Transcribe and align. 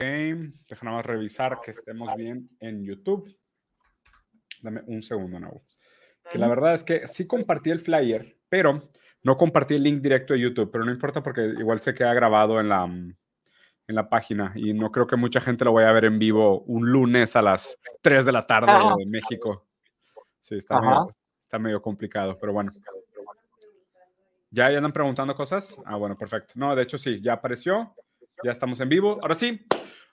déjame 0.00 0.92
más 0.92 1.04
revisar 1.04 1.60
que 1.60 1.72
estemos 1.72 2.14
bien 2.16 2.48
en 2.60 2.84
YouTube. 2.84 3.36
Dame 4.62 4.82
un 4.86 5.02
segundo, 5.02 5.38
Nau. 5.38 5.62
Que 6.30 6.38
la 6.38 6.48
verdad 6.48 6.74
es 6.74 6.84
que 6.84 7.06
sí 7.06 7.26
compartí 7.26 7.70
el 7.70 7.80
flyer, 7.80 8.38
pero 8.48 8.90
no 9.22 9.36
compartí 9.36 9.74
el 9.74 9.82
link 9.82 10.00
directo 10.00 10.34
de 10.34 10.40
YouTube, 10.40 10.70
pero 10.70 10.84
no 10.84 10.90
importa 10.90 11.22
porque 11.22 11.44
igual 11.58 11.80
se 11.80 11.94
queda 11.94 12.14
grabado 12.14 12.60
en 12.60 12.68
la, 12.68 12.84
en 12.84 13.14
la 13.94 14.08
página 14.08 14.52
y 14.54 14.72
no 14.72 14.90
creo 14.92 15.06
que 15.06 15.16
mucha 15.16 15.40
gente 15.40 15.64
lo 15.64 15.72
vaya 15.72 15.90
a 15.90 15.92
ver 15.92 16.04
en 16.04 16.18
vivo 16.18 16.60
un 16.62 16.90
lunes 16.90 17.36
a 17.36 17.42
las 17.42 17.76
3 18.00 18.24
de 18.24 18.32
la 18.32 18.46
tarde 18.46 18.72
de 18.98 19.06
México. 19.06 19.66
Sí, 20.40 20.56
está 20.56 20.80
medio, 20.80 21.16
está 21.42 21.58
medio 21.58 21.82
complicado, 21.82 22.38
pero 22.38 22.52
bueno. 22.52 22.72
¿Ya, 24.50 24.70
¿Ya 24.70 24.78
andan 24.78 24.92
preguntando 24.92 25.34
cosas? 25.34 25.76
Ah, 25.84 25.96
bueno, 25.96 26.16
perfecto. 26.16 26.54
No, 26.56 26.74
de 26.74 26.82
hecho 26.82 26.98
sí, 26.98 27.20
ya 27.20 27.34
apareció. 27.34 27.94
Ya 28.42 28.52
estamos 28.52 28.80
en 28.80 28.88
vivo. 28.88 29.18
Ahora 29.22 29.34
sí, 29.34 29.66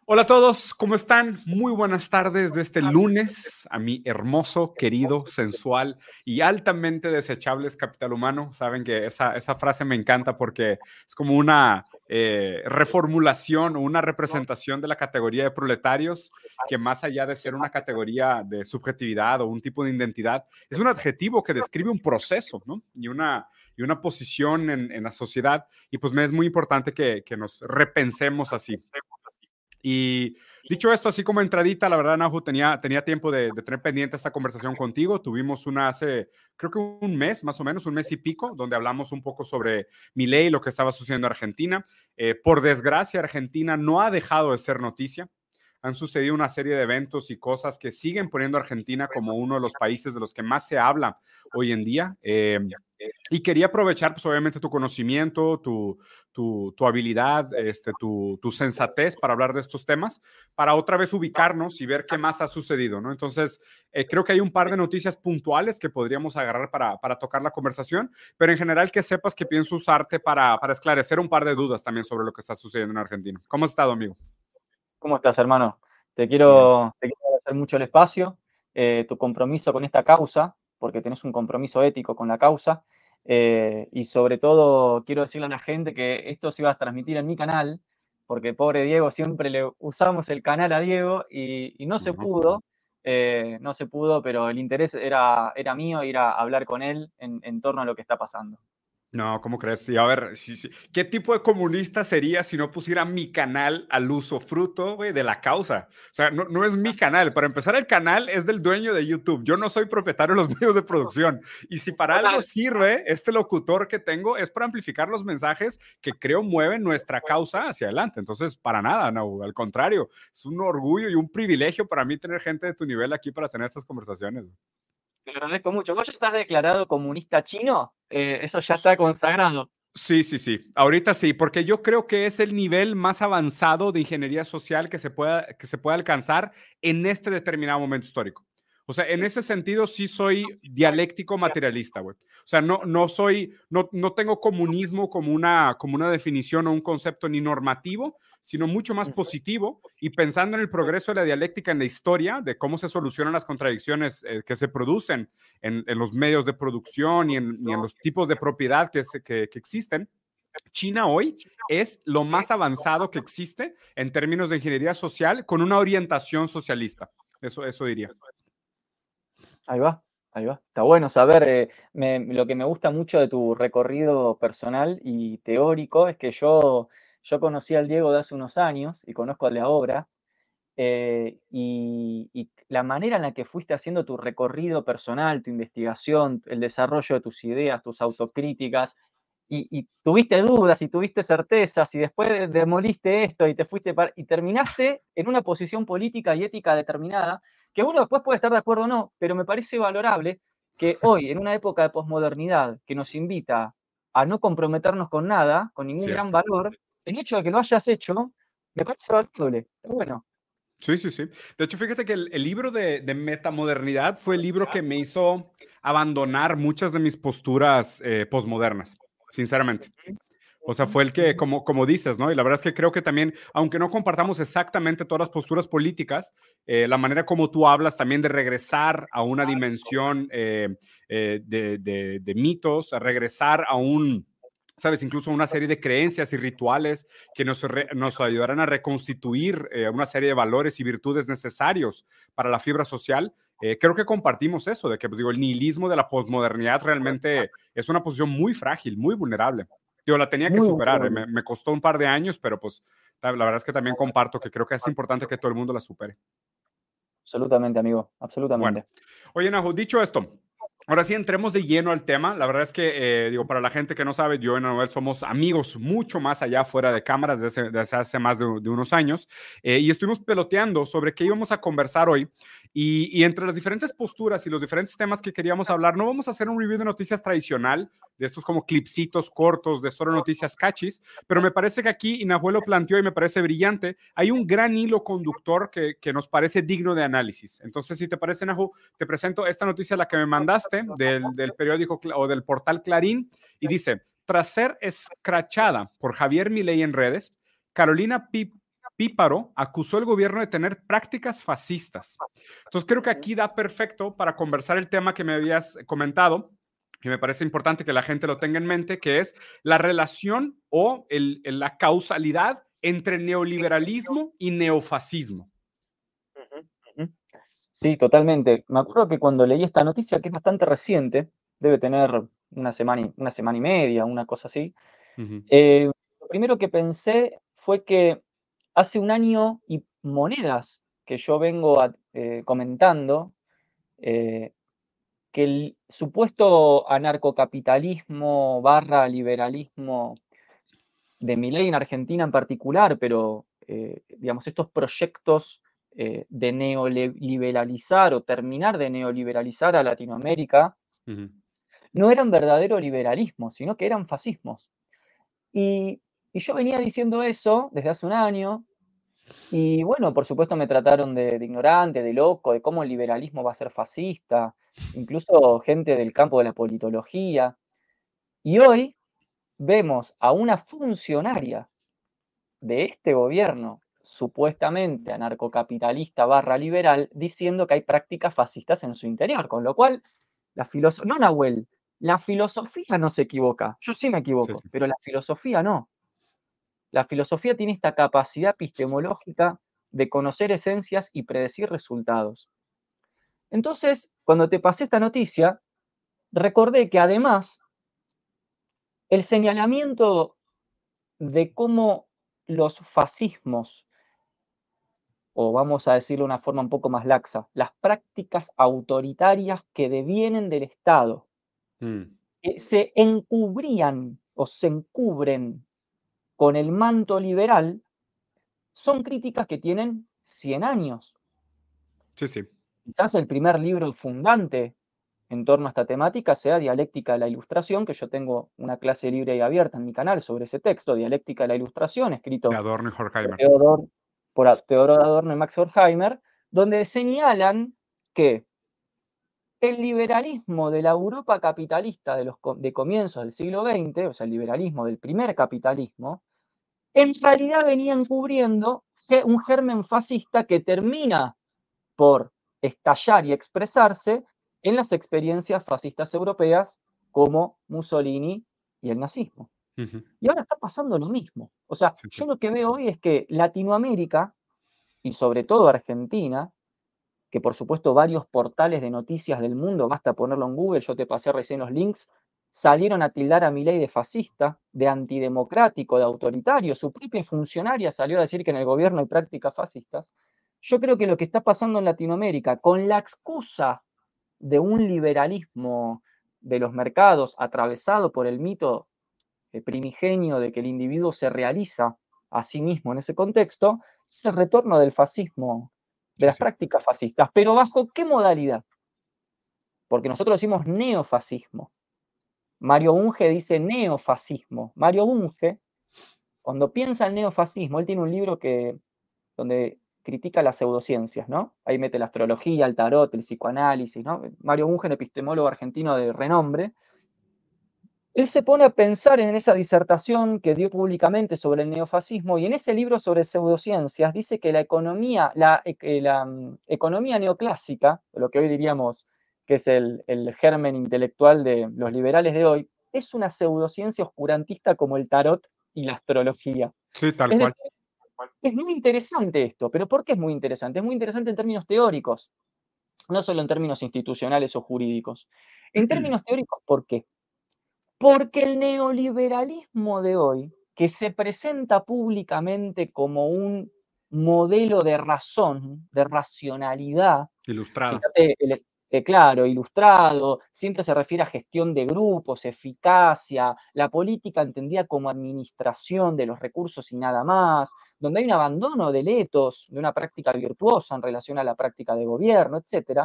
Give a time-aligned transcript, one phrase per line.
[0.10, 1.38] Hola a todos, ¿cómo están?
[1.46, 8.14] Muy buenas tardes de este lunes a mi hermoso, querido, sensual y altamente desechables capital
[8.14, 8.54] humano.
[8.54, 14.00] Saben que esa, esa frase me encanta porque es como una eh, reformulación o una
[14.00, 16.32] representación de la categoría de proletarios
[16.70, 20.80] que más allá de ser una categoría de subjetividad o un tipo de identidad, es
[20.80, 22.82] un adjetivo que describe un proceso ¿no?
[22.96, 25.66] y, una, y una posición en, en la sociedad.
[25.92, 28.82] Y pues me es muy importante que, que nos repensemos así.
[29.82, 30.36] Y
[30.68, 34.32] dicho esto, así como entradita, la verdad, Nahu, tenía, tenía tiempo de, tener pendiente esta
[34.32, 35.22] conversación contigo.
[35.22, 38.76] Tuvimos una hace, creo que un mes, más o menos, un mes y pico, donde
[38.76, 41.86] hablamos un poco sobre mi ley, lo que estaba sucediendo en Argentina.
[42.18, 45.30] Eh, por desgracia, Argentina no ha dejado de ser noticia
[45.82, 49.56] han sucedido una serie de eventos y cosas que siguen poniendo a Argentina como uno
[49.56, 51.20] de los países de los que más se habla
[51.54, 52.18] hoy en día.
[52.22, 52.70] Em,
[53.30, 56.00] y quería aprovechar, pues obviamente, tu conocimiento, tu,
[56.32, 60.22] tu, tu habilidad, este, tu, tu, sensatez para hablar de estos temas,
[60.56, 63.12] para otra vez ubicarnos y ver qué más ha sucedido, ¿no?
[63.12, 63.62] Entonces,
[63.92, 67.44] eh, creo que hay un par de noticias puntuales que podríamos agarrar para, para tocar
[67.44, 71.46] la conversación, pero en general que sepas que pienso usarte para, para esclarecer un par
[71.46, 73.40] de dudas también sobre lo que está sucediendo en Argentina.
[73.48, 74.16] ¿Cómo has estado, amigo?
[75.00, 75.80] ¿Cómo estás, hermano?
[76.16, 78.38] Te quiero, te quiero agradecer mucho el espacio,
[78.74, 82.84] eh, tu compromiso con esta causa, porque tenés un compromiso ético con la causa.
[83.26, 87.18] Eh, y sobre todo, quiero decirle a la gente que esto se iba a transmitir
[87.18, 87.80] en mi canal,
[88.26, 92.64] porque pobre Diego, siempre le usamos el canal a Diego y, no se pudo.
[93.04, 97.10] Eh, no se pudo, pero el interés era, era mío ir a hablar con él
[97.20, 98.58] en torno a lo que está pasando.
[99.14, 99.88] No, ¿cómo crees?
[99.88, 100.34] Y a ver,
[100.92, 105.40] ¿qué tipo de comunista sería si no pusiera mi canal al uso fruto, de la
[105.40, 105.88] causa?
[105.90, 107.32] O sea, no, no, es mi canal.
[107.32, 109.46] Para empezar, el canal es del dueño de YouTube.
[109.46, 111.42] Yo no soy propietario de los medios de producción.
[111.70, 116.12] Y si para algo sirve este locutor que tengo, es para amplificar los mensajes que
[116.12, 118.20] creo mueven nuestra causa hacia adelante.
[118.20, 122.42] Entonces, para nada, no, al contrario, es un orgullo y un privilegio para mí tener
[122.42, 124.52] gente de tu nivel aquí para tener estas conversaciones.
[125.28, 125.94] Te agradezco mucho.
[125.94, 127.94] ¿Vos ya estás declarado comunista chino?
[128.10, 129.70] Eh, eso ya está consagrado.
[129.94, 130.58] Sí, sí, sí.
[130.74, 134.98] Ahorita sí, porque yo creo que es el nivel más avanzado de ingeniería social que
[134.98, 138.48] se pueda, que se pueda alcanzar en este determinado momento histórico.
[138.90, 142.16] O sea, en ese sentido sí soy dialéctico materialista, güey.
[142.16, 146.72] O sea, no, no soy, no, no tengo comunismo como una, como una definición o
[146.72, 151.26] un concepto ni normativo, sino mucho más positivo y pensando en el progreso de la
[151.26, 155.30] dialéctica en la historia, de cómo se solucionan las contradicciones eh, que se producen
[155.62, 159.04] en, en, los medios de producción y en, y en los tipos de propiedad que,
[159.04, 160.08] se, que, que existen.
[160.72, 161.36] China hoy
[161.68, 167.12] es lo más avanzado que existe en términos de ingeniería social con una orientación socialista.
[167.42, 168.12] Eso, eso diría.
[169.68, 170.02] Ahí va,
[170.32, 170.62] ahí va.
[170.66, 171.70] Está bueno saber.
[171.94, 176.88] Eh, lo que me gusta mucho de tu recorrido personal y teórico es que yo,
[177.22, 180.08] yo conocí al Diego de hace unos años y conozco la obra.
[180.78, 186.42] Eh, y, y, la manera en la que fuiste haciendo tu recorrido personal, tu investigación,
[186.46, 188.96] el desarrollo de tus ideas, tus autocríticas,
[189.50, 195.04] y, tuviste dudas y tuviste certezas y después demoliste esto y te fuiste y terminaste
[195.16, 197.42] en una posición política y ética determinada,
[197.74, 200.42] que uno después puede estar de acuerdo o no, pero me parece valorable
[200.78, 203.74] que hoy, en una época de posmodernidad que nos invita
[204.14, 207.88] a no comprometernos con nada, con ningún gran valor, el hecho de que lo hayas
[207.88, 208.34] hecho
[208.74, 209.68] me parece valorable.
[209.84, 210.26] bueno.
[210.80, 211.24] Sí, sí, sí.
[211.58, 215.56] De hecho, fíjate que el, libro de, de, metamodernidad fue el libro que me hizo
[215.82, 218.96] abandonar muchas de mis posturas eh, posmodernas
[219.32, 219.92] sinceramente.
[220.70, 222.30] O sea, fue el que, como, como dices, ¿no?
[222.30, 225.66] Y la verdad es que creo que también, aunque no compartamos exactamente todas las posturas
[225.66, 226.34] políticas,
[226.66, 230.76] eh, la manera como tú hablas también de regresar a una dimensión eh,
[231.08, 234.28] eh, de, de, mitos, a regresar a un,
[234.76, 240.06] sabes, incluso una serie de creencias y rituales que nos, nos ayudarán a reconstituir una
[240.06, 244.90] serie de valores y virtudes necesarios para la fibra social, eh, creo que compartimos eso,
[244.90, 248.98] de que pues, digo, el nihilismo de la posmodernidad realmente es una posición muy frágil,
[248.98, 249.68] muy vulnerable.
[250.06, 252.84] Yo la tenía que superar, eh, me, costó un par de años, pero pues
[253.22, 255.74] la, verdad es que también comparto que creo que es importante que todo el mundo
[255.74, 256.18] la supere.
[257.24, 258.86] Absolutamente, amigo, absolutamente.
[259.34, 260.40] Oye, Nahu, dicho esto,
[260.90, 262.34] Ahora sí, entremos de lleno al tema.
[262.34, 264.90] La verdad es que, eh, digo, para la gente que no sabe, yo y Noel
[264.90, 269.28] somos amigos mucho más allá fuera de cámaras desde, desde hace más de, unos años.
[269.64, 272.30] Eh, y estuvimos peloteando sobre qué íbamos a conversar hoy.
[272.74, 276.32] Y, entre las diferentes posturas y los diferentes temas que queríamos hablar, no vamos a
[276.32, 281.02] hacer un review de noticias tradicional, de estos como clipsitos cortos de solo noticias cachis,
[281.28, 285.04] pero me parece que aquí Inajuelo planteó y me parece brillante, hay un gran hilo
[285.04, 287.62] conductor que, que nos parece digno de análisis.
[287.62, 292.00] Entonces, si te parece, Nahu, te presento esta noticia, la que me mandaste del, periódico
[292.16, 293.30] o del portal Clarín
[293.60, 297.36] y dice, tras ser escrachada por Javier Milei en redes,
[297.74, 298.30] Carolina
[298.98, 302.18] Píparo acusó al gobierno de tener prácticas fascistas.
[302.66, 306.52] Entonces creo que aquí da perfecto para conversar el tema que me habías comentado,
[307.00, 310.60] que me parece importante que la gente lo tenga en mente, que es la relación
[310.70, 315.52] o la causalidad entre neoliberalismo y neofascismo.
[317.72, 318.66] Sí, totalmente.
[318.70, 321.30] Me acuerdo que cuando leí esta noticia, que es bastante reciente,
[321.60, 324.74] debe tener una semana y, una semana y media, una cosa así,
[325.52, 328.24] eh, lo primero que pensé fue que
[328.78, 331.84] hace un año y monedas que yo vengo
[332.14, 333.34] eh, comentando,
[333.98, 334.54] eh,
[335.32, 340.16] que el supuesto anarcocapitalismo barra liberalismo
[341.20, 343.46] de mi ley en Argentina en particular, pero
[344.20, 345.62] digamos, estos proyectos
[346.00, 350.78] eh, de neoliberalizar o terminar de neoliberalizar a Latinoamérica,
[351.94, 354.70] no eran verdadero liberalismo, sino que eran fascismos.
[355.52, 356.00] Y,
[356.40, 358.64] yo venía diciendo eso desde hace un año,
[359.52, 363.44] y bueno, por supuesto me trataron de, de, ignorante, de loco, de cómo el liberalismo
[363.44, 364.56] va a ser fascista,
[364.94, 367.58] incluso gente del campo de la politología.
[368.44, 368.96] Y hoy
[369.58, 371.70] vemos a una funcionaria
[372.62, 379.48] de este gobierno supuestamente anarcocapitalista barra liberal, diciendo que hay prácticas fascistas en su interior,
[379.50, 380.02] con lo cual
[380.56, 381.68] la filosofía, no Nahuel,
[382.00, 385.90] la filosofía no se equivoca, yo sí me equivoco, pero la filosofía no.
[386.98, 389.62] La filosofía tiene esta capacidad epistemológica
[389.92, 392.50] de conocer esencias y predecir resultados.
[393.52, 395.62] Entonces, cuando te pasé esta noticia,
[396.32, 397.60] recordé que además
[399.10, 400.38] el señalamiento
[401.20, 402.08] de cómo
[402.48, 403.86] los fascismos
[405.34, 409.88] o vamos a decirlo de una forma un poco más laxa, las prácticas autoritarias que
[409.88, 411.28] devienen del Estado,
[411.80, 412.06] mm.
[412.56, 415.67] se encubrían o se encubren
[416.38, 417.82] con el manto liberal,
[418.72, 421.16] son críticas que tienen 100 años.
[422.14, 422.44] Sí, sí.
[422.86, 424.76] Quizás el primer libro fundante
[425.30, 429.12] en torno a esta temática sea Dialéctica de la Ilustración, que yo tengo una clase
[429.12, 432.90] libre y abierta en mi canal sobre ese texto, Dialéctica de la Ilustración, escrito Adorno
[432.90, 432.94] y
[434.32, 437.76] por Teodoro Adorno y Max Horkheimer, donde señalan
[438.14, 438.46] que
[439.60, 444.26] el liberalismo de la Europa capitalista de, los, de comienzos del siglo XX, o sea,
[444.26, 446.24] el liberalismo del primer capitalismo,
[446.98, 448.84] en realidad venía encubriendo
[449.24, 451.38] un germen fascista que termina
[451.96, 454.26] por estallar y expresarse
[454.64, 456.80] en las experiencias fascistas europeas
[457.12, 458.44] como Mussolini
[458.82, 459.52] y el nazismo.
[459.76, 461.52] Y ahora está pasando lo mismo.
[461.68, 464.34] O sea, yo lo que veo hoy es que Latinoamérica,
[465.04, 466.52] y sobre todo Argentina,
[467.30, 471.06] que por supuesto varios portales de noticias del mundo, basta ponerlo en Google, yo te
[471.06, 472.10] pasé recién los links,
[472.58, 476.74] salieron a tildar a ley de fascista, de antidemocrático, de autoritario.
[476.74, 480.12] Su propia funcionaria salió a decir que en el gobierno hay prácticas fascistas.
[480.60, 483.84] Yo creo que lo que está pasando en Latinoamérica, con la excusa
[484.40, 486.02] de un liberalismo
[486.40, 488.88] de los mercados atravesado por el mito
[489.54, 491.96] eh, primigenio de que el individuo se realiza
[492.32, 493.82] a sí mismo en ese contexto,
[494.12, 495.72] es el retorno del fascismo,
[496.16, 497.30] de las prácticas fascistas.
[497.36, 498.64] Pero ¿bajo qué modalidad?
[499.88, 501.72] Porque nosotros decimos neofascismo.
[502.60, 504.72] Mario Bunge dice neofascismo.
[504.76, 505.60] Mario Bunge,
[506.42, 508.78] cuando piensa en neofascismo, él tiene un libro que,
[509.36, 511.54] donde critica las pseudociencias, ¿no?
[511.66, 514.22] Ahí mete la astrología, el tarot, el psicoanálisis, ¿no?
[514.42, 516.74] Mario Bunge, epistemólogo argentino de renombre,
[518.18, 522.48] él se pone a pensar en esa disertación que dio públicamente sobre el neofascismo y
[522.48, 528.30] en ese libro sobre pseudociencias dice que la economía, la, e, mm, economía neoclásica, lo
[528.30, 529.08] que hoy diríamos
[529.48, 530.04] que es el,
[530.38, 535.86] germen intelectual de los liberales de hoy, es una pseudociencia oscurantista como el tarot y
[535.86, 536.72] la astrología.
[536.94, 537.54] Sí, tal cual.
[538.42, 540.80] es muy interesante esto, pero ¿por qué es muy interesante?
[540.80, 542.30] Es muy interesante en términos teóricos,
[543.08, 545.30] no solo en términos institucionales o jurídicos.
[545.72, 547.06] En términos teóricos, ¿por qué?
[547.98, 553.72] Porque el neoliberalismo de hoy, que se presenta públicamente como un
[554.10, 558.02] modelo de razón, de racionalidad, ilustrado.
[558.90, 565.10] Eh, claro, ilustrado, siempre se refiere a gestión de grupos, eficacia, la política entendida como
[565.10, 569.94] administración de los recursos y nada más, donde hay un abandono del etos, de una
[569.94, 573.02] práctica virtuosa en relación a la práctica de gobierno, etc.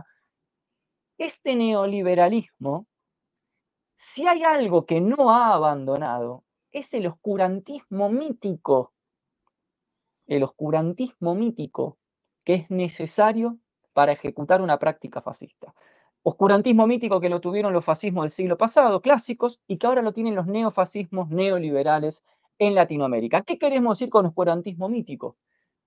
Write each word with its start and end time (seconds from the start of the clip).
Este 1.18 1.56
neoliberalismo, 1.56 2.86
si 3.96 4.26
hay 4.26 4.44
algo 4.44 4.86
que 4.86 5.00
no 5.00 5.30
ha 5.30 5.54
abandonado, 5.54 6.44
es 6.70 6.94
el 6.94 7.06
oscurantismo 7.08 8.08
mítico, 8.08 8.92
el 10.26 10.44
oscurantismo 10.44 11.34
mítico 11.34 11.98
que 12.44 12.54
es 12.54 12.70
necesario 12.70 13.58
para 13.92 14.12
ejecutar 14.12 14.60
una 14.60 14.78
práctica 14.78 15.20
fascista. 15.20 15.74
Oscurantismo 16.22 16.86
mítico 16.86 17.20
que 17.20 17.28
lo 17.28 17.40
tuvieron 17.40 17.72
los 17.72 17.84
fascismos 17.84 18.24
del 18.24 18.30
siglo 18.30 18.56
pasado, 18.56 19.00
clásicos, 19.00 19.60
y 19.66 19.78
que 19.78 19.86
ahora 19.86 20.02
lo 20.02 20.12
tienen 20.12 20.36
los 20.36 20.46
neofascismos 20.46 21.30
neoliberales 21.30 22.22
en 22.58 22.74
Latinoamérica. 22.74 23.42
¿Qué 23.42 23.58
queremos 23.58 23.98
decir 23.98 24.10
con 24.10 24.26
oscurantismo 24.26 24.88
mítico? 24.88 25.36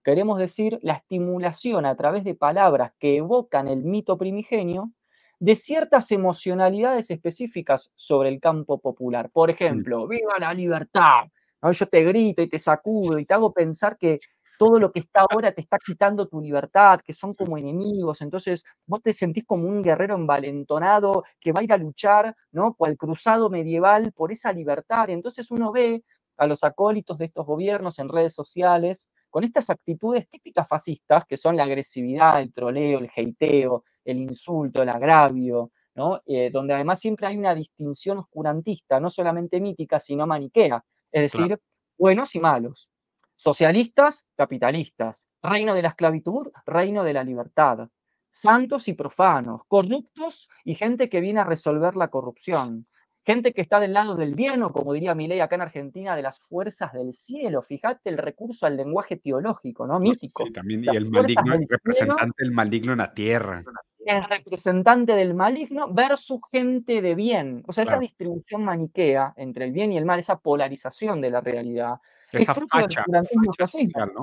Queremos 0.04 0.38
decir 0.38 0.78
la 0.82 0.94
estimulación 0.94 1.86
a 1.86 1.96
través 1.96 2.24
de 2.24 2.36
palabras 2.36 2.92
que 3.00 3.18
evocan 3.18 3.68
el 3.68 3.84
mito 3.84 4.18
primigenio 4.18 4.92
de 5.40 5.56
ciertas 5.56 6.12
emocionalidades 6.12 7.12
específicas 7.12 7.92
sobre 7.96 8.30
el 8.30 8.40
campo 8.40 8.80
popular. 8.80 9.30
Por 9.32 9.50
mm. 9.50 9.52
ejemplo, 9.52 10.08
viva 10.08 10.34
la 10.40 10.54
libertad. 10.54 11.26
Yo 11.72 11.88
te 11.88 12.04
grito 12.04 12.42
y 12.42 12.48
te 12.48 12.60
sacudo 12.60 13.18
y 13.18 13.26
te 13.26 13.34
hago 13.34 13.52
pensar 13.52 13.98
que 13.98 14.20
todo 14.58 14.80
lo 14.80 14.92
que 14.92 15.00
está 15.00 15.26
ahora 15.30 15.52
te 15.52 15.62
está 15.62 15.78
quitando 15.78 16.28
tu 16.28 16.42
libertad, 16.42 17.00
que 17.04 17.14
son 17.14 17.34
como 17.34 17.58
enemigos, 17.58 18.22
entonces 18.22 18.64
vos 18.86 19.02
te 19.02 19.14
sentís 19.14 19.46
como 19.46 19.68
un 19.68 19.82
guerrero 19.82 20.16
envalentonado 20.16 21.24
que 21.40 21.52
va 21.52 21.62
a 21.62 21.64
ir 21.64 21.74
a 21.74 21.78
luchar, 21.78 22.36
¿no? 22.52 22.74
Cual 22.74 22.98
cruzado 22.98 23.50
medieval 23.50 24.12
por 24.14 24.32
esa 24.32 24.52
libertad. 24.52 25.10
Entonces 25.10 25.52
uno 25.52 25.72
ve 25.72 26.04
a 26.38 26.48
los 26.48 26.64
acólitos 26.64 27.18
de 27.18 27.26
estos 27.26 27.46
gobiernos 27.46 28.00
en 28.00 28.10
redes 28.10 28.34
sociales 28.34 29.10
con 29.30 29.44
estas 29.44 29.70
actitudes 29.70 30.30
típicas 30.30 30.68
fascistas, 30.68 31.26
que 31.26 31.38
son 31.38 31.58
la 31.58 31.64
agresividad, 31.64 32.42
el 32.42 32.54
troleo, 32.54 33.00
el 33.00 33.10
heiteo, 33.14 33.84
el 34.06 34.20
insulto, 34.20 34.82
el 34.82 34.90
agravio, 34.90 35.72
¿no? 35.96 36.22
Eh, 36.26 36.50
donde 36.52 36.74
además 36.74 37.00
siempre 37.00 37.28
hay 37.28 37.38
una 37.38 37.56
distinción 37.56 38.18
oscurantista, 38.18 39.00
no 39.00 39.10
solamente 39.10 39.60
mítica, 39.60 40.00
sino 40.00 40.26
maniquea, 40.28 40.84
es 41.12 41.34
decir, 41.34 41.60
buenos 41.98 42.36
y 42.36 42.40
malos. 42.40 42.90
Socialistas, 43.36 44.28
capitalistas. 44.36 45.28
Reino 45.42 45.74
de 45.74 45.82
la 45.82 45.90
esclavitud, 45.90 46.48
reino 46.66 47.04
de 47.04 47.14
la 47.14 47.24
libertad. 47.24 47.90
Santos 48.32 48.88
y 48.88 48.94
profanos. 48.94 49.62
Corruptos 49.68 50.50
y 50.64 50.76
gente 50.76 51.10
que 51.10 51.20
viene 51.20 51.42
a 51.42 51.44
resolver 51.44 51.96
la 51.96 52.10
corrupción. 52.10 52.88
Gente 53.26 53.54
que 53.54 53.62
está 53.62 53.80
del 53.80 53.94
lado 53.94 54.16
del 54.16 54.36
bien, 54.36 54.62
o 54.62 54.72
como 54.72 54.94
diría 54.94 55.16
Milei 55.16 55.40
acá 55.40 55.56
en 55.56 55.64
Argentina, 55.64 56.16
de 56.16 56.22
las 56.22 56.40
fuerzas 56.40 56.94
del 56.94 57.12
cielo. 57.12 57.64
Fíjate 57.64 58.10
el 58.12 58.20
recurso 58.20 58.68
al 58.68 58.78
lenguaje 58.78 59.16
teológico, 59.16 59.88
¿no? 59.88 60.00
Mítico. 60.00 60.46
Sí, 60.46 60.54
también, 60.54 60.84
y 60.84 60.96
el 60.96 61.10
maligno, 61.10 61.56
el 61.56 61.68
representante 61.68 62.44
del 62.44 62.52
maligno 62.52 62.92
en 62.92 63.00
la 63.00 63.14
tierra. 63.14 63.64
El 64.06 64.24
representante 64.26 65.16
del 65.16 65.34
maligno 65.34 65.92
versus 65.92 66.40
gente 66.52 67.02
de 67.02 67.16
bien. 67.16 67.64
O 67.68 67.74
sea, 67.74 67.84
esa 67.84 67.98
distribución 67.98 68.64
maniquea 68.64 69.34
entre 69.38 69.66
el 69.66 69.72
bien 69.72 69.92
y 69.92 69.98
el 69.98 70.06
mal, 70.06 70.20
esa 70.20 70.38
polarización 70.38 71.20
de 71.20 71.32
la 71.32 71.42
realidad, 71.42 71.96
esa 72.32 72.54
facha, 72.54 73.04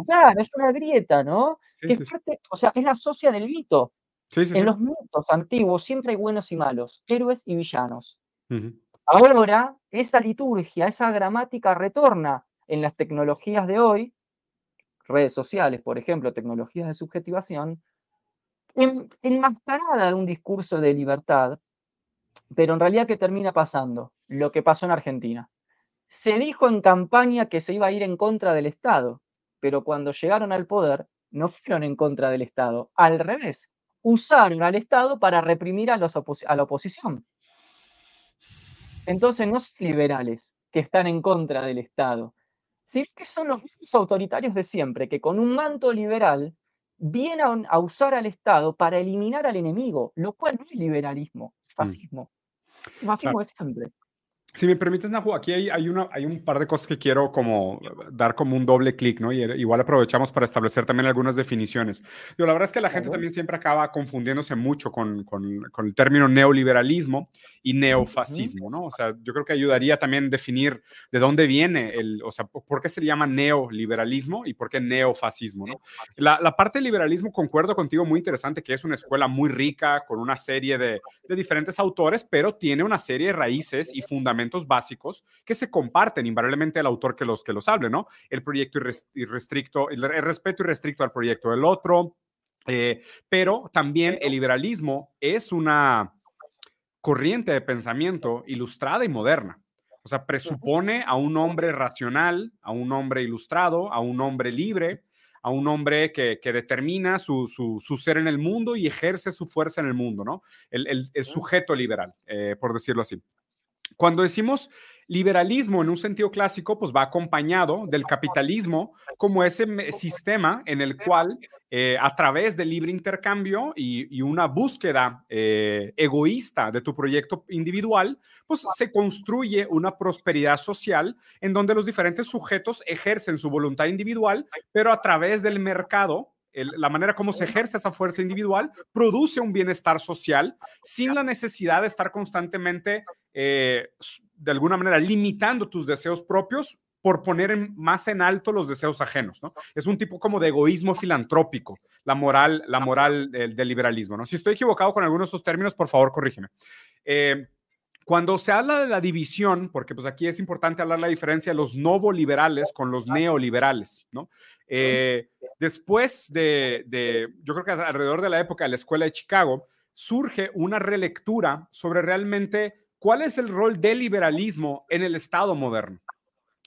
Claro, 0.05 0.41
es 0.41 0.51
una 0.55 0.73
grieta, 0.73 1.23
¿no? 1.23 1.59
o 2.51 2.57
sea, 2.57 2.73
es 2.75 2.85
la 2.85 2.95
socia 2.95 3.33
del 3.33 3.47
mito. 3.47 3.93
en 4.35 4.65
los 4.65 4.79
mitos 4.79 5.27
antiguos 5.29 5.85
siempre 5.85 6.13
hay 6.13 6.17
buenos 6.17 6.53
y 6.53 6.57
malos, 6.57 7.03
héroes 7.07 7.43
y 7.47 7.57
villanos. 7.57 8.19
Ahora, 9.07 9.77
esa 9.91 10.21
liturgia, 10.21 10.87
esa 10.87 11.11
gramática 11.11 11.75
retorna 11.75 12.47
en 12.69 12.83
las 12.83 12.95
tecnologías 12.95 13.67
de 13.67 13.81
hoy, 13.81 14.15
redes 15.07 15.33
sociales, 15.33 15.81
por 15.83 15.99
ejemplo, 15.99 16.33
tecnologías 16.33 16.87
de 16.87 16.95
subjetivación, 16.95 17.83
en, 18.75 19.09
enmascarada 19.23 20.07
de 20.07 20.15
un 20.15 20.27
discurso 20.27 20.81
de 20.81 20.95
libertad, 20.95 21.59
pero 22.55 22.75
en 22.75 22.81
realidad, 22.81 23.07
¿qué 23.07 23.17
termina 23.17 23.53
pasando? 23.53 24.13
Lo 24.29 24.53
que 24.53 24.63
pasó 24.63 24.87
en 24.87 24.93
Argentina. 24.93 25.51
Se 26.13 26.39
dijo 26.39 26.69
en 26.69 26.83
campaña 26.83 27.49
que 27.49 27.63
se 27.63 27.73
iba 27.73 27.87
a 27.87 27.91
ir 27.91 28.03
en 28.03 28.19
contra 28.19 28.53
del 28.53 28.67
Estado, 28.67 29.23
pero 29.61 29.83
cuando 29.83 30.13
llegaron 30.13 30.53
al 30.53 30.67
poder 30.67 31.09
no 31.31 31.49
fueron 31.49 31.85
en 31.85 31.97
contra 31.97 32.29
del 32.29 32.43
Estado, 32.43 32.91
al 32.95 33.19
revés, 33.19 33.73
usaron 34.03 34.63
al 34.63 34.75
Estado 34.75 35.19
para 35.19 35.41
reprimir 35.41 35.91
a, 35.91 35.95
a 35.95 36.57
la 36.57 36.63
oposición. 36.63 37.25
Entonces 39.07 39.49
no 39.49 39.59
son 39.59 39.75
liberales 39.89 40.55
que 40.71 40.81
están 40.81 41.07
en 41.07 41.23
contra 41.23 41.63
del 41.63 41.79
Estado, 41.79 42.35
sino 42.85 43.07
que 43.17 43.25
son 43.25 43.49
los 43.49 43.63
mismos 43.63 43.95
autoritarios 43.95 44.53
de 44.53 44.65
siempre, 44.65 45.09
que 45.09 45.19
con 45.19 45.39
un 45.39 45.55
manto 45.55 45.95
liberal 45.95 46.55
vienen 46.99 47.67
a 47.71 47.79
usar 47.79 48.13
al 48.13 48.27
Estado 48.27 48.77
para 48.77 48.99
eliminar 48.99 49.47
al 49.47 49.57
enemigo, 49.57 50.13
lo 50.17 50.35
cual 50.35 50.57
no 50.59 50.67
es 50.67 50.73
liberalismo, 50.73 51.55
es 51.65 51.71
mm. 51.71 51.75
fascismo. 51.75 52.31
Es 52.87 53.01
fascismo 53.01 53.39
de 53.39 53.45
siempre. 53.47 53.93
Si 54.55 54.67
me 54.67 54.77
permites, 54.77 55.11
Nahu, 55.11 55.33
aquí 55.33 55.51
hay, 55.51 55.71
hay, 55.71 55.89
una, 55.89 56.09
hay 56.13 56.27
un 56.27 56.45
par 56.45 56.59
de 56.59 56.67
cosas 56.67 56.87
que 56.87 56.99
quiero 56.99 57.33
como 57.33 57.81
dar 58.11 58.35
como 58.35 58.55
un 58.55 58.67
doble 58.67 58.93
clic, 58.95 59.19
¿no? 59.19 59.33
Y 59.33 59.43
igual 59.43 59.81
aprovechamos 59.81 60.31
para 60.31 60.45
establecer 60.45 60.85
también 60.85 61.07
algunas 61.07 61.37
definiciones. 61.37 62.03
Yo, 62.37 62.45
la 62.45 62.53
verdad 62.53 62.67
es 62.67 62.73
que 62.73 62.83
la 62.83 62.91
gente 62.91 63.09
también 63.09 63.33
siempre 63.33 63.57
acaba 63.57 63.91
confundiéndose 63.91 64.55
mucho 64.55 64.93
con, 64.93 65.25
con, 65.25 65.63
con, 65.71 65.87
el 65.87 65.95
término 65.95 66.29
neoliberalismo 66.29 67.31
y 67.63 67.73
neofascismo, 67.73 68.69
¿no? 68.69 68.85
O 68.85 68.91
sea, 68.91 69.15
yo 69.23 69.33
creo 69.33 69.47
que 69.47 69.55
ayudaría 69.55 69.97
también 69.97 70.29
definir 70.29 70.83
de 71.11 71.19
dónde 71.19 71.47
viene 71.47 71.95
el, 71.95 72.21
o 72.23 72.31
sea, 72.31 72.45
por 72.45 72.83
qué 72.83 72.91
se 72.91 73.03
llama 73.03 73.27
neoliberalismo 73.27 74.45
y 74.45 74.53
por 74.53 74.69
qué 74.69 74.83
neofascismo, 74.83 75.67
¿no? 75.67 75.81
La, 76.17 76.39
la 76.43 76.55
parte 76.55 76.79
del 76.79 76.85
liberalismo, 76.85 77.33
concuerdo 77.33 77.75
contigo, 77.75 78.05
muy 78.05 78.19
interesante, 78.19 78.63
que 78.63 78.75
es 78.75 78.85
una 78.85 78.97
escuela 78.97 79.29
muy 79.29 79.49
rica, 79.49 80.05
con 80.07 80.21
una 80.21 80.37
serie 80.37 80.77
de, 80.77 81.01
de 81.27 81.37
diferentes 81.37 81.79
autores, 81.79 82.23
pero 82.23 82.55
tiene 82.55 82.83
una 82.83 82.99
serie 82.99 83.29
de 83.29 83.33
raíces 83.33 83.91
y 83.95 84.03
fundamentos 84.03 84.42
básicos 84.67 85.25
que 85.45 85.55
se 85.55 85.71
comparten 85.71 86.27
invariablemente 86.27 86.79
al 86.79 86.87
autor 86.87 87.17
que 87.17 87.25
los, 87.25 87.43
que 87.43 87.53
los 87.53 87.69
hable, 87.69 87.91
¿no? 87.91 88.07
El 88.31 88.43
proyecto 88.43 88.79
irrestricto, 89.15 89.91
el, 89.91 90.03
respeto 90.03 90.63
irrestricto 90.63 91.05
al 91.05 91.13
proyecto 91.13 91.51
del 91.51 91.65
otro, 91.65 92.17
eh, 92.67 93.03
pero 93.29 93.71
también 93.73 94.19
el 94.21 94.33
liberalismo 94.33 95.15
es 95.21 95.53
una 95.53 96.15
corriente 97.01 97.53
de 97.53 97.61
pensamiento 97.61 98.45
ilustrada 98.47 99.05
y 99.05 99.09
moderna. 99.09 99.61
O 100.05 100.09
sea, 100.09 100.27
presupone 100.27 101.05
a 101.07 101.15
un 101.15 101.37
hombre 101.37 101.71
racional, 101.71 102.53
a 102.61 102.73
un 102.73 102.91
hombre 102.93 103.23
ilustrado, 103.23 103.93
a 103.93 104.01
un 104.01 104.21
hombre 104.21 104.51
libre, 104.51 105.05
a 105.43 105.51
un 105.51 105.67
hombre 105.67 106.13
que, 106.13 106.39
determina 106.43 107.19
su, 107.19 107.49
ser 107.99 108.17
en 108.17 108.29
el 108.29 108.39
mundo 108.39 108.77
y 108.77 108.87
ejerce 108.87 109.33
su 109.33 109.47
fuerza 109.47 109.81
en 109.81 109.89
el 109.89 109.95
mundo, 109.95 110.25
¿no? 110.25 110.43
El, 110.71 111.11
sujeto 111.25 111.75
liberal, 111.75 112.15
eh, 112.27 112.57
por 112.59 112.73
decirlo 112.73 113.03
así. 113.03 113.21
Cuando 113.97 114.23
decimos 114.23 114.71
liberalismo 115.07 115.83
en 115.83 115.91
un 115.91 115.97
sentido 115.97 116.31
clásico, 116.31 116.79
pues 116.79 116.93
va 116.95 117.03
acompañado 117.03 117.87
del 117.87 118.05
capitalismo 118.05 118.95
como 119.19 119.45
ese 119.45 119.67
sistema 119.93 120.63
en 120.67 120.81
el 120.81 120.97
cual 120.97 121.39
eh, 121.71 121.97
a 122.01 122.15
través 122.15 122.57
del 122.57 122.69
libre 122.71 122.91
intercambio 122.91 123.73
y, 123.77 124.21
una 124.21 124.47
búsqueda 124.47 125.25
eh, 125.29 125.93
egoísta 125.97 126.71
de 126.71 126.83
tu 126.83 126.95
proyecto 126.95 127.45
individual, 127.49 128.19
pues 128.47 128.67
se 128.77 128.93
construye 128.93 129.67
una 129.71 129.97
prosperidad 129.97 130.59
social 130.59 131.17
en 131.41 131.53
donde 131.53 131.75
los 131.75 131.87
diferentes 131.87 132.27
sujetos 132.27 132.83
ejercen 132.87 133.39
su 133.39 133.49
voluntad 133.49 133.87
individual, 133.87 134.47
pero 134.71 134.93
a 134.93 135.01
través 135.01 135.43
del 135.43 135.61
mercado 135.61 136.32
la 136.53 136.89
manera 136.89 137.15
como 137.15 137.33
se 137.33 137.45
ejerce 137.45 137.77
esa 137.77 137.93
fuerza 137.93 138.23
individual 138.23 138.71
produce 138.93 139.41
un 139.41 139.53
bienestar 139.53 140.01
social 140.01 140.57
sin 140.83 141.15
la 141.15 141.23
necesidad 141.23 141.83
de 141.83 141.89
estar 141.89 142.11
constantemente, 142.11 143.05
eh, 143.33 143.91
de 144.35 144.51
alguna 144.51 144.77
manera, 144.77 144.99
limitando 144.99 145.69
tus 145.69 145.87
deseos 145.87 146.23
propios 146.23 146.79
por 147.03 147.23
poner 147.25 147.57
más 147.71 148.07
en 148.07 148.23
alto 148.23 148.53
los 148.53 148.69
deseos 148.69 149.01
ajenos, 149.01 149.43
¿no? 149.43 149.53
Es 149.75 149.87
un 149.87 149.99
tipo 149.99 150.21
como 150.21 150.39
de 150.39 150.49
egoísmo 150.49 150.95
filantrópico, 150.95 151.79
la 152.05 152.15
moral, 152.15 152.63
la 152.69 152.79
moral 152.79 153.31
del, 153.31 153.69
liberalismo, 153.69 154.17
¿no? 154.17 154.25
Si 154.25 154.37
estoy 154.37 154.55
equivocado 154.55 154.95
con 154.95 155.03
algunos 155.03 155.29
de 155.29 155.31
esos 155.31 155.43
términos, 155.43 155.75
por 155.75 155.89
favor, 155.89 156.13
corrígeme. 156.13 156.49
Eh, 157.05 157.49
cuando 158.05 158.39
se 158.39 158.53
habla 158.53 158.81
de 158.81 158.89
la 158.89 159.01
división, 159.01 159.71
porque 159.71 159.95
pues 159.95 160.07
aquí 160.07 160.27
es 160.27 160.39
importante 160.39 160.83
hablar 160.83 161.01
la 161.01 161.09
diferencia 161.09 161.53
de 161.53 161.57
los 161.57 161.75
liberales 161.75 162.73
con 162.73 162.91
los 162.91 163.07
neoliberales, 163.07 164.07
¿no? 164.11 164.29
Eh, 164.67 165.29
después 165.59 166.33
de, 166.33 166.85
yo 167.43 167.55
creo 167.55 167.65
que 167.65 167.73
alrededor 167.73 168.23
de 168.23 168.31
la 168.31 168.41
época 168.41 168.65
de 168.65 168.71
la 168.71 168.77
Escuela 168.77 169.05
de 169.05 169.13
Chicago, 169.13 169.69
surge 169.95 170.51
una 170.55 170.79
relectura 170.79 171.69
sobre 171.71 172.01
realmente 172.01 172.87
cuál 172.99 173.23
es 173.23 173.37
el 173.37 173.49
rol 173.49 173.81
del 173.81 173.99
liberalismo 173.99 174.87
en 174.89 175.03
el 175.03 175.15
Estado 175.15 175.55
moderno. 175.55 176.01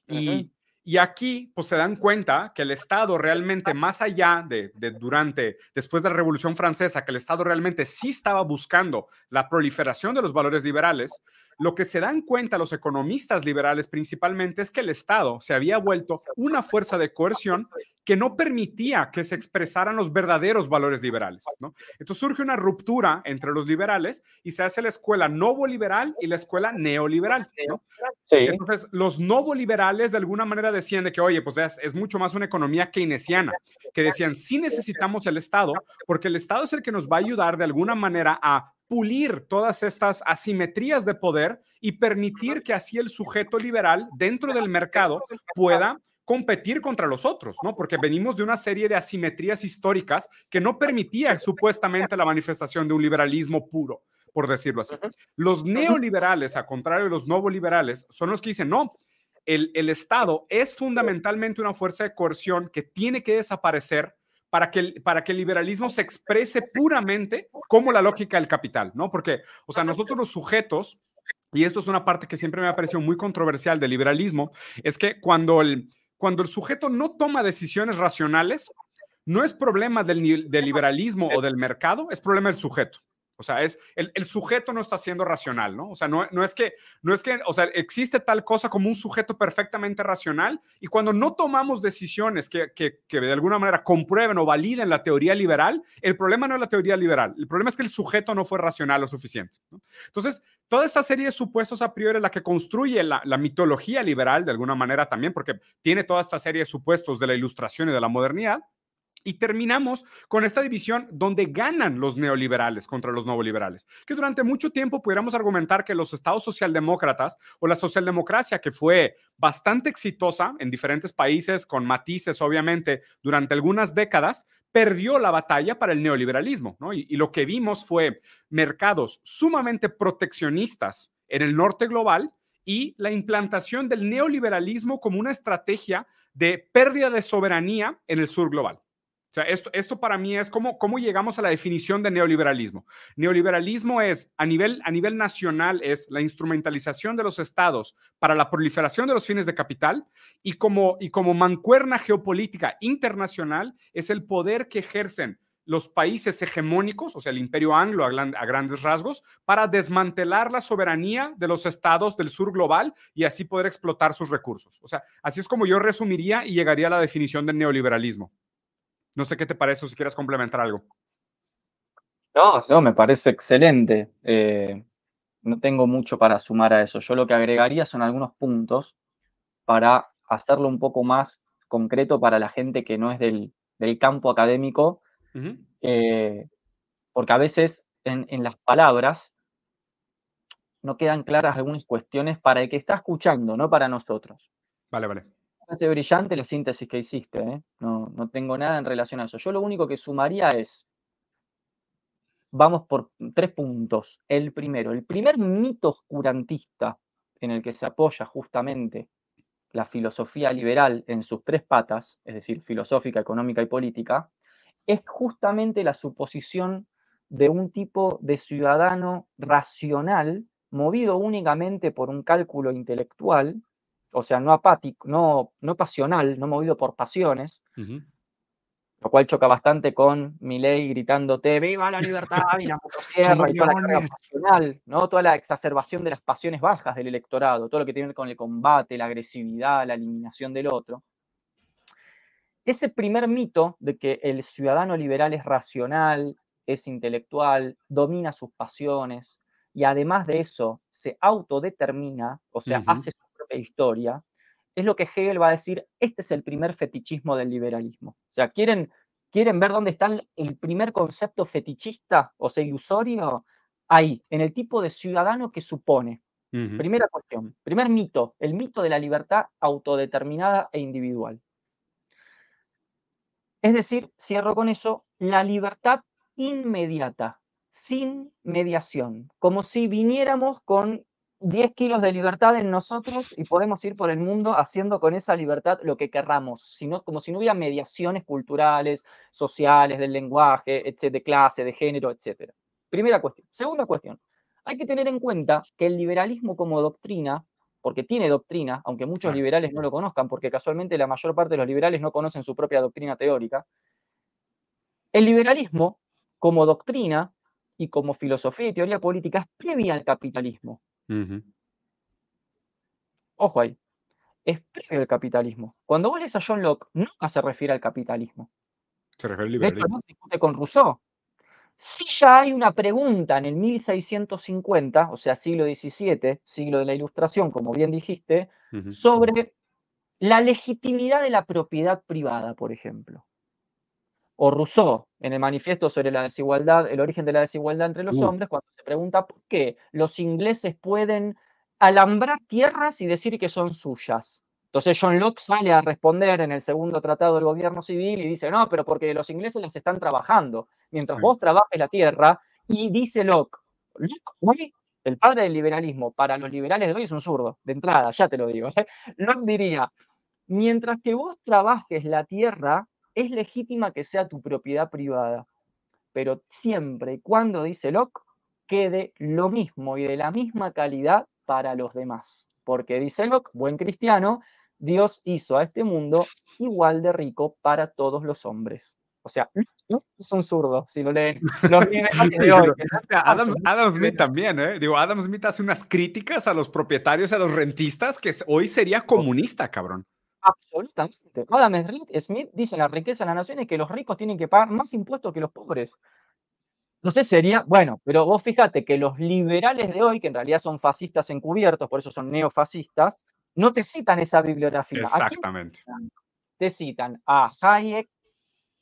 Y, 0.08 0.52
Y 0.88 0.98
aquí, 0.98 1.52
pues 1.56 1.66
se 1.66 1.76
dan 1.76 1.96
cuenta 1.96 2.52
que 2.54 2.62
el 2.62 2.70
Estado 2.70 3.18
realmente, 3.18 3.74
más 3.74 4.04
allá 4.04 4.46
de, 4.48 4.72
durante, 5.00 5.58
después 5.74 6.04
de 6.04 6.10
la 6.10 6.16
Revolución 6.16 6.56
Francesa, 6.56 7.04
que 7.04 7.10
el 7.10 7.18
Estado 7.18 7.44
realmente 7.44 7.88
sí 7.88 8.10
estaba 8.10 8.44
buscando 8.44 9.08
la 9.32 9.50
proliferación 9.50 10.14
de 10.14 10.22
los 10.22 10.32
valores 10.32 10.64
liberales, 10.64 11.12
lo 11.58 11.76
que 11.76 11.86
se 11.86 12.00
dan 12.00 12.22
cuenta 12.22 12.58
los 12.58 12.74
economistas 12.74 13.46
liberales 13.46 13.88
principalmente 13.88 14.62
es 14.62 14.72
que 14.72 14.82
el 14.82 14.90
Estado 14.90 15.40
se 15.42 15.54
había 15.54 15.78
vuelto 15.78 16.18
una 16.36 16.64
fuerza 16.64 16.98
de 16.98 17.14
coerción 17.14 17.68
que 18.06 18.16
no 18.16 18.38
permitía 18.38 19.10
que 19.12 19.24
se 19.24 19.34
expresaran 19.34 19.96
los 19.96 20.14
verdaderos 20.14 20.70
valores 20.70 21.02
liberales. 21.02 21.44
¿no? 21.60 21.74
Entonces 22.00 22.20
surge 22.20 22.44
una 22.44 22.56
ruptura 22.56 23.22
entre 23.26 23.52
los 23.52 23.66
liberales 23.66 24.24
y 24.44 24.52
se 24.52 24.64
hace 24.64 24.82
la 24.82 24.90
escuela 24.90 25.28
novo 25.28 25.66
liberal 25.66 26.16
y 26.22 26.28
la 26.28 26.36
escuela 26.36 26.72
neoliberal. 26.72 27.50
¿no? 27.68 27.84
Entonces 28.30 28.88
los 28.92 29.20
novo 29.20 29.56
liberales 29.56 30.12
de 30.12 30.18
alguna 30.18 30.46
manera 30.46 30.72
decían 30.72 31.04
de 31.04 31.12
que, 31.12 31.22
oye, 31.22 31.42
pues 31.42 31.58
es, 31.58 31.80
es 31.82 31.96
mucho 31.96 32.20
más 32.20 32.36
una 32.36 32.46
economía 32.46 32.92
keynesiana, 32.92 33.54
que 33.92 34.04
decían, 34.04 34.36
sí 34.36 34.60
necesitamos 34.60 35.26
el 35.26 35.38
Estado 35.38 35.74
porque 36.06 36.28
el 36.28 36.36
Estado 36.36 36.66
es 36.66 36.74
el 36.74 36.84
que 36.84 36.92
nos 36.92 37.08
va 37.08 37.18
a 37.18 37.22
ayudar 37.22 37.58
de 37.58 37.64
alguna 37.64 37.96
manera 37.96 38.40
a 38.42 38.75
pulir 38.88 39.46
todas 39.48 39.84
estas 39.84 40.22
asimetrías 40.26 41.06
de 41.06 41.16
poder 41.16 41.62
y 41.82 41.94
permitir 41.94 42.64
que 42.64 42.74
así 42.74 42.98
el 42.98 43.10
sujeto 43.10 43.58
liberal 43.58 44.08
dentro 44.18 44.54
del 44.54 44.70
mercado 44.70 45.24
pueda 45.54 46.00
competir 46.24 46.82
contra 46.82 47.08
los 47.08 47.24
otros, 47.24 47.58
¿no? 47.64 47.76
Porque 47.76 47.98
venimos 48.02 48.36
de 48.36 48.44
una 48.44 48.58
serie 48.58 48.90
de 48.90 48.96
asimetrías 48.96 49.64
históricas 49.64 50.28
que 50.50 50.60
no 50.60 50.78
permitían 50.78 51.40
supuestamente 51.40 52.18
la 52.18 52.26
manifestación 52.26 52.88
de 52.88 52.96
un 52.96 53.02
liberalismo 53.02 53.70
puro, 53.70 54.02
por 54.34 54.48
decirlo 54.48 54.82
así. 54.82 54.96
Los 55.36 55.64
neoliberales, 55.64 56.58
a 56.58 56.66
contrario 56.66 57.06
de 57.06 57.12
los 57.12 57.28
liberales, 57.52 58.08
son 58.10 58.32
los 58.32 58.42
que 58.42 58.50
dicen, 58.50 58.70
no, 58.70 58.88
el, 59.46 59.72
el 59.76 59.90
Estado 59.90 60.48
es 60.50 60.76
fundamentalmente 60.76 61.62
una 61.62 61.76
fuerza 61.76 62.04
de 62.04 62.16
coerción 62.16 62.70
que 62.74 62.82
tiene 62.82 63.22
que 63.22 63.36
desaparecer 63.36 64.16
para 64.50 64.72
que, 64.72 64.80
el, 64.80 65.02
para 65.02 65.24
que 65.24 65.32
el 65.32 65.38
liberalismo 65.38 65.90
se 65.90 66.02
exprese 66.02 66.62
puramente 66.62 67.50
como 67.68 67.92
la 67.92 68.02
lógica 68.02 68.38
del 68.38 68.48
capital, 68.48 68.92
¿no? 68.96 69.12
Porque, 69.12 69.42
o 69.66 69.74
sea, 69.74 69.84
nosotros 69.84 70.18
los 70.18 70.30
sujetos, 70.30 71.00
y 71.52 71.64
esto 71.64 71.80
es 71.80 71.88
una 71.88 72.06
parte 72.06 72.28
que 72.28 72.38
siempre 72.38 72.62
me 72.62 72.68
ha 72.68 72.76
parecido 72.76 73.02
muy 73.02 73.18
controversial 73.18 73.80
del 73.80 73.92
liberalismo, 73.92 74.52
es 74.84 74.98
que 74.98 75.20
cuando 75.20 75.62
el, 75.62 75.90
cuando 76.18 76.44
el 76.44 76.50
sujeto 76.50 76.90
no 76.90 77.12
toma 77.12 77.44
decisiones 77.44 77.98
racionales, 77.98 78.72
no 79.26 79.44
es 79.44 79.54
problema 79.54 80.04
del, 80.04 80.50
del 80.50 80.66
liberalismo 80.66 81.30
o 81.36 81.42
del 81.42 81.58
mercado, 81.58 82.08
es 82.12 82.22
problema 82.22 82.50
del 82.50 82.58
sujeto. 82.58 83.00
O 83.38 83.44
sea, 83.44 83.64
es 83.64 83.78
el, 83.96 84.26
sujeto 84.26 84.72
no 84.72 84.80
está 84.80 84.98
siendo 84.98 85.26
racional, 85.26 85.76
¿no? 85.76 85.90
O 85.90 85.96
sea, 85.96 86.08
no, 86.08 86.28
no, 86.32 86.44
es 86.44 86.56
que, 86.56 86.74
no 87.02 87.14
es 87.14 87.22
que, 87.22 87.40
o 87.46 87.52
sea, 87.54 87.66
existe 87.66 88.20
tal 88.20 88.46
cosa 88.46 88.70
como 88.70 88.88
un 88.88 88.96
sujeto 88.96 89.38
perfectamente 89.38 90.04
racional 90.04 90.62
y 90.80 90.88
cuando 90.88 91.12
no 91.12 91.34
tomamos 91.34 91.82
decisiones 91.82 92.50
que, 92.50 92.72
que, 92.74 93.02
que, 93.08 93.20
de 93.20 93.34
alguna 93.34 93.60
manera 93.60 93.84
comprueben 93.84 94.38
o 94.38 94.46
validen 94.46 94.90
la 94.90 95.04
teoría 95.04 95.36
liberal, 95.36 95.84
el 96.02 96.16
problema 96.16 96.48
no 96.48 96.56
es 96.56 96.62
la 96.62 96.70
teoría 96.70 96.96
liberal, 96.96 97.36
el 97.38 97.48
problema 97.48 97.70
es 97.70 97.76
que 97.76 97.84
el 97.84 97.90
sujeto 97.90 98.34
no 98.34 98.46
fue 98.46 98.58
racional 98.58 99.02
lo 99.02 99.08
suficiente. 99.08 99.58
Entonces, 100.08 100.42
toda 100.70 100.86
esta 100.86 101.04
serie 101.04 101.26
de 101.26 101.32
supuestos 101.32 101.82
a 101.82 101.94
priori 101.94 102.22
la 102.22 102.32
que 102.32 102.42
construye 102.42 103.04
la, 103.04 103.22
la 103.26 103.38
mitología 103.38 104.02
liberal 104.02 104.46
de 104.46 104.52
alguna 104.52 104.76
manera 104.76 105.08
también, 105.08 105.34
porque 105.34 105.60
tiene 105.82 106.06
toda 106.06 106.22
esta 106.22 106.40
serie 106.40 106.60
de 106.60 106.66
supuestos 106.66 107.20
de 107.20 107.28
la 107.28 107.36
ilustración 107.36 107.90
y 107.90 107.92
de 107.92 108.02
la 108.02 108.08
modernidad, 108.08 108.62
y 109.26 109.34
terminamos 109.34 110.06
con 110.30 110.46
esta 110.46 110.62
división 110.62 111.08
donde 111.12 111.48
ganan 111.48 112.00
los 112.00 112.16
neoliberales 112.16 112.88
contra 112.88 113.12
los 113.12 113.26
neoliberales, 113.26 113.88
que 114.06 114.14
durante 114.14 114.44
mucho 114.44 114.70
tiempo 114.70 115.02
pudiéramos 115.02 115.34
argumentar 115.34 115.84
que 115.84 115.96
los 115.96 116.14
estados 116.14 116.44
socialdemócratas 116.46 117.38
o 117.60 117.68
la 117.68 117.76
socialdemocracia, 117.76 118.62
que 118.62 118.72
fue 118.72 119.18
bastante 119.36 119.90
exitosa 119.90 120.56
en 120.60 120.70
diferentes 120.70 121.12
países, 121.12 121.66
con 121.66 121.86
matices 121.86 122.42
obviamente, 122.42 123.02
durante 123.22 123.56
algunas 123.56 123.96
décadas, 123.96 124.46
perdió 124.72 125.18
la 125.18 125.32
batalla 125.32 125.80
para 125.80 125.94
el 125.94 126.04
neoliberalismo. 126.04 126.78
Y, 126.94 127.14
y 127.14 127.18
lo 127.18 127.32
que 127.32 127.46
vimos 127.46 127.86
fue 127.86 128.22
mercados 128.50 129.22
sumamente 129.24 129.90
proteccionistas 129.90 131.12
en 131.28 131.42
el 131.42 131.56
norte 131.56 131.88
global 131.88 132.32
y 132.64 132.94
la 132.98 133.12
implantación 133.12 133.90
del 133.90 134.08
neoliberalismo 134.08 135.00
como 135.00 135.20
una 135.20 135.32
estrategia 135.32 136.06
de 136.34 136.70
pérdida 136.72 137.10
de 137.10 137.22
soberanía 137.22 138.00
en 138.08 138.20
el 138.20 138.28
sur 138.28 138.52
global. 138.52 138.82
Sea, 139.36 139.44
esto, 139.44 139.70
esto 139.74 140.00
para 140.00 140.18
mí 140.18 140.38
es 140.38 140.50
como 140.50 140.78
cómo 140.78 140.98
llegamos 140.98 141.38
a 141.38 141.42
la 141.42 141.50
definición 141.50 142.02
de 142.02 142.10
neoliberalismo. 142.10 142.86
Neoliberalismo 143.18 144.00
es, 144.00 144.32
a 144.38 144.46
nivel, 144.46 144.80
a 144.86 144.92
nivel 144.92 145.18
nacional, 145.18 145.82
es 145.84 146.08
la 146.10 146.22
instrumentalización 146.22 147.18
de 147.18 147.24
los 147.24 147.38
estados 147.40 147.98
para 148.18 148.34
la 148.34 148.50
proliferación 148.50 149.08
de 149.08 149.14
los 149.14 149.28
fines 149.28 149.46
de 149.46 149.54
capital 149.54 150.08
y 150.42 150.54
como, 150.54 150.96
y 151.02 151.10
como 151.10 151.34
mancuerna 151.34 152.00
geopolítica 152.00 152.78
internacional 152.80 153.76
es 153.92 154.10
el 154.10 154.24
poder 154.24 154.70
que 154.70 154.80
ejercen 154.80 155.38
los 155.66 155.90
países 155.90 156.42
hegemónicos, 156.42 157.18
o 157.18 157.20
sea, 157.20 157.34
el 157.34 157.38
imperio 157.38 157.76
anglo 157.76 158.06
a, 158.06 158.08
a, 158.08 158.46
grandes 158.46 158.84
rasgos, 158.84 159.22
para 159.44 159.68
desmantelar 159.68 160.50
la 160.50 160.62
soberanía 160.62 161.34
de 161.36 161.50
los 161.50 161.66
estados 161.66 162.16
del 162.16 162.30
sur 162.30 162.54
global 162.54 162.94
y 163.14 163.26
así 163.26 163.44
poder 163.44 163.66
explotar 163.66 164.14
sus 164.14 164.30
recursos. 164.30 164.80
O 164.82 164.88
sea, 164.88 165.04
así 165.22 165.42
es 165.42 165.48
como 165.50 165.66
yo 165.66 165.78
resumiría 165.78 166.46
y 166.46 166.54
llegaría 166.54 166.88
a 166.88 166.92
la 166.92 167.02
definición 167.02 167.46
del 167.46 167.58
neoliberalismo. 167.58 168.32
No 169.16 169.24
sé 169.24 169.38
qué 169.38 169.46
te 169.46 169.56
parece 169.56 169.86
o 169.86 169.88
si 169.88 169.96
quieres 169.96 170.14
complementar 170.14 170.62
algo. 170.62 170.84
No, 172.36 172.62
no, 172.70 172.82
me 172.82 172.94
parece 172.94 173.30
excelente. 173.30 174.12
Eh, 174.24 174.84
no 175.44 175.60
tengo 175.60 175.88
mucho 175.88 176.18
para 176.18 176.38
sumar 176.38 176.74
a 176.74 176.82
eso. 176.82 177.00
Yo 177.00 177.16
lo 177.16 177.26
que 177.26 177.34
agregaría 177.34 177.86
son 177.86 178.02
algunos 178.02 178.34
puntos 178.34 178.98
para 179.64 180.10
hacerlo 180.28 180.68
un 180.68 180.80
poco 180.80 181.04
más 181.04 181.42
concreto 181.70 182.20
para 182.20 182.38
la 182.38 182.50
gente 182.50 182.84
que 182.84 182.98
no 182.98 183.12
es 183.12 183.20
del, 183.20 183.54
campo 184.00 184.30
académico, 184.30 185.02
eh, 185.82 186.48
porque 187.14 187.34
a 187.34 187.38
veces 187.38 187.86
en, 188.04 188.26
en, 188.30 188.44
las 188.44 188.58
palabras 188.58 189.34
no 190.82 190.98
quedan 190.98 191.24
claras 191.24 191.58
algunas 191.58 191.86
cuestiones 191.86 192.40
para 192.40 192.62
el 192.62 192.70
que 192.70 192.78
está 192.78 192.96
escuchando, 192.96 193.56
no 193.56 193.70
para 193.70 193.88
nosotros. 193.88 194.52
Vale, 194.92 195.08
vale 195.08 195.26
parece 195.66 195.90
brillante 195.90 196.36
la 196.36 196.44
síntesis 196.44 196.88
que 196.88 197.00
hiciste, 197.00 197.40
¿eh? 197.40 197.62
no, 197.80 198.12
no 198.16 198.30
tengo 198.30 198.58
nada 198.58 198.78
en 198.78 198.86
relación 198.86 199.20
a 199.20 199.26
eso. 199.26 199.38
Yo 199.38 199.52
lo 199.52 199.62
único 199.62 199.88
que 199.88 199.98
sumaría 199.98 200.52
es, 200.52 200.86
vamos 202.52 202.88
por 202.88 203.12
tres 203.34 203.52
puntos. 203.52 204.22
El 204.28 204.54
primero, 204.54 204.92
el 204.92 205.04
primer 205.04 205.38
mito 205.38 205.90
oscurantista 205.90 206.98
en 207.42 207.52
el 207.52 207.62
que 207.62 207.74
se 207.74 207.86
apoya 207.86 208.26
justamente 208.26 209.10
la 209.72 209.86
filosofía 209.86 210.52
liberal 210.52 211.04
en 211.08 211.22
sus 211.22 211.44
tres 211.44 211.62
patas, 211.64 212.20
es 212.24 212.34
decir, 212.34 212.62
filosófica, 212.62 213.20
económica 213.20 213.62
y 213.62 213.66
política, 213.66 214.30
es 214.88 215.02
justamente 215.06 215.84
la 215.84 215.94
suposición 215.94 216.88
de 217.30 217.50
un 217.50 217.72
tipo 217.72 218.20
de 218.22 218.38
ciudadano 218.38 219.28
racional, 219.38 220.46
movido 220.70 221.18
únicamente 221.18 221.92
por 221.92 222.10
un 222.10 222.24
cálculo 222.24 222.72
intelectual, 222.72 223.62
o 224.18 224.24
sea, 224.24 224.40
no 224.40 224.54
apático, 224.54 225.10
no, 225.10 225.52
no 225.60 225.76
pasional, 225.76 226.40
no 226.40 226.48
movido 226.48 226.78
por 226.78 226.96
pasiones, 226.96 227.62
lo 227.76 229.10
cual 229.12 229.28
choca 229.28 229.46
bastante 229.46 229.94
con 229.94 230.38
Milei 230.40 230.88
gritándote 230.88 231.60
¡Viva 231.60 231.92
la 231.92 232.00
libertad! 232.00 232.42
y 232.60 232.66
la 232.66 232.80
motosierra 232.82 233.50
y 233.50 233.54
toda 233.54 233.74
la 233.74 234.08
pasional, 234.08 234.82
¿no? 234.86 235.10
Toda 235.10 235.22
la 235.22 235.36
exacerbación 235.36 236.06
de 236.06 236.12
las 236.12 236.22
pasiones 236.22 236.62
bajas 236.62 236.96
del 236.96 237.08
electorado, 237.08 237.68
todo 237.68 237.82
lo 237.82 237.86
que 237.86 237.92
tiene 237.92 238.06
que 238.06 238.10
ver 238.10 238.16
con 238.16 238.30
el 238.30 238.38
combate, 238.38 238.98
la 238.98 239.06
agresividad, 239.06 239.86
la 239.86 239.96
eliminación 239.96 240.54
del 240.54 240.68
otro. 240.68 241.04
Ese 242.64 242.88
primer 242.88 243.28
mito 243.28 243.76
de 243.80 243.98
que 243.98 244.22
el 244.24 244.44
ciudadano 244.44 244.96
liberal 244.96 245.34
es 245.34 245.44
racional, 245.44 246.38
es 246.66 246.88
intelectual, 246.88 247.78
domina 247.90 248.32
sus 248.32 248.50
pasiones 248.52 249.42
y 249.74 249.84
además 249.84 250.26
de 250.26 250.40
eso 250.40 250.82
se 250.90 251.18
autodetermina, 251.20 252.40
o 252.52 252.62
sea, 252.62 252.82
hace 252.88 253.12
su 253.12 253.25
historia, 253.50 254.24
es 254.76 254.86
lo 254.86 254.96
que 254.96 255.04
Hegel 255.04 255.42
va 255.42 255.50
a 255.50 255.52
decir, 255.52 255.88
este 256.00 256.22
es 256.22 256.32
el 256.32 256.44
primer 256.44 256.74
fetichismo 256.74 257.36
del 257.36 257.50
liberalismo. 257.50 258.12
O 258.12 258.34
sea, 258.34 258.50
¿quieren, 258.50 258.92
quieren 259.32 259.60
ver 259.60 259.72
dónde 259.72 259.92
está 259.92 260.10
el 260.36 260.58
primer 260.58 260.92
concepto 260.92 261.46
fetichista 261.46 262.34
o 262.38 262.50
sea, 262.50 262.64
ilusorio? 262.64 263.46
Ahí, 263.88 264.24
en 264.30 264.42
el 264.42 264.54
tipo 264.54 264.82
de 264.82 264.90
ciudadano 264.90 265.52
que 265.52 265.62
supone. 265.62 266.22
Primera 266.78 267.10
cuestión, 267.10 267.54
primer 267.64 267.90
mito, 267.90 268.34
el 268.40 268.54
mito 268.54 268.82
de 268.82 268.88
la 268.88 268.98
libertad 268.98 269.48
autodeterminada 269.60 270.70
e 270.72 270.80
individual. 270.80 271.42
Es 273.62 273.74
decir, 273.74 274.10
cierro 274.18 274.56
con 274.56 274.70
eso, 274.70 275.04
la 275.20 275.44
libertad 275.44 276.00
inmediata, 276.38 277.42
sin 277.72 278.32
mediación, 278.44 279.30
como 279.38 279.64
si 279.64 279.88
viniéramos 279.88 280.62
con 280.62 281.06
10 281.40 281.74
kilos 281.74 282.02
de 282.02 282.12
libertad 282.12 282.56
en 282.56 282.72
nosotros 282.72 283.34
y 283.38 283.44
podemos 283.44 283.84
ir 283.86 283.96
por 283.96 284.10
el 284.10 284.20
mundo 284.20 284.58
haciendo 284.58 285.00
con 285.00 285.14
esa 285.16 285.36
libertad 285.36 285.80
lo 285.84 285.98
que 285.98 286.10
querramos, 286.10 286.62
sino, 286.62 287.04
como 287.04 287.20
si 287.20 287.32
no 287.32 287.40
hubiera 287.40 287.54
mediaciones 287.54 288.24
culturales, 288.24 289.06
sociales, 289.32 290.00
del 290.00 290.14
lenguaje, 290.14 290.96
de 291.00 291.24
clase, 291.24 291.64
de 291.64 291.74
género, 291.74 292.12
etc. 292.12 292.52
Primera 292.90 293.22
cuestión. 293.22 293.48
Segunda 293.52 293.86
cuestión. 293.86 294.20
Hay 294.64 294.78
que 294.78 294.86
tener 294.86 295.08
en 295.08 295.20
cuenta 295.20 295.62
que 295.78 295.86
el 295.86 295.98
liberalismo 295.98 296.56
como 296.56 296.82
doctrina 296.82 297.46
porque 297.86 298.02
tiene 298.02 298.30
doctrina, 298.30 298.82
aunque 298.84 299.06
muchos 299.06 299.32
liberales 299.36 299.72
no 299.72 299.80
lo 299.80 299.92
conozcan, 299.92 300.28
porque 300.28 300.50
casualmente 300.50 300.98
la 300.98 301.06
mayor 301.06 301.36
parte 301.36 301.52
de 301.52 301.58
los 301.58 301.68
liberales 301.68 302.02
no 302.02 302.12
conocen 302.12 302.42
su 302.42 302.56
propia 302.56 302.82
doctrina 302.82 303.16
teórica. 303.16 303.64
El 305.14 305.26
liberalismo, 305.26 306.00
como 306.40 306.66
doctrina 306.66 307.32
y 307.78 307.90
como 307.90 308.16
filosofía 308.16 308.70
y 308.70 308.74
teoría 308.74 308.98
política, 308.98 309.38
es 309.38 309.46
previa 309.56 309.94
al 309.94 310.04
capitalismo. 310.04 310.82
Ojo 313.38 313.60
ahí, 313.60 313.78
es 314.46 314.62
previo 314.72 315.02
al 315.02 315.08
capitalismo. 315.08 315.76
Cuando 315.86 316.10
vos 316.10 316.20
lees 316.20 316.36
a 316.36 316.40
John 316.46 316.62
Locke, 316.62 316.88
nunca 316.94 317.28
se 317.30 317.42
refiere 317.42 317.74
al 317.74 317.80
capitalismo. 317.80 318.52
Se 319.18 319.28
refiere 319.28 319.48
al 319.48 319.52
liberalismo. 319.52 319.98
De 319.98 320.04
discute 320.08 320.40
con 320.40 320.54
Rousseau. 320.54 321.00
Si 321.78 322.06
ya 322.06 322.40
hay 322.40 322.54
una 322.54 322.72
pregunta 322.72 323.38
en 323.38 323.46
el 323.46 323.56
1650, 323.56 325.12
o 325.12 325.18
sea, 325.18 325.36
siglo 325.36 325.66
XVII, 325.66 326.40
siglo 326.44 326.80
de 326.80 326.86
la 326.86 326.94
Ilustración, 326.94 327.52
como 327.52 327.74
bien 327.74 327.92
dijiste, 327.92 328.50
sobre 328.90 329.54
la 330.20 330.40
legitimidad 330.40 331.22
de 331.22 331.30
la 331.30 331.46
propiedad 331.46 332.02
privada, 332.06 332.54
por 332.54 332.72
ejemplo. 332.72 333.26
O 334.38 334.52
Rousseau, 334.52 335.08
en 335.20 335.34
el 335.34 335.40
manifiesto 335.40 335.90
sobre 335.90 336.12
la 336.12 336.24
desigualdad, 336.24 336.90
el 336.90 337.00
origen 337.00 337.26
de 337.26 337.34
la 337.34 337.40
desigualdad 337.42 337.88
entre 337.88 338.04
los 338.04 338.18
uh. 338.18 338.26
hombres, 338.26 338.50
cuando 338.50 338.68
se 338.76 338.84
pregunta 338.84 339.26
por 339.26 339.42
qué 339.48 339.78
los 339.92 340.20
ingleses 340.20 340.76
pueden 340.76 341.38
alambrar 341.80 342.40
tierras 342.48 343.02
y 343.02 343.08
decir 343.08 343.40
que 343.40 343.50
son 343.50 343.74
suyas. 343.74 344.44
Entonces 344.66 344.98
John 345.00 345.18
Locke 345.20 345.40
sale 345.40 345.72
a 345.72 345.82
responder 345.82 346.42
en 346.42 346.52
el 346.52 346.62
segundo 346.62 347.00
tratado 347.00 347.36
del 347.36 347.46
gobierno 347.46 347.82
civil 347.82 348.20
y 348.20 348.28
dice, 348.28 348.52
no, 348.52 348.68
pero 348.68 348.84
porque 348.84 349.14
los 349.14 349.30
ingleses 349.30 349.62
las 349.62 349.74
están 349.74 350.00
trabajando, 350.00 350.68
mientras 350.92 351.20
vos 351.22 351.40
trabajes 351.40 351.80
la 351.80 351.88
tierra, 351.88 352.42
y 352.68 352.90
dice 352.90 353.24
Locke, 353.24 353.58
Locke, 354.42 354.74
el 355.06 355.18
padre 355.18 355.44
del 355.44 355.54
liberalismo, 355.54 356.12
para 356.12 356.38
los 356.38 356.52
liberales 356.52 356.90
de 356.90 356.94
hoy 356.94 357.04
es 357.04 357.12
un 357.14 357.22
zurdo, 357.22 357.58
de 357.64 357.72
entrada, 357.72 358.10
ya 358.10 358.28
te 358.28 358.38
lo 358.38 358.48
digo. 358.48 358.68
¿eh? 358.76 358.86
Locke 359.16 359.46
diría, 359.46 359.90
mientras 360.48 361.00
que 361.02 361.14
vos 361.14 361.38
trabajes 361.42 362.04
la 362.04 362.26
tierra, 362.26 362.86
es 363.16 363.32
legítima 363.32 363.92
que 363.92 364.04
sea 364.04 364.28
tu 364.28 364.42
propiedad 364.42 364.90
privada, 364.90 365.48
pero 366.12 366.44
siempre 366.48 367.14
y 367.14 367.20
cuando, 367.20 367.64
dice 367.64 367.92
Locke, 367.92 368.22
quede 368.68 369.14
lo 369.18 369.50
mismo 369.50 369.98
y 369.98 370.04
de 370.06 370.18
la 370.18 370.32
misma 370.32 370.72
calidad 370.72 371.28
para 371.46 371.76
los 371.76 371.94
demás. 371.94 372.48
Porque 372.64 373.00
dice 373.00 373.26
Locke, 373.28 373.50
buen 373.54 373.78
cristiano, 373.78 374.42
Dios 374.78 375.22
hizo 375.24 375.58
a 375.58 375.64
este 375.64 375.84
mundo 375.84 376.26
igual 376.60 377.02
de 377.02 377.14
rico 377.14 377.56
para 377.62 377.88
todos 377.88 378.24
los 378.24 378.46
hombres. 378.46 378.98
O 379.22 379.30
sea, 379.30 379.50
es 380.20 380.32
un 380.32 380.44
zurdo, 380.44 380.86
si 380.88 381.02
lo 381.02 381.12
leen. 381.12 381.42
Adam, 383.12 383.92
Smith 383.92 384.16
también, 384.16 384.60
¿eh? 384.60 384.80
Digo, 384.80 384.98
Adam 384.98 385.22
Smith 385.22 385.46
hace 385.46 385.64
unas 385.64 385.84
críticas 385.84 386.48
a 386.48 386.54
los 386.54 386.70
propietarios, 386.70 387.32
a 387.34 387.40
los 387.40 387.52
rentistas, 387.52 388.20
que 388.20 388.36
hoy 388.46 388.68
sería 388.68 389.02
comunista, 389.02 389.72
cabrón. 389.72 390.06
Absolutamente. 390.46 391.46
Adam 391.50 391.74
Smith 392.20 392.50
dice 392.54 392.76
en 392.76 392.80
la 392.80 392.88
riqueza 392.88 393.24
de 393.24 393.30
las 393.30 393.36
naciones 393.36 393.68
que 393.68 393.80
los 393.80 393.90
ricos 393.90 394.16
tienen 394.16 394.38
que 394.38 394.48
pagar 394.48 394.70
más 394.70 394.94
impuestos 394.94 395.34
que 395.34 395.40
los 395.40 395.52
pobres. 395.52 395.92
Entonces 397.02 397.28
sería, 397.28 397.64
bueno, 397.68 398.00
pero 398.04 398.26
vos 398.26 398.44
fíjate 398.44 398.86
que 398.86 398.98
los 398.98 399.18
liberales 399.20 399.92
de 399.94 400.04
hoy, 400.04 400.20
que 400.20 400.28
en 400.28 400.36
realidad 400.36 400.60
son 400.60 400.80
fascistas 400.80 401.30
encubiertos, 401.32 401.90
por 401.90 402.00
eso 402.00 402.12
son 402.12 402.32
neofascistas, 402.32 403.26
no 403.56 403.74
te 403.74 403.84
citan 403.84 404.20
esa 404.20 404.42
bibliografía. 404.42 405.02
Exactamente. 405.02 405.80
Te 406.58 406.70
citan 406.70 407.22
a 407.26 407.50
Hayek, 407.62 408.08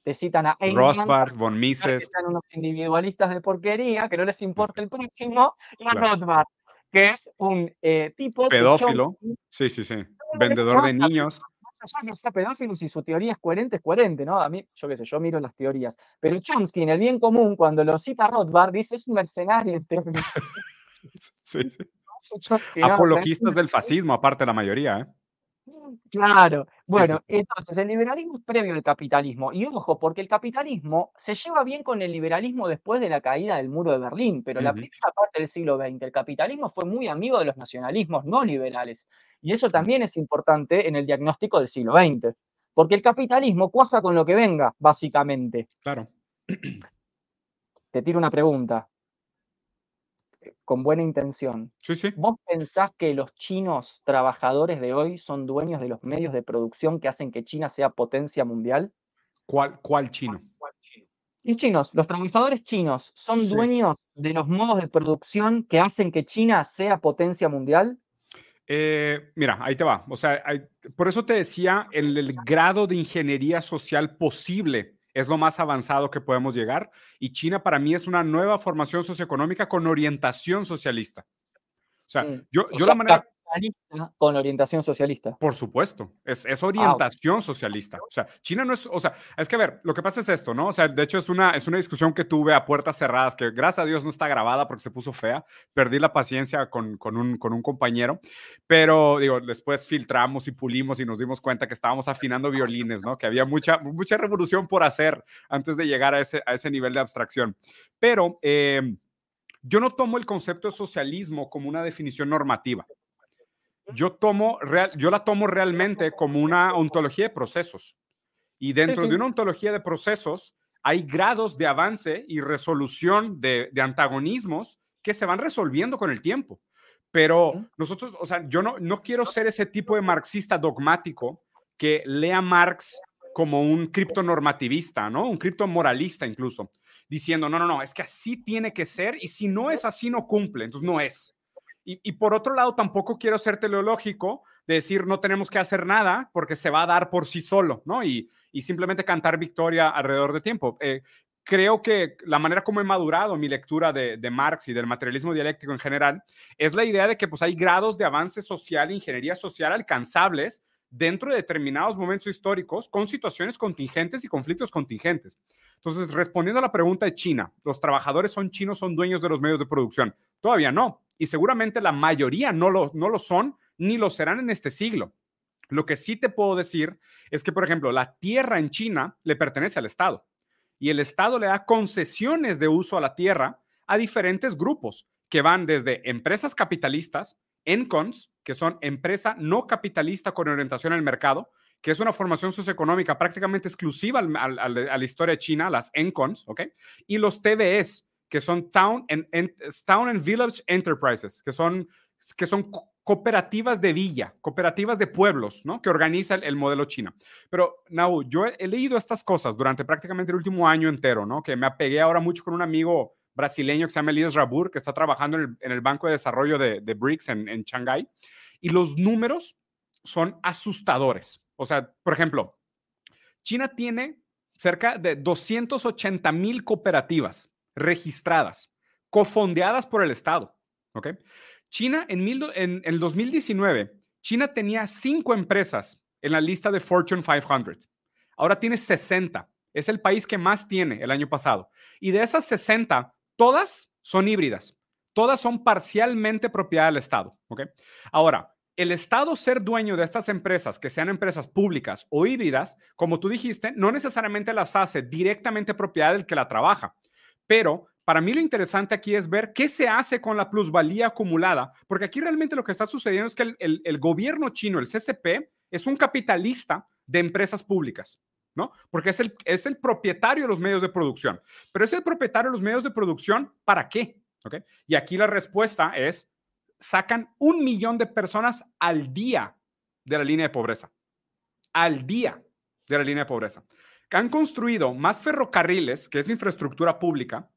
te 0.04 0.14
citan 0.14 0.48
a 0.48 0.58
Rothbard, 0.60 1.34
von 1.34 1.58
Mises. 1.58 2.10
Que 2.10 2.26
unos 2.26 2.44
individualistas 2.52 3.30
de 3.30 3.40
porquería, 3.40 4.10
que 4.10 4.18
no 4.18 4.26
les 4.26 4.42
importa 4.42 4.82
el 4.82 4.90
próximo, 4.90 5.56
y 5.78 5.88
a 5.88 5.92
Rothbard, 5.92 6.48
que 6.92 7.10
es 7.10 7.30
un 7.38 7.74
eh, 7.82 8.14
tipo... 8.18 8.50
Pedófilo. 8.50 9.18
Sí, 9.50 9.70
sí, 9.70 9.84
sí. 9.84 9.96
Vendedor 10.38 10.84
de 10.84 10.94
niños. 10.94 11.42
Ya 11.86 12.08
que 12.08 12.16
sea 12.16 12.32
pedófilo, 12.32 12.76
si 12.76 12.88
su 12.88 13.04
teoría 13.04 13.34
es 13.34 13.38
coherente, 13.38 13.76
es 13.78 13.82
coherente, 13.82 14.26
¿no? 14.26 14.40
A 14.40 14.50
mí, 14.50 14.66
yo 14.76 14.88
qué 14.88 14.98
sé, 14.98 15.04
yo 15.06 15.20
miro 15.20 15.40
las 15.40 15.54
teorías. 15.56 15.98
Pero 16.20 16.40
Chomsky, 16.40 16.84
en 16.84 16.90
el 16.90 17.00
bien 17.00 17.20
común, 17.20 17.56
cuando 17.56 17.84
lo 17.84 18.00
cita 18.00 18.28
Rothbard, 18.28 18.72
dice, 18.72 18.96
es 18.96 19.08
un 19.08 19.16
mercenario. 19.16 19.80
sí, 21.22 21.62
sí. 21.70 21.78
Apologistas 22.82 23.54
del 23.54 23.68
fascismo, 23.68 24.14
aparte 24.14 24.46
la 24.46 24.54
mayoría. 24.54 25.00
¿eh? 25.00 25.06
Claro. 26.10 26.68
Bueno, 26.86 27.22
entonces 27.28 27.78
el 27.78 27.88
liberalismo 27.88 28.38
es 28.38 28.44
previo 28.44 28.74
al 28.74 28.84
capitalismo. 28.84 29.54
Y 29.54 29.66
ojo, 29.66 29.98
porque 29.98 30.22
el 30.22 30.28
capitalismo 30.28 31.12
se 31.16 31.34
lleva 31.34 31.64
bien 31.64 31.82
con 31.82 32.02
el 32.02 32.12
liberalismo 32.12 32.68
después 32.68 33.00
de 33.00 33.10
la 33.10 33.22
caída 33.22 33.56
del 33.58 33.70
muro 33.70 33.92
de 33.92 34.00
Berlín, 34.00 34.44
pero 34.44 34.60
la 34.60 34.74
primera 34.74 35.12
parte 35.16 35.40
del 35.40 35.48
siglo 35.48 35.78
XX, 35.78 36.02
el 36.02 36.12
capitalismo 36.12 36.70
fue 36.72 36.86
muy 36.86 37.08
amigo 37.08 37.40
de 37.40 37.46
los 37.46 37.58
nacionalismos 37.58 38.26
no 38.26 38.44
liberales. 38.44 39.08
Y 39.42 39.54
eso 39.54 39.70
también 39.70 40.04
es 40.04 40.18
importante 40.18 40.88
en 40.88 40.96
el 40.96 41.06
diagnóstico 41.06 41.60
del 41.60 41.70
siglo 41.70 41.94
XX, 41.94 42.36
porque 42.74 42.96
el 42.96 43.02
capitalismo 43.02 43.70
cuaja 43.72 44.02
con 44.02 44.16
lo 44.16 44.26
que 44.26 44.36
venga, 44.36 44.76
básicamente. 44.80 45.68
Claro. 45.82 46.08
Te 47.92 48.02
tiro 48.02 48.18
una 48.18 48.32
pregunta 48.32 48.90
con 50.66 50.84
buena 50.84 51.04
intención. 51.04 51.72
Sí, 51.82 51.96
sí. 51.96 52.14
¿Vos 52.16 52.38
pensás 52.46 52.92
que 52.98 53.14
los 53.14 53.34
chinos 53.36 54.02
trabajadores 54.04 54.82
de 54.82 54.94
hoy 54.94 55.18
son 55.18 55.46
dueños 55.46 55.82
de 55.82 55.88
los 55.88 56.04
medios 56.04 56.34
de 56.34 56.44
producción 56.44 57.00
que 57.00 57.08
hacen 57.08 57.32
que 57.32 57.44
China 57.44 57.70
sea 57.70 57.90
potencia 57.90 58.46
mundial? 58.46 58.92
¿Cuál, 59.46 59.80
cuál 59.82 60.10
chino? 60.12 60.42
Los 61.44 61.58
chinos, 61.58 61.94
los 61.94 62.08
trabajadores 62.08 62.64
chinos, 62.64 63.12
¿son 63.16 63.50
dueños 63.50 64.08
de 64.16 64.34
los 64.34 64.48
modos 64.48 64.80
de 64.80 64.88
producción 64.88 65.64
que 65.64 65.80
hacen 65.80 66.10
que 66.10 66.24
China 66.24 66.64
sea 66.64 67.00
potencia 67.00 67.50
mundial? 67.50 68.00
Eh, 68.66 69.32
mira, 69.36 69.58
ahí 69.60 69.76
te 69.76 69.84
va. 69.84 70.06
O 70.10 70.16
sea, 70.16 70.42
por 70.96 71.10
eso 71.10 71.26
te 71.26 71.34
decía 71.34 71.88
el 71.92 72.34
grado 72.46 72.88
de 72.88 72.96
ingeniería 72.96 73.62
social 73.62 74.16
posible 74.16 74.96
es 75.14 75.28
lo 75.28 75.38
más 75.38 75.60
avanzado 75.60 76.10
que 76.10 76.22
podemos 76.22 76.56
llegar. 76.56 76.92
Y 77.20 77.32
China 77.32 77.64
para 77.64 77.80
mí 77.80 77.94
es 77.94 78.08
una 78.08 78.24
nueva 78.24 78.58
formación 78.60 79.04
socioeconómica 79.04 79.70
con 79.70 79.88
orientación 79.88 80.66
socialista. 80.66 81.26
O 82.06 82.10
sea, 82.10 82.24
mm. 82.24 82.48
yo, 82.52 82.68
yo 82.78 82.86
la 82.86 82.96
manera 82.96 83.26
con 84.18 84.36
orientación 84.36 84.82
socialista. 84.84 85.38
Por 85.40 85.56
supuesto, 85.56 86.14
es, 86.26 86.46
es 86.46 86.64
orientación 86.64 87.42
socialista. 87.42 87.98
O 87.98 88.12
sea, 88.12 88.28
China 88.42 88.66
no 88.66 88.74
es, 88.74 88.88
o 88.92 89.00
sea, 89.00 89.14
es 89.38 89.48
que 89.48 89.56
a 89.56 89.60
ver, 89.60 89.80
lo 89.84 89.94
que 89.94 90.02
pasa 90.02 90.22
es 90.22 90.30
esto, 90.30 90.54
¿no? 90.54 90.68
O 90.68 90.72
sea, 90.72 90.88
de 90.88 91.04
hecho 91.04 91.18
es 91.18 91.30
una, 91.30 91.52
es 91.52 91.68
una 91.68 91.78
discusión 91.78 92.14
que 92.14 92.26
tuve 92.26 92.54
a 92.54 92.66
puertas 92.66 92.98
cerradas, 92.98 93.36
que 93.36 93.52
gracias 93.52 93.84
a 93.84 93.86
Dios 93.86 94.04
no 94.04 94.10
está 94.10 94.28
grabada 94.28 94.68
porque 94.68 94.84
se 94.84 94.92
puso 94.92 95.14
fea. 95.14 95.46
Perdí 95.74 96.00
la 96.00 96.14
paciencia 96.14 96.70
con, 96.70 96.98
con, 96.98 97.18
un, 97.18 97.38
con 97.38 97.54
un 97.54 97.62
compañero, 97.62 98.20
pero 98.66 99.20
digo, 99.20 99.40
después 99.40 99.86
filtramos 99.86 100.48
y 100.48 100.52
pulimos 100.52 101.00
y 101.00 101.06
nos 101.06 101.20
dimos 101.20 101.42
cuenta 101.42 101.68
que 101.68 101.74
estábamos 101.74 102.08
afinando 102.08 102.50
violines, 102.50 103.04
¿no? 103.04 103.18
Que 103.18 103.28
había 103.28 103.46
mucha, 103.46 103.78
mucha 103.80 104.18
revolución 104.18 104.68
por 104.68 104.84
hacer 104.84 105.24
antes 105.50 105.78
de 105.78 105.86
llegar 105.86 106.14
a 106.16 106.22
ese, 106.22 106.42
a 106.46 106.54
ese 106.54 106.72
nivel 106.72 106.94
de 106.94 107.00
abstracción. 107.00 107.56
Pero... 108.00 108.40
Eh, 108.42 108.96
yo 109.64 109.80
no 109.80 109.90
tomo 109.90 110.20
el 110.20 110.26
concepto 110.26 110.68
de 110.68 110.74
socialismo 110.74 111.50
como 111.50 111.68
una 111.68 111.84
definición 111.84 112.30
normativa 112.30 112.86
yo, 113.92 114.14
tomo 114.14 114.60
real, 114.62 114.92
yo 114.98 115.12
la 115.12 115.24
tomo 115.24 115.48
realmente 115.48 116.12
como 116.12 116.42
una 116.42 116.74
ontología 116.74 117.26
de 117.26 117.34
procesos. 117.34 117.96
Y 118.60 118.74
dentro 118.74 119.08
de 119.08 119.16
una 119.16 119.26
ontología 119.26 119.72
de 119.72 119.82
procesos 119.82 120.56
hay 120.84 121.04
grados 121.04 121.58
de 121.58 121.68
avance 121.68 122.26
y 122.28 122.40
resolución 122.42 123.42
de, 123.42 123.70
antagonismos 123.82 124.80
que 125.02 125.14
se 125.14 125.26
van 125.26 125.40
resolviendo 125.40 125.98
con 125.98 126.12
el 126.12 126.22
tiempo. 126.22 126.62
Pero 127.12 127.70
nosotros, 127.78 128.16
o 128.20 128.26
sea, 128.26 128.48
yo 128.48 128.62
no, 128.62 128.80
no 128.80 129.02
quiero 129.02 129.26
ser 129.26 129.48
ese 129.48 129.66
tipo 129.66 129.96
de 129.96 130.02
marxista 130.02 130.58
dogmático 130.58 131.44
que 131.78 132.04
lea 132.06 132.42
Marx 132.42 133.00
como 133.34 133.62
un 133.62 133.88
criptonormativista, 133.88 135.10
¿no? 135.10 135.28
Un 135.28 135.38
criptomoralista 135.38 136.26
incluso, 136.26 136.72
diciendo, 137.14 137.48
no, 137.48 137.60
no, 137.60 137.68
no, 137.68 137.84
es 137.84 137.94
que 137.94 138.02
así 138.02 138.38
tiene 138.38 138.74
que 138.74 138.88
ser 138.88 139.16
y 139.22 139.28
si 139.28 139.48
no 139.48 139.70
es 139.70 139.86
así 139.86 140.10
no 140.10 140.26
cumple, 140.26 140.66
entonces 140.66 140.90
no 140.90 141.00
es. 141.00 141.36
Y, 141.86 142.14
por 142.14 142.34
otro 142.34 142.56
lado, 142.56 142.74
tampoco 142.74 143.20
quiero 143.20 143.38
ser 143.38 143.58
teleológico 143.58 144.44
de 144.66 144.76
decir 144.76 145.06
no 145.06 145.20
tenemos 145.20 145.50
que 145.50 145.60
hacer 145.60 145.86
nada 145.86 146.32
porque 146.34 146.56
se 146.56 146.70
va 146.70 146.84
a 146.84 146.88
dar 146.88 147.10
por 147.10 147.28
sí 147.28 147.42
solo, 147.42 147.84
¿no? 147.86 148.04
Y, 148.04 148.32
simplemente 148.62 149.04
cantar 149.04 149.38
victoria 149.38 149.90
alrededor 149.90 150.34
de 150.34 150.42
tiempo. 150.42 150.78
Eh, 150.80 151.02
creo 151.44 151.82
que 151.82 152.18
la 152.26 152.40
manera 152.40 152.64
como 152.64 152.82
he 152.82 152.84
madurado 152.84 153.36
mi 153.36 153.48
lectura 153.48 153.94
de, 153.94 154.30
Marx 154.32 154.70
y 154.70 154.74
del 154.74 154.88
materialismo 154.88 155.34
dialéctico 155.34 155.74
en 155.74 155.80
general 155.80 156.24
es 156.58 156.74
la 156.74 156.84
idea 156.84 157.06
de 157.08 157.18
que 157.18 157.28
pues 157.28 157.42
hay 157.44 157.54
grados 157.54 157.96
de 157.98 158.06
avance 158.06 158.42
social, 158.42 158.92
ingeniería 158.92 159.36
social 159.36 159.72
alcanzables 159.72 160.64
dentro 160.96 161.32
de 161.32 161.38
determinados 161.38 161.98
momentos 161.98 162.28
históricos 162.28 162.88
con 162.88 163.08
situaciones 163.08 163.58
contingentes 163.58 164.24
y 164.24 164.28
conflictos 164.28 164.70
contingentes. 164.70 165.40
Entonces, 165.76 166.14
respondiendo 166.14 166.60
a 166.60 166.62
la 166.62 166.72
pregunta 166.72 167.08
de 167.08 167.16
China, 167.16 167.52
¿los 167.64 167.82
trabajadores 167.82 168.32
son 168.32 168.52
chinos, 168.52 168.78
son 168.78 168.96
dueños 168.96 169.22
de 169.22 169.30
los 169.30 169.42
medios 169.42 169.60
de 169.60 169.66
producción? 169.66 170.16
Todavía 170.40 170.72
no 170.72 171.02
y 171.18 171.26
seguramente 171.26 171.82
la 171.82 171.92
mayoría 171.92 172.52
no 172.52 172.70
lo, 172.70 172.92
no 172.94 173.10
lo 173.10 173.18
son 173.18 173.58
ni 173.78 173.98
lo 173.98 174.12
serán 174.12 174.40
en 174.40 174.52
este 174.52 174.70
siglo. 174.70 175.14
Lo 175.70 175.88
que 175.88 175.98
sí 175.98 176.16
te 176.16 176.30
puedo 176.30 176.56
decir 176.56 177.00
es 177.32 177.44
que, 177.44 177.52
por 177.52 177.64
ejemplo, 177.64 177.92
la 177.92 178.14
tierra 178.20 178.60
en 178.60 178.70
China 178.70 179.18
le 179.24 179.36
pertenece 179.36 179.80
al 179.80 179.88
Estado 179.88 180.28
y 180.78 180.92
el 180.92 181.00
Estado 181.00 181.40
le 181.40 181.48
da 181.48 181.66
concesiones 181.66 182.60
de 182.60 182.68
uso 182.68 182.98
a 182.98 183.02
la 183.02 183.16
tierra 183.16 183.60
a 183.88 183.98
diferentes 183.98 184.56
grupos 184.56 185.08
que 185.28 185.42
van 185.42 185.66
desde 185.66 186.08
empresas 186.08 186.54
capitalistas, 186.54 187.40
ENCONs, 187.66 188.33
que 188.44 188.54
son 188.54 188.78
empresa 188.82 189.36
no 189.40 189.68
capitalista 189.68 190.34
con 190.34 190.48
orientación 190.48 190.94
al 190.94 191.02
mercado, 191.02 191.50
que 191.82 191.92
es 191.92 192.00
una 192.00 192.14
formación 192.14 192.52
socioeconómica 192.52 193.18
prácticamente 193.18 193.68
exclusiva 193.68 194.20
a 194.20 194.70
la 194.70 195.04
historia 195.04 195.38
China, 195.38 195.70
las 195.70 195.92
ENCONs, 195.94 196.46
¿ok? 196.48 196.62
Y 197.08 197.18
los 197.18 197.42
TVS, 197.42 198.08
que 198.30 198.40
son 198.40 198.72
Town 198.72 199.06
and, 199.10 199.28
Town 199.86 200.08
and 200.08 200.24
Village 200.24 200.64
Enterprises, 200.68 201.44
que 201.44 201.52
son, 201.52 201.88
que 202.38 202.46
son 202.46 202.72
cooperativas 203.04 203.82
de 203.82 203.92
villa, 203.92 204.34
cooperativas 204.40 204.98
de 204.98 205.08
pueblos, 205.08 205.66
¿no? 205.66 205.82
Que 205.82 205.90
organiza 205.90 206.36
el, 206.36 206.56
modelo 206.56 206.86
chino. 206.86 207.14
Pero, 207.50 207.84
Nau, 207.90 208.24
yo 208.24 208.46
he, 208.46 208.68
leído 208.68 208.98
estas 208.98 209.24
cosas 209.24 209.58
durante 209.58 209.84
prácticamente 209.84 210.32
el 210.32 210.38
último 210.38 210.68
año 210.68 210.88
entero, 210.88 211.26
¿no? 211.26 211.44
Que 211.44 211.56
me 211.56 211.68
apegué 211.68 212.00
ahora 212.00 212.22
mucho 212.22 212.46
con 212.46 212.54
un 212.54 212.62
amigo 212.62 213.18
brasileño 213.36 213.88
que 213.88 213.92
se 213.94 214.00
llama 214.00 214.12
Elías 214.12 214.34
Rabur, 214.34 214.72
que 214.72 214.78
está 214.78 214.94
trabajando 214.94 215.38
en 215.38 215.58
el, 215.60 215.82
Banco 215.82 216.08
de 216.08 216.14
Desarrollo 216.14 216.58
de, 216.58 216.94
BRICS 216.94 217.30
en, 217.30 217.50
en 217.50 217.64
Shanghái. 217.64 218.08
Y 218.62 218.70
los 218.70 218.98
números 218.98 219.60
son 220.04 220.40
asustadores. 220.44 221.44
O 221.56 221.66
sea, 221.66 221.92
por 222.04 222.14
ejemplo, 222.14 222.60
China 223.44 223.70
tiene 223.70 224.22
cerca 224.58 224.98
de 224.98 225.16
280 225.16 226.32
mil 226.32 226.64
cooperativas 226.64 227.52
registradas, 227.76 228.72
cofondeadas 229.10 229.86
por 229.86 230.04
el 230.04 230.12
Estado. 230.12 230.56
¿ok? 230.94 231.10
China 231.70 232.06
en, 232.08 232.28
en, 232.56 232.82
el 232.86 233.00
2019, 233.00 233.94
China 234.22 234.54
tenía 234.54 234.88
cinco 234.88 235.34
empresas 235.34 236.02
en 236.22 236.32
la 236.32 236.42
lista 236.42 236.72
de 236.72 236.80
Fortune 236.80 237.24
500. 237.24 237.90
Ahora 238.38 238.60
tiene 238.60 238.78
60. 238.78 239.50
Es 239.74 239.90
el 239.90 240.00
país 240.00 240.28
que 240.28 240.38
más 240.38 240.68
tiene 240.68 241.02
el 241.04 241.12
año 241.12 241.28
pasado. 241.28 241.70
Y 242.00 242.12
de 242.12 242.22
esas 242.24 242.46
60, 242.46 243.14
todas 243.36 243.92
son 244.02 244.28
híbridas. 244.28 244.78
Todas 245.14 245.40
son 245.40 245.64
parcialmente 245.64 246.50
propiedad 246.50 246.88
del 246.88 246.98
Estado. 246.98 247.38
¿ok? 247.48 247.62
Ahora, 248.12 248.54
el 248.76 248.92
Estado 248.92 249.36
ser 249.36 249.62
dueño 249.62 249.96
de 249.96 250.04
estas 250.04 250.30
empresas, 250.30 250.80
que 250.80 250.90
sean 250.90 251.10
empresas 251.10 251.48
públicas 251.48 252.08
o 252.10 252.26
híbridas, 252.26 252.78
como 252.96 253.20
tú 253.20 253.30
dijiste, 253.30 253.72
no 253.76 253.92
necesariamente 253.92 254.54
las 254.54 254.76
hace 254.76 255.04
directamente 255.04 255.76
propiedad 255.76 256.14
del 256.14 256.26
que 256.26 256.36
la 256.36 256.48
trabaja. 256.48 256.96
Pero 257.46 257.88
para 258.06 258.22
mí 258.22 258.34
lo 258.34 258.42
interesante 258.42 258.96
aquí 258.96 259.16
es 259.16 259.30
ver 259.30 259.54
qué 259.54 259.70
se 259.70 259.88
hace 259.88 260.20
con 260.20 260.36
la 260.36 260.50
plusvalía 260.50 261.08
acumulada, 261.08 261.72
porque 261.88 262.06
aquí 262.06 262.20
realmente 262.20 262.56
lo 262.56 262.64
que 262.64 262.72
está 262.72 262.86
sucediendo 262.86 263.28
es 263.28 263.36
que 263.36 263.56
el, 263.60 264.00
gobierno 264.00 264.50
chino, 264.50 264.80
el 264.80 264.88
CCP, 264.88 265.50
es 265.72 265.88
un 265.88 265.96
capitalista 265.96 266.88
de 267.06 267.20
empresas 267.20 267.64
públicas. 267.64 268.20
¿No? 268.56 268.72
Porque 268.90 269.10
es 269.12 269.20
el, 269.20 269.36
es 269.46 269.66
el 269.66 269.78
propietario 269.78 270.44
de 270.44 270.48
los 270.48 270.60
medios 270.60 270.82
de 270.82 270.90
producción. 270.90 271.42
Pero 271.72 271.86
es 271.86 271.94
el 271.94 272.04
propietario 272.04 272.50
de 272.50 272.54
los 272.54 272.62
medios 272.62 272.84
de 272.84 272.92
producción, 272.92 273.54
¿para 273.66 273.90
qué? 273.90 274.18
Y 274.88 274.96
aquí 274.96 275.18
la 275.18 275.28
respuesta 275.28 275.94
es 275.96 276.30
sacan 276.80 277.34
un 277.38 277.64
millón 277.64 277.98
de 277.98 278.06
personas 278.06 278.64
al 278.80 279.14
día 279.14 279.56
de 280.04 280.18
la 280.18 280.24
línea 280.24 280.48
de 280.48 280.54
pobreza. 280.54 280.92
Al 281.72 282.06
día 282.06 282.44
de 282.88 282.98
la 282.98 283.04
línea 283.04 283.24
de 283.24 283.28
pobreza. 283.28 283.64
Han 284.12 284.30
construido 284.30 284.94
más 284.94 285.24
ferrocarriles, 285.24 286.08
que 286.08 286.20
es 286.20 286.30
infraestructura 286.30 287.00
pública. 287.00 287.50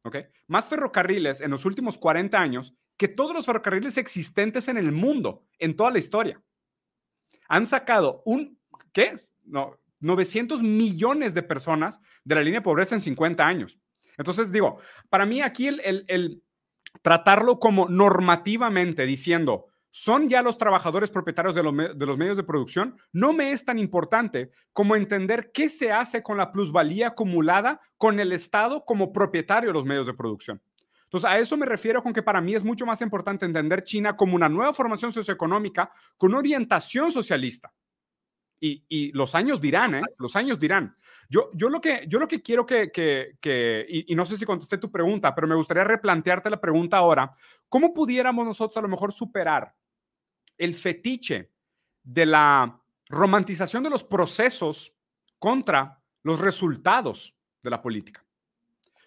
Más 0.46 0.68
ferrocarriles 0.68 1.42
en 1.42 1.50
los 1.50 1.66
últimos 1.66 1.98
40 1.98 2.38
años 2.38 2.74
que 2.96 3.08
todos 3.08 3.34
los 3.34 3.44
ferrocarriles 3.44 3.98
existentes 3.98 4.68
en 4.68 4.78
el 4.78 4.90
mundo, 4.90 5.44
en 5.58 5.76
toda 5.76 5.90
la 5.90 5.98
historia. 5.98 6.42
Han 7.48 7.66
sacado 7.66 8.22
un, 8.24 8.58
¿qué? 8.92 9.14
No, 9.44 9.76
900 10.00 10.62
millones 10.62 11.34
de 11.34 11.42
personas 11.42 12.00
de 12.24 12.34
la 12.34 12.42
línea 12.42 12.60
de 12.60 12.64
pobreza 12.64 12.94
en 12.94 13.00
50 13.00 13.46
años. 13.46 13.78
Entonces, 14.18 14.52
digo, 14.52 14.78
para 15.10 15.26
mí 15.26 15.40
aquí 15.40 15.68
el, 15.68 16.42
tratarlo 17.02 17.58
como 17.58 17.88
normativamente 17.88 19.04
diciendo, 19.04 19.66
son 19.90 20.28
ya 20.28 20.42
los 20.42 20.58
trabajadores 20.58 21.10
propietarios 21.10 21.54
de, 21.54 21.62
los 21.62 22.18
medios 22.18 22.36
de 22.36 22.42
producción, 22.42 22.98
no 23.12 23.32
me 23.32 23.52
es 23.52 23.64
tan 23.64 23.78
importante 23.78 24.50
como 24.72 24.96
entender 24.96 25.50
qué 25.52 25.68
se 25.68 25.90
hace 25.90 26.22
con 26.22 26.36
la 26.36 26.52
plusvalía 26.52 27.08
acumulada 27.08 27.80
con 27.96 28.20
el 28.20 28.32
Estado 28.32 28.84
como 28.84 29.12
propietario 29.12 29.70
de 29.70 29.74
los 29.74 29.86
medios 29.86 30.06
de 30.06 30.14
producción. 30.14 30.60
Entonces, 31.04 31.30
a 31.30 31.38
eso 31.38 31.56
me 31.56 31.66
refiero 31.66 32.02
con 32.02 32.12
que 32.12 32.22
para 32.22 32.40
mí 32.40 32.54
es 32.54 32.64
mucho 32.64 32.84
más 32.84 33.00
importante 33.00 33.46
entender 33.46 33.84
China 33.84 34.16
como 34.16 34.34
una 34.34 34.48
nueva 34.48 34.74
formación 34.74 35.12
socioeconómica 35.12 35.90
con 36.16 36.34
orientación 36.34 37.12
socialista. 37.12 37.72
Y, 38.58 39.12
los 39.12 39.34
años 39.34 39.60
dirán, 39.60 39.96
¿eh? 39.96 40.02
Los 40.18 40.34
años 40.36 40.58
dirán. 40.58 40.94
Yo, 41.28 41.50
yo, 41.54 41.68
lo, 41.68 41.80
que, 41.80 42.06
yo 42.08 42.18
lo 42.18 42.28
que 42.28 42.42
quiero 42.42 42.64
que, 42.64 42.90
que, 42.90 43.86
y, 43.88 44.14
no 44.14 44.24
sé 44.24 44.36
si 44.36 44.44
contesté 44.44 44.78
tu 44.78 44.90
pregunta, 44.90 45.34
pero 45.34 45.46
me 45.46 45.54
gustaría 45.54 45.84
replantearte 45.84 46.50
la 46.50 46.60
pregunta 46.60 46.96
ahora. 46.96 47.34
¿Cómo 47.68 47.92
pudiéramos 47.92 48.46
nosotros 48.46 48.76
a 48.76 48.82
lo 48.82 48.88
mejor 48.88 49.12
superar 49.12 49.74
el 50.56 50.74
fetiche 50.74 51.50
de 52.02 52.26
la 52.26 52.80
romantización 53.08 53.82
de 53.82 53.90
los 53.90 54.04
procesos 54.04 54.94
contra 55.38 56.00
los 56.22 56.40
resultados 56.40 57.36
de 57.62 57.70
la 57.70 57.82
política? 57.82 58.24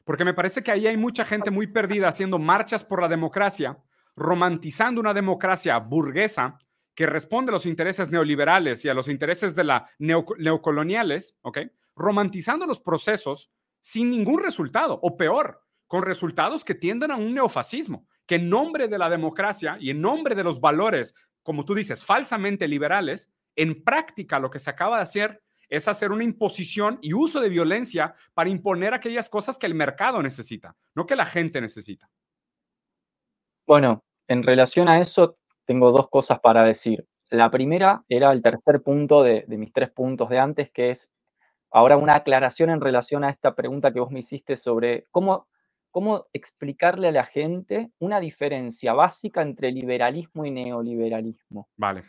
Porque 0.04 0.26
me 0.26 0.34
parece 0.34 0.64
que 0.64 0.72
ahí 0.72 0.88
hay 0.88 0.98
mucha 0.98 1.26
gente 1.26 1.52
muy 1.52 1.68
perdida 1.68 2.08
haciendo 2.08 2.40
marchas 2.40 2.84
por 2.84 3.02
la 3.02 3.08
democracia, 3.08 3.78
romantizando 4.16 5.00
una 5.00 5.14
democracia 5.14 5.78
burguesa 5.78 6.60
que 7.00 7.06
responde 7.06 7.52
a 7.52 7.54
los 7.54 7.66
intereses 7.66 8.12
neoliberales 8.12 8.84
y 8.84 8.90
a 8.90 8.94
los 8.94 9.08
intereses 9.08 9.56
de 9.56 9.64
la 9.64 9.90
neocoloniales, 10.00 11.38
¿ok? 11.44 11.60
Romantizando 11.96 12.66
los 12.66 12.82
procesos 12.82 13.50
sin 13.80 14.10
ningún 14.10 14.44
resultado, 14.44 15.00
o 15.02 15.16
peor, 15.16 15.64
con 15.88 16.04
resultados 16.04 16.66
que 16.66 16.76
tienden 16.76 17.12
a 17.12 17.16
un 17.16 17.34
neofascismo, 17.34 18.06
que 18.26 18.36
en 18.36 18.50
nombre 18.50 18.90
de 18.90 18.98
la 18.98 19.10
democracia 19.10 19.78
y 19.80 19.92
en 19.92 20.02
nombre 20.02 20.36
de 20.36 20.44
los 20.44 20.60
valores, 20.60 21.16
como 21.42 21.64
tú 21.64 21.74
dices, 21.74 22.04
falsamente 22.04 22.68
liberales, 22.68 23.32
en 23.56 23.82
práctica 23.82 24.38
lo 24.38 24.50
que 24.50 24.60
se 24.60 24.70
acaba 24.70 24.98
de 24.98 25.04
hacer 25.04 25.42
es 25.70 25.88
hacer 25.88 26.12
una 26.12 26.26
imposición 26.26 27.00
y 27.02 27.14
uso 27.14 27.40
de 27.40 27.48
violencia 27.48 28.14
para 28.34 28.50
imponer 28.50 28.94
aquellas 28.94 29.30
cosas 29.30 29.58
que 29.58 29.68
el 29.68 29.74
mercado 29.74 30.22
necesita, 30.22 30.76
no 30.96 31.06
que 31.06 31.16
la 31.16 31.28
gente 31.28 31.62
necesita. 31.62 32.10
Bueno, 33.66 34.04
en 34.28 34.44
relación 34.44 34.90
a 34.90 35.00
eso, 35.00 35.39
tengo 35.70 35.92
dos 35.92 36.10
cosas 36.10 36.40
para 36.40 36.64
decir. 36.64 37.06
La 37.30 37.52
primera 37.52 38.04
era 38.10 38.32
el 38.32 38.42
tercer 38.42 38.82
punto 38.82 39.22
de, 39.22 39.46
mis 39.50 39.72
tres 39.72 39.92
puntos 39.92 40.28
de 40.28 40.40
antes, 40.40 40.72
que 40.72 40.90
es 40.90 41.12
ahora 41.70 41.96
una 41.96 42.16
aclaración 42.16 42.72
en 42.72 42.82
relación 42.82 43.24
a 43.24 43.30
esta 43.30 43.54
pregunta 43.54 43.94
que 43.94 44.00
vos 44.00 44.10
me 44.10 44.18
hiciste 44.18 44.56
sobre 44.56 45.06
cómo, 45.12 45.48
cómo 45.92 46.26
explicarle 46.34 47.10
a 47.10 47.12
la 47.12 47.24
gente 47.24 47.92
una 48.00 48.20
diferencia 48.20 48.94
básica 48.94 49.44
entre 49.44 49.72
liberalismo 49.72 50.44
y 50.44 50.50
neoliberalismo. 50.50 51.70
Vale. 51.78 52.06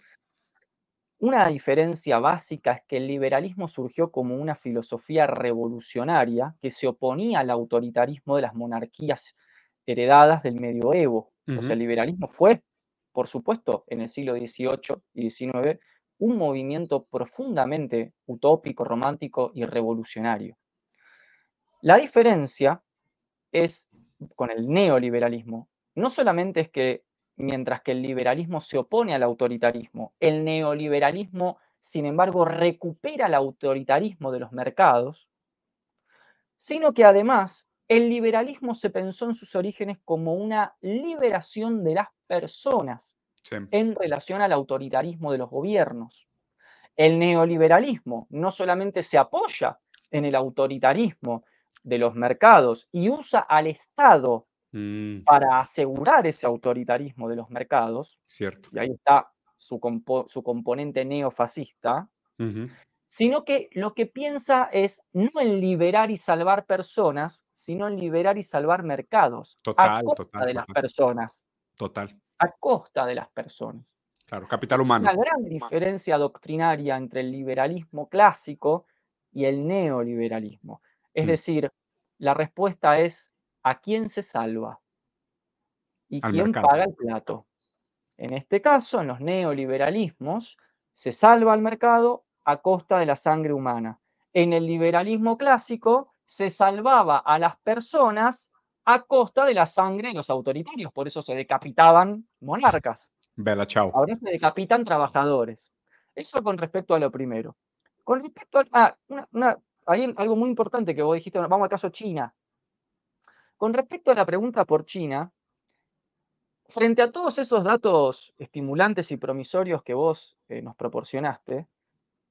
Una 1.18 1.46
diferencia 1.48 2.18
básica 2.18 2.72
es 2.72 2.82
que 2.88 2.96
el 2.96 3.08
liberalismo 3.08 3.68
surgió 3.68 4.10
como 4.10 4.36
una 4.36 4.54
filosofía 4.54 5.26
revolucionaria 5.26 6.56
que 6.62 6.70
se 6.70 6.86
oponía 6.86 7.40
al 7.40 7.50
autoritarismo 7.50 8.36
de 8.36 8.42
las 8.42 8.54
monarquías 8.54 9.36
heredadas 9.84 10.42
del 10.42 10.58
medioevo. 10.58 11.34
O 11.58 11.62
sea, 11.62 11.72
el 11.72 11.80
liberalismo 11.80 12.28
fue 12.28 12.62
por 13.12 13.28
supuesto, 13.28 13.84
en 13.88 14.00
el 14.00 14.08
siglo 14.08 14.34
XVIII 14.34 15.02
y 15.14 15.30
XIX, 15.30 15.78
un 16.18 16.36
movimiento 16.36 17.04
profundamente 17.04 18.12
utópico, 18.26 18.84
romántico 18.84 19.52
y 19.54 19.64
revolucionario. 19.64 20.56
La 21.80 21.96
diferencia 21.96 22.82
es 23.52 23.88
con 24.36 24.50
el 24.50 24.68
neoliberalismo. 24.68 25.68
No 25.94 26.10
solamente 26.10 26.60
es 26.60 26.70
que 26.70 27.04
mientras 27.36 27.80
que 27.82 27.92
el 27.92 28.02
liberalismo 28.02 28.60
se 28.60 28.78
opone 28.78 29.14
al 29.14 29.22
autoritarismo, 29.22 30.14
el 30.20 30.44
neoliberalismo, 30.44 31.58
sin 31.80 32.04
embargo, 32.04 32.44
recupera 32.44 33.26
el 33.26 33.34
autoritarismo 33.34 34.30
de 34.30 34.40
los 34.40 34.52
mercados, 34.52 35.28
sino 36.56 36.92
que 36.92 37.04
además 37.04 37.70
el 37.88 38.10
liberalismo 38.10 38.74
se 38.74 38.90
pensó 38.90 39.24
en 39.24 39.34
sus 39.34 39.56
orígenes 39.56 39.98
como 40.04 40.34
una 40.34 40.76
liberación 40.82 41.82
de 41.82 41.94
las 41.94 42.08
personas 42.30 43.16
en 43.50 43.96
relación 43.96 44.40
al 44.40 44.52
autoritarismo 44.52 45.32
de 45.32 45.38
los 45.38 45.50
gobiernos. 45.50 46.28
El 46.96 47.18
neoliberalismo 47.18 48.28
no 48.30 48.52
solamente 48.52 49.02
se 49.02 49.18
apoya 49.18 49.80
en 50.12 50.24
el 50.24 50.36
autoritarismo 50.36 51.44
de 51.82 51.98
los 51.98 52.14
mercados 52.14 52.88
y 52.92 53.08
usa 53.08 53.40
al 53.40 53.66
Estado 53.66 54.46
mm. 54.70 55.22
para 55.24 55.58
asegurar 55.58 56.26
ese 56.28 56.46
autoritarismo 56.46 57.28
de 57.28 57.36
los 57.36 57.50
mercados, 57.50 58.20
Cierto. 58.26 58.68
y 58.72 58.78
ahí 58.78 58.90
está 58.92 59.32
su, 59.56 59.80
componente 59.80 61.04
neofascista, 61.04 62.08
sino 63.08 63.44
que 63.44 63.68
lo 63.72 63.92
que 63.94 64.06
piensa 64.06 64.70
es 64.72 65.02
no 65.12 65.40
en 65.40 65.60
liberar 65.60 66.12
y 66.12 66.16
salvar 66.16 66.64
personas, 66.64 67.44
sino 67.52 67.88
en 67.88 67.98
liberar 67.98 68.38
y 68.38 68.44
salvar 68.44 68.84
mercados. 68.84 69.58
Total, 69.62 69.98
a 69.98 70.02
costa 70.02 70.46
de 70.46 70.54
las 70.54 70.66
personas. 70.66 71.44
Total. 71.80 72.14
A 72.38 72.50
costa 72.50 73.06
de 73.06 73.14
las 73.14 73.30
personas. 73.30 73.96
Claro, 74.26 74.46
capital 74.46 74.82
humano. 74.82 75.06
La 75.06 75.14
gran 75.14 75.42
diferencia 75.42 76.18
doctrinaria 76.18 76.94
entre 76.94 77.20
el 77.20 77.32
liberalismo 77.32 78.06
clásico 78.10 78.84
y 79.32 79.46
el 79.46 79.66
neoliberalismo. 79.66 80.82
Es 81.14 81.24
mm. 81.24 81.28
decir, 81.28 81.72
la 82.18 82.34
respuesta 82.34 83.00
es 83.00 83.32
¿a 83.62 83.80
quién 83.80 84.10
se 84.10 84.22
salva? 84.22 84.78
¿Y 86.10 86.20
quién 86.20 86.52
paga 86.52 86.84
el 86.84 86.92
plato? 86.92 87.46
En 88.18 88.34
este 88.34 88.60
caso, 88.60 89.00
en 89.00 89.06
los 89.06 89.20
neoliberalismos, 89.20 90.58
se 90.92 91.12
salva 91.12 91.54
al 91.54 91.62
mercado 91.62 92.26
a 92.44 92.58
costa 92.58 92.98
de 92.98 93.06
la 93.06 93.16
sangre 93.16 93.54
humana. 93.54 94.00
En 94.34 94.52
el 94.52 94.66
liberalismo 94.66 95.38
clásico, 95.38 96.12
se 96.26 96.50
salvaba 96.50 97.16
a 97.16 97.38
las 97.38 97.56
personas 97.60 98.52
a 98.84 99.02
costa 99.02 99.44
de 99.44 99.54
la 99.54 99.66
sangre 99.66 100.08
de 100.08 100.14
los 100.14 100.30
autoritarios, 100.30 100.92
por 100.92 101.06
eso 101.06 101.22
se 101.22 101.34
decapitaban 101.34 102.26
monarcas. 102.40 103.12
Bella, 103.36 103.66
chao. 103.66 103.90
Ahora 103.94 104.16
se 104.16 104.30
decapitan 104.30 104.84
trabajadores. 104.84 105.72
Eso 106.14 106.42
con 106.42 106.58
respecto 106.58 106.94
a 106.94 106.98
lo 106.98 107.10
primero. 107.10 107.56
Con 108.04 108.22
respecto 108.22 108.58
a. 108.58 108.66
Ah, 108.72 108.96
una, 109.30 109.58
hay 109.86 110.12
algo 110.16 110.36
muy 110.36 110.48
importante 110.48 110.94
que 110.94 111.02
vos 111.02 111.14
dijiste, 111.14 111.38
vamos 111.38 111.62
al 111.62 111.70
caso 111.70 111.88
China. 111.90 112.34
Con 113.56 113.74
respecto 113.74 114.10
a 114.10 114.14
la 114.14 114.24
pregunta 114.24 114.64
por 114.64 114.84
China, 114.84 115.32
frente 116.68 117.02
a 117.02 117.10
todos 117.10 117.38
esos 117.38 117.64
datos 117.64 118.32
estimulantes 118.38 119.10
y 119.10 119.16
promisorios 119.16 119.82
que 119.82 119.94
vos 119.94 120.36
eh, 120.48 120.62
nos 120.62 120.76
proporcionaste, 120.76 121.66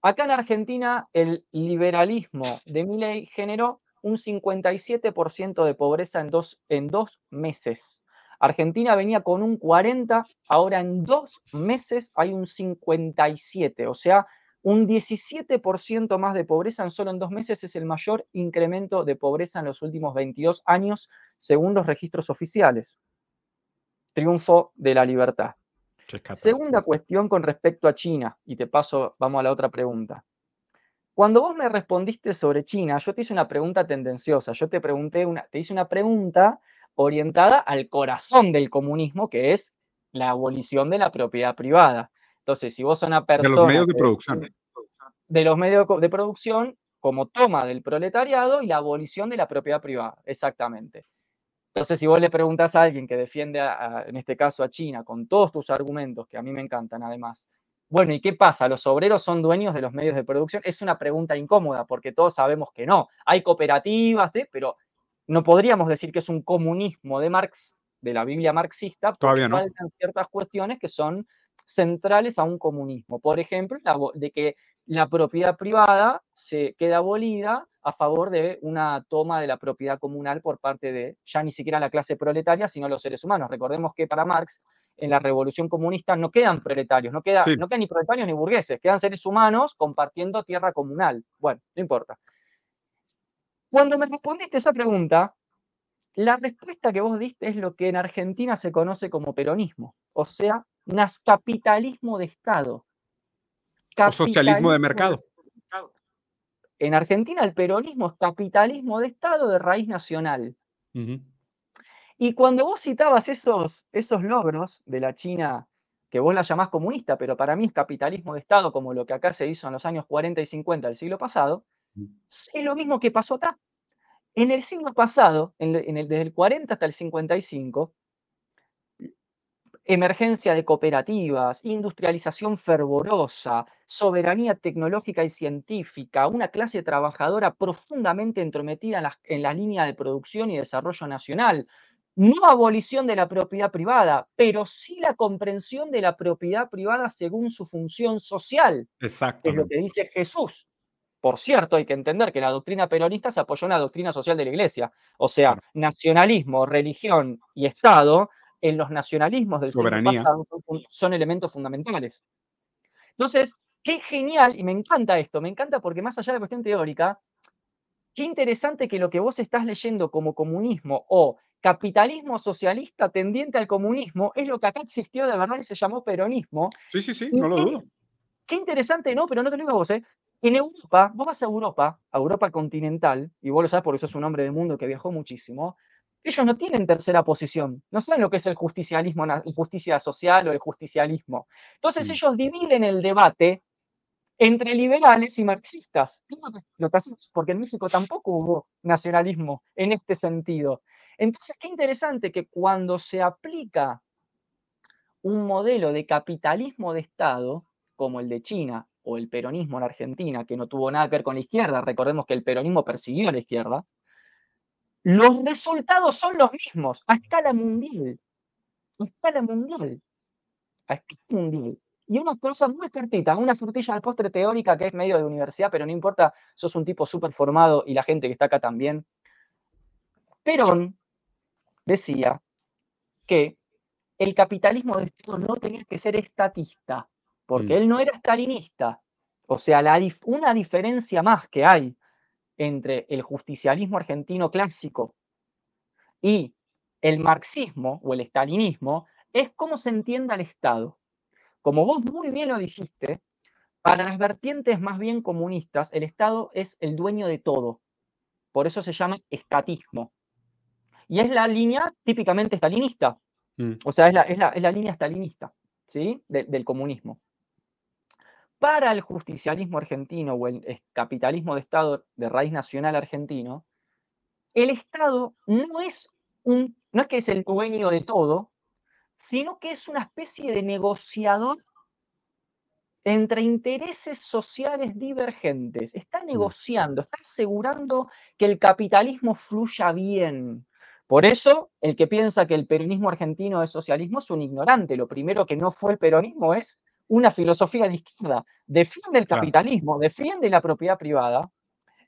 acá 0.02 0.24
en 0.24 0.32
Argentina 0.32 1.08
el 1.14 1.46
liberalismo 1.52 2.60
de 2.66 2.84
Milley 2.84 3.26
generó 3.28 3.82
un 4.02 4.16
57% 4.16 5.64
de 5.66 5.74
pobreza 5.74 6.20
en 6.20 6.30
dos, 6.30 6.62
en 6.70 6.88
dos 6.88 7.20
meses. 7.30 8.04
Argentina 8.40 8.96
venía 8.96 9.22
con 9.22 9.44
un 9.44 9.58
40, 9.58 10.26
ahora 10.48 10.80
en 10.80 11.04
dos 11.04 11.42
meses 11.52 12.12
hay 12.16 12.32
un 12.32 12.46
57, 12.46 13.88
o 13.88 13.94
sea, 13.94 14.28
un 14.62 14.88
17% 14.88 16.18
más 16.18 16.34
de 16.34 16.44
pobreza 16.44 16.84
en 16.84 16.90
solo 16.90 17.12
en 17.12 17.20
dos 17.20 17.32
meses 17.32 17.64
es 17.64 17.76
el 17.76 17.86
mayor 17.86 18.28
incremento 18.34 19.06
de 19.06 19.16
pobreza 19.16 19.60
en 19.60 19.66
los 19.66 19.82
últimos 19.82 20.14
22 20.14 20.64
años, 20.66 21.10
según 21.38 21.74
los 21.74 21.86
registros 21.86 22.30
oficiales. 22.30 22.98
Triunfo 24.14 24.74
de 24.76 24.94
la 24.94 25.06
libertad. 25.06 25.56
Segunda 26.36 26.82
cuestión 26.82 27.30
con 27.30 27.44
respecto 27.44 27.88
a 27.88 27.94
China, 27.94 28.38
y 28.46 28.56
te 28.56 28.68
paso, 28.68 29.16
vamos 29.20 29.40
a 29.40 29.44
la 29.44 29.52
otra 29.52 29.70
pregunta. 29.70 30.26
Cuando 31.19 31.41
vos 31.41 31.53
me 31.53 31.67
respondiste 31.67 32.34
sobre 32.34 32.63
China, 32.63 32.97
yo 32.97 33.13
te 33.13 33.19
hice 33.19 33.34
una 33.34 33.45
pregunta 33.45 33.86
tendenciosa. 33.86 34.53
Yo 34.53 34.69
te 34.69 34.79
pregunté 34.79 35.25
una, 35.25 35.45
te 35.51 35.60
hice 35.60 35.73
una 35.73 35.89
pregunta 35.89 36.62
orientada 36.95 37.58
al 37.58 37.89
corazón 37.89 38.53
del 38.53 38.69
comunismo, 38.69 39.29
que 39.29 39.51
es 39.51 39.73
la 40.13 40.29
abolición 40.29 40.89
de 40.89 40.97
la 40.97 41.12
propiedad 41.12 41.55
privada. 41.55 42.10
Entonces, 42.38 42.73
si 42.73 42.84
vos 42.84 42.99
sos 42.99 43.08
una 43.08 43.25
persona... 43.25 43.49
De 43.49 43.55
los 43.58 43.67
medios 43.67 43.88
de 43.88 43.95
producción. 43.95 44.47
De 45.27 45.43
los 45.43 45.58
medios 45.58 45.86
de 45.99 46.10
producción 46.10 46.77
como 47.01 47.27
toma 47.27 47.65
del 47.65 47.82
proletariado 47.82 48.62
y 48.62 48.67
la 48.67 48.77
abolición 48.77 49.29
de 49.29 49.36
la 49.36 49.49
propiedad 49.49 49.82
privada, 49.82 50.15
exactamente. 50.23 51.03
Entonces, 51.75 51.99
si 51.99 52.08
vos 52.08 52.21
le 52.21 52.29
preguntas 52.29 52.77
a 52.77 52.84
alguien 52.84 53.05
que 53.05 53.17
defiende, 53.17 53.60
en 54.05 54.15
este 54.15 54.38
caso 54.38 54.63
a 54.63 54.69
China, 54.69 55.03
con 55.03 55.27
todos 55.27 55.51
tus 55.51 55.69
argumentos, 55.69 56.29
que 56.29 56.38
a 56.38 56.41
mí 56.41 56.53
me 56.53 56.62
encantan 56.62 57.03
además, 57.03 57.49
bueno, 57.89 58.13
¿y 58.13 58.21
qué 58.21 58.34
pasa? 58.34 58.67
¿Los 58.67 58.86
obreros 58.88 59.23
son 59.23 59.41
dueños 59.41 59.73
de 59.73 59.82
los 59.82 59.93
medios 59.93 60.15
de 60.15 60.23
producción? 60.23 60.62
Es 60.65 60.82
una 60.82 60.97
pregunta 60.97 61.36
incómoda 61.36 61.86
porque 61.86 62.12
todos 62.12 62.36
sabemos 62.36 62.69
que 62.73 62.86
no. 62.86 63.10
Hay 63.25 63.41
cooperativas, 63.41 64.32
pero 64.52 64.78
no 65.28 65.43
podríamos 65.43 65.89
decir 65.89 66.12
que 66.12 66.19
es 66.19 66.30
un 66.30 66.41
comunismo 66.43 67.19
de 67.19 67.30
Marx, 67.30 67.75
de 68.02 68.13
la 68.13 68.25
Biblia 68.25 68.54
marxista, 68.54 69.10
porque 69.10 69.19
Todavía 69.19 69.49
no. 69.49 69.58
faltan 69.58 69.89
ciertas 69.97 70.28
cuestiones 70.28 70.80
que 70.80 70.88
son 70.88 71.28
centrales 71.65 72.39
a 72.39 72.43
un 72.43 72.58
comunismo. 72.58 73.19
Por 73.19 73.39
ejemplo, 73.39 73.80
de 74.13 74.32
que 74.32 74.56
la 74.86 75.08
propiedad 75.08 75.56
privada 75.56 76.23
se 76.34 76.75
queda 76.78 76.97
abolida 76.97 77.67
a 77.84 77.93
favor 77.93 78.30
de 78.30 78.60
una 78.62 79.06
toma 79.08 79.39
de 79.39 79.47
la 79.47 79.58
propiedad 79.58 79.99
comunal 79.99 80.41
por 80.41 80.60
parte 80.60 80.91
de 80.91 81.17
ya 81.25 81.43
ni 81.43 81.52
siquiera 81.52 81.80
la 81.80 81.89
clase 81.89 82.15
proletaria, 82.15 82.67
sino 82.67 82.89
los 82.89 83.02
seres 83.02 83.23
humanos. 83.23 83.49
Recordemos 83.49 83.93
que 83.95 84.08
para 84.08 84.25
Marx, 84.25 84.63
en 85.00 85.10
la 85.10 85.20
revolución 85.20 85.70
comunista, 85.70 86.16
no 86.16 86.30
quedan 86.30 86.62
proletarios, 86.62 87.14
no, 87.14 87.22
queda, 87.22 87.44
no 87.58 87.68
quedan 87.68 87.80
ni 87.80 87.88
proletarios 87.88 88.28
ni 88.28 88.34
burgueses, 88.34 88.80
quedan 88.82 89.00
seres 89.00 89.26
humanos 89.26 89.76
compartiendo 89.76 90.44
tierra 90.44 90.72
comunal. 90.74 91.24
Bueno, 91.38 91.62
no 91.76 91.82
importa. 91.82 92.20
Cuando 93.70 93.98
me 93.98 94.08
respondiste 94.08 94.58
esa 94.58 94.74
pregunta, 94.74 95.36
la 96.16 96.38
respuesta 96.38 96.92
que 96.92 97.02
vos 97.02 97.20
diste 97.20 97.48
es 97.48 97.56
lo 97.56 97.76
que 97.76 97.88
en 97.88 97.96
Argentina 97.96 98.58
se 98.58 98.72
conoce 98.72 99.10
como 99.10 99.34
peronismo, 99.34 99.96
o 100.14 100.26
sea, 100.26 100.66
capitalismo 101.24 102.18
de 102.18 102.26
Estado. 102.26 102.86
o 103.98 104.12
socialismo 104.12 104.72
de 104.72 104.80
mercado. 104.80 105.24
En 106.80 106.94
Argentina 106.94 107.44
el 107.44 107.54
peronismo 107.54 108.08
es 108.08 108.14
capitalismo 108.18 109.00
de 109.00 109.08
Estado 109.08 109.50
de 109.50 109.60
raíz 109.60 109.88
nacional. 109.88 110.56
Y 112.21 112.34
cuando 112.34 112.65
vos 112.65 112.82
citabas 112.82 113.29
esos, 113.29 113.88
esos 113.93 114.21
logros 114.23 114.84
de 114.86 114.99
la 114.99 115.15
China, 115.15 115.69
que 116.10 116.19
vos 116.19 116.36
la 116.36 116.41
llamás 116.41 116.67
comunista, 116.67 117.17
pero 117.17 117.38
para 117.38 117.55
mí 117.55 117.63
es 117.63 117.71
capitalismo 117.71 118.34
de 118.34 118.41
Estado, 118.41 118.73
como 118.73 118.93
lo 118.93 119.05
que 119.05 119.13
acá 119.13 119.32
se 119.32 119.47
hizo 119.47 119.67
en 119.67 119.73
los 119.73 119.86
años 119.86 120.05
40 120.05 120.41
y 120.41 120.45
50 120.45 120.89
del 120.89 120.97
siglo 120.97 121.17
pasado, 121.17 121.63
es 122.53 122.63
lo 122.63 122.75
mismo 122.75 122.99
que 122.99 123.10
pasó 123.10 123.36
acá. 123.36 123.58
En 124.36 124.51
el 124.51 124.62
siglo 124.63 124.93
pasado, 124.93 125.53
en 125.60 125.77
el, 125.77 126.10
desde 126.10 126.21
el 126.21 126.34
40 126.34 126.73
hasta 126.73 126.86
el 126.86 126.91
55, 126.91 127.93
emergencia 129.86 130.53
de 130.53 130.65
cooperativas, 130.65 131.62
industrialización 131.63 132.58
fervorosa, 132.58 133.65
soberanía 133.86 134.55
tecnológica 134.55 135.23
y 135.23 135.29
científica, 135.29 136.27
una 136.27 136.49
clase 136.49 136.84
trabajadora 136.84 137.53
profundamente 137.53 138.41
entrometida 138.41 138.97
en 138.97 139.03
la, 139.03 139.19
en 139.23 139.41
la, 139.41 139.53
línea 139.53 139.86
de 139.86 139.93
producción 139.93 140.51
y 140.51 140.58
desarrollo 140.58 141.08
nacional. 141.08 141.65
No 142.19 142.47
abolición 142.47 143.08
de 143.08 143.15
la 143.15 143.29
propiedad 143.29 143.71
privada, 143.71 144.27
pero 144.36 144.65
sí 144.65 144.99
la 144.99 145.13
comprensión 145.13 145.89
de 145.89 146.01
la 146.01 146.17
propiedad 146.17 146.69
privada 146.69 147.08
según 147.08 147.49
su 147.49 147.65
función 147.65 148.19
social. 148.19 148.89
Exacto. 148.99 149.49
Es 149.49 149.55
lo 149.55 149.65
que 149.65 149.77
dice 149.77 150.10
Jesús. 150.12 150.67
Por 151.21 151.39
cierto, 151.39 151.77
hay 151.77 151.86
que 151.86 151.93
entender 151.93 152.34
que 152.34 152.41
la 152.41 152.49
doctrina 152.49 152.89
peronista 152.89 153.32
se 153.32 153.39
apoyó 153.39 153.67
en 153.67 153.71
la 153.71 153.79
doctrina 153.79 154.12
social 154.12 154.36
de 154.36 154.43
la 154.43 154.51
Iglesia. 154.51 154.91
O 155.17 155.29
sea, 155.29 155.58
nacionalismo, 155.73 156.65
religión 156.65 157.39
y 157.55 157.67
Estado, 157.67 158.29
en 158.60 158.77
los 158.77 158.89
nacionalismos 158.89 159.62
del 159.62 159.71
siglo 159.71 159.89
pasado 160.03 160.45
son, 160.49 160.84
son 160.89 161.13
elementos 161.13 161.53
fundamentales. 161.53 162.25
Entonces, 163.12 163.55
qué 163.82 164.01
genial, 164.01 164.60
y 164.60 164.63
me 164.63 164.73
encanta 164.73 165.17
esto, 165.19 165.39
me 165.39 165.47
encanta 165.47 165.79
porque 165.79 166.01
más 166.01 166.17
allá 166.17 166.34
de 166.34 166.36
la 166.36 166.39
cuestión 166.41 166.63
teórica, 166.63 167.17
qué 168.13 168.23
interesante 168.23 168.89
que 168.89 168.99
lo 168.99 169.10
que 169.10 169.21
vos 169.21 169.39
estás 169.39 169.63
leyendo 169.63 170.12
como 170.12 170.36
comunismo 170.36 171.05
o 171.08 171.38
capitalismo 171.62 172.38
socialista 172.39 173.10
tendiente 173.10 173.58
al 173.58 173.67
comunismo 173.67 174.32
es 174.36 174.48
lo 174.48 174.60
que 174.60 174.67
acá 174.67 174.82
existió 174.82 175.28
de 175.28 175.38
verdad 175.38 175.58
y 175.60 175.63
se 175.63 175.76
llamó 175.76 176.04
peronismo. 176.04 176.69
Sí, 176.88 177.02
sí, 177.02 177.13
sí, 177.13 177.30
no 177.34 177.48
lo 177.48 177.58
dudo. 177.60 177.86
Qué 178.48 178.56
interesante, 178.56 179.13
no, 179.15 179.28
pero 179.28 179.43
no 179.43 179.50
te 179.52 179.58
lo 179.58 179.63
digo 179.63 179.72
a 179.72 179.76
vos, 179.76 179.89
¿eh? 179.91 180.04
En 180.41 180.56
Europa, 180.56 181.12
vos 181.13 181.28
vas 181.28 181.41
a 181.43 181.45
Europa, 181.45 182.00
a 182.12 182.17
Europa 182.17 182.50
continental, 182.52 183.32
y 183.41 183.50
vos 183.50 183.63
lo 183.63 183.67
sabes 183.69 183.84
porque 183.84 184.00
sos 184.00 184.15
un 184.15 184.24
hombre 184.24 184.43
de 184.43 184.52
mundo 184.52 184.78
que 184.78 184.88
viajó 184.88 185.12
muchísimo, 185.12 185.78
ellos 186.24 186.45
no 186.45 186.58
tienen 186.58 186.88
tercera 186.88 187.24
posición, 187.24 187.84
no 187.91 188.02
saben 188.02 188.22
lo 188.22 188.30
que 188.30 188.38
es 188.38 188.45
el 188.48 188.56
justicialismo, 188.56 189.26
la 189.26 189.41
justicia 189.56 190.00
social 190.00 190.48
o 190.48 190.52
el 190.52 190.60
justicialismo. 190.60 191.48
Entonces 191.76 192.10
Mm. 192.10 192.12
ellos 192.12 192.38
dividen 192.38 192.84
el 192.84 193.02
debate 193.02 193.63
entre 194.39 194.76
liberales 194.76 195.38
y 195.39 195.43
marxistas. 195.45 196.22
Porque 197.34 197.52
en 197.54 197.60
México 197.60 197.89
tampoco 197.89 198.32
hubo 198.32 198.67
nacionalismo 198.84 199.63
en 199.76 199.91
este 199.93 200.15
sentido. 200.15 200.82
Entonces, 201.19 201.58
qué 201.60 201.67
interesante 201.67 202.32
que 202.32 202.47
cuando 202.47 202.97
se 202.97 203.21
aplica 203.21 204.01
un 205.21 205.45
modelo 205.45 205.91
de 205.91 206.05
capitalismo 206.05 206.93
de 206.93 207.01
Estado, 207.01 207.65
como 207.97 208.21
el 208.21 208.29
de 208.29 208.41
China 208.41 208.88
o 209.03 209.17
el 209.17 209.27
peronismo 209.27 209.77
en 209.77 209.84
Argentina, 209.84 210.45
que 210.45 210.55
no 210.55 210.67
tuvo 210.67 210.89
nada 210.89 211.08
que 211.08 211.17
ver 211.17 211.23
con 211.23 211.36
la 211.36 211.41
izquierda, 211.41 211.82
recordemos 211.82 212.25
que 212.25 212.34
el 212.34 212.43
peronismo 212.43 212.86
persiguió 212.86 213.27
a 213.27 213.32
la 213.34 213.39
izquierda, 213.39 213.86
los 215.03 215.43
resultados 215.43 216.15
son 216.15 216.38
los 216.38 216.53
mismos 216.53 217.03
a 217.05 217.15
escala 217.15 217.51
mundial. 217.51 218.17
A 218.99 219.03
escala 219.03 219.41
mundial. 219.41 220.01
A 220.88 220.93
escala 220.93 221.19
mundial. 221.32 221.77
Y 222.08 222.17
una 222.17 222.38
cosa 222.38 222.69
muy 222.69 222.89
cortita, 222.89 223.36
una 223.36 223.55
frutilla 223.55 223.93
al 223.93 224.01
postre 224.01 224.29
teórica 224.29 224.77
que 224.77 224.88
es 224.88 224.93
medio 224.93 225.17
de 225.17 225.25
universidad, 225.25 225.69
pero 225.69 225.86
no 225.86 225.91
importa, 225.91 226.34
sos 226.55 226.75
un 226.75 226.86
tipo 226.86 227.05
súper 227.05 227.34
formado 227.34 227.84
y 227.86 227.93
la 227.93 228.03
gente 228.03 228.27
que 228.27 228.34
está 228.34 228.45
acá 228.45 228.62
también. 228.62 229.05
Perón 230.43 230.95
decía 231.89 232.41
que 233.25 233.58
el 234.17 234.34
capitalismo 234.36 234.97
de 234.97 235.06
Estado 235.06 235.38
no 235.39 235.56
tenía 235.56 235.84
que 235.86 235.97
ser 235.97 236.15
estatista, 236.15 237.10
porque 237.45 237.73
Mm. 237.73 237.78
él 237.78 237.88
no 237.88 237.99
era 237.99 238.18
stalinista. 238.18 239.01
O 239.47 239.57
sea, 239.57 239.82
la 239.82 239.97
dif- 239.99 240.22
una 240.26 240.53
diferencia 240.53 241.24
más 241.24 241.47
que 241.47 241.66
hay 241.66 241.95
entre 242.57 243.05
el 243.09 243.22
justicialismo 243.22 243.97
argentino 243.97 244.51
clásico 244.51 245.16
y 246.22 246.53
el 247.01 247.20
marxismo 247.20 247.99
o 248.03 248.14
el 248.14 248.20
estalinismo 248.22 249.07
es 249.34 249.51
cómo 249.55 249.78
se 249.78 249.89
entiende 249.89 250.34
al 250.34 250.41
Estado. 250.41 250.97
Como 251.61 251.86
vos 251.86 252.03
muy 252.03 252.30
bien 252.30 252.49
lo 252.49 252.57
dijiste, 252.57 253.22
para 253.82 254.03
las 254.03 254.18
vertientes 254.18 254.80
más 254.82 254.99
bien 254.99 255.22
comunistas, 255.22 255.91
el 255.93 256.03
Estado 256.03 256.51
es 256.53 256.76
el 256.82 256.95
dueño 256.95 257.28
de 257.28 257.39
todo. 257.39 257.80
Por 258.51 258.68
eso 258.68 258.82
se 258.82 258.91
llama 258.91 259.20
estatismo. 259.30 260.11
Y 261.10 261.20
es 261.20 261.30
la 261.30 261.47
línea 261.47 261.93
típicamente 262.03 262.55
estalinista. 262.55 263.20
Mm. 263.57 263.74
O 263.84 263.91
sea, 263.91 264.07
es 264.07 264.14
la, 264.14 264.22
es 264.22 264.38
la, 264.38 264.49
es 264.49 264.62
la 264.62 264.72
línea 264.72 264.93
estalinista. 264.93 265.53
¿sí? 265.89 266.24
del 266.28 266.64
comunismo. 266.64 267.20
Para 268.60 268.91
el 268.91 269.01
justicialismo 269.01 269.78
argentino 269.78 270.34
o 270.36 270.47
el 270.47 270.84
capitalismo 270.93 271.55
de 271.55 271.62
Estado 271.62 272.05
de 272.16 272.30
raíz 272.30 272.51
nacional 272.51 272.95
argentino, 272.95 273.66
el 274.53 274.70
Estado 274.70 275.36
no 275.47 275.82
es, 275.82 276.10
un, 276.43 276.78
no 276.91 277.01
es 277.01 277.07
que 277.07 277.18
es 277.18 277.30
el 277.30 277.43
dueño 277.43 277.89
de 277.89 278.01
todo, 278.01 278.51
sino 279.16 279.60
que 279.60 279.72
es 279.72 279.88
una 279.88 280.03
especie 280.03 280.51
de 280.51 280.62
negociador 280.62 281.57
entre 283.05 283.41
intereses 283.41 284.20
sociales 284.20 284.91
divergentes. 284.97 285.95
Está 285.95 286.22
mm. 286.22 286.26
negociando, 286.26 287.01
está 287.01 287.18
asegurando 287.22 288.10
que 288.38 288.45
el 288.45 288.60
capitalismo 288.60 289.34
fluya 289.36 289.91
bien. 289.93 290.68
Por 291.10 291.26
eso, 291.26 291.72
el 291.82 291.95
que 291.95 292.05
piensa 292.05 292.45
que 292.45 292.53
el 292.53 292.68
peronismo 292.68 293.10
argentino 293.10 293.64
es 293.64 293.72
socialismo 293.72 294.20
es 294.20 294.30
un 294.30 294.43
ignorante. 294.43 294.95
Lo 294.95 295.07
primero 295.07 295.43
que 295.43 295.55
no 295.55 295.72
fue 295.72 295.93
el 295.93 295.97
peronismo 295.97 296.53
es 296.53 296.80
una 297.07 297.32
filosofía 297.32 297.88
de 297.88 297.95
izquierda. 297.95 298.45
Defiende 298.68 299.18
el 299.18 299.26
capitalismo, 299.26 299.97
defiende 299.97 300.51
la 300.51 300.62
propiedad 300.62 300.99
privada 300.99 301.49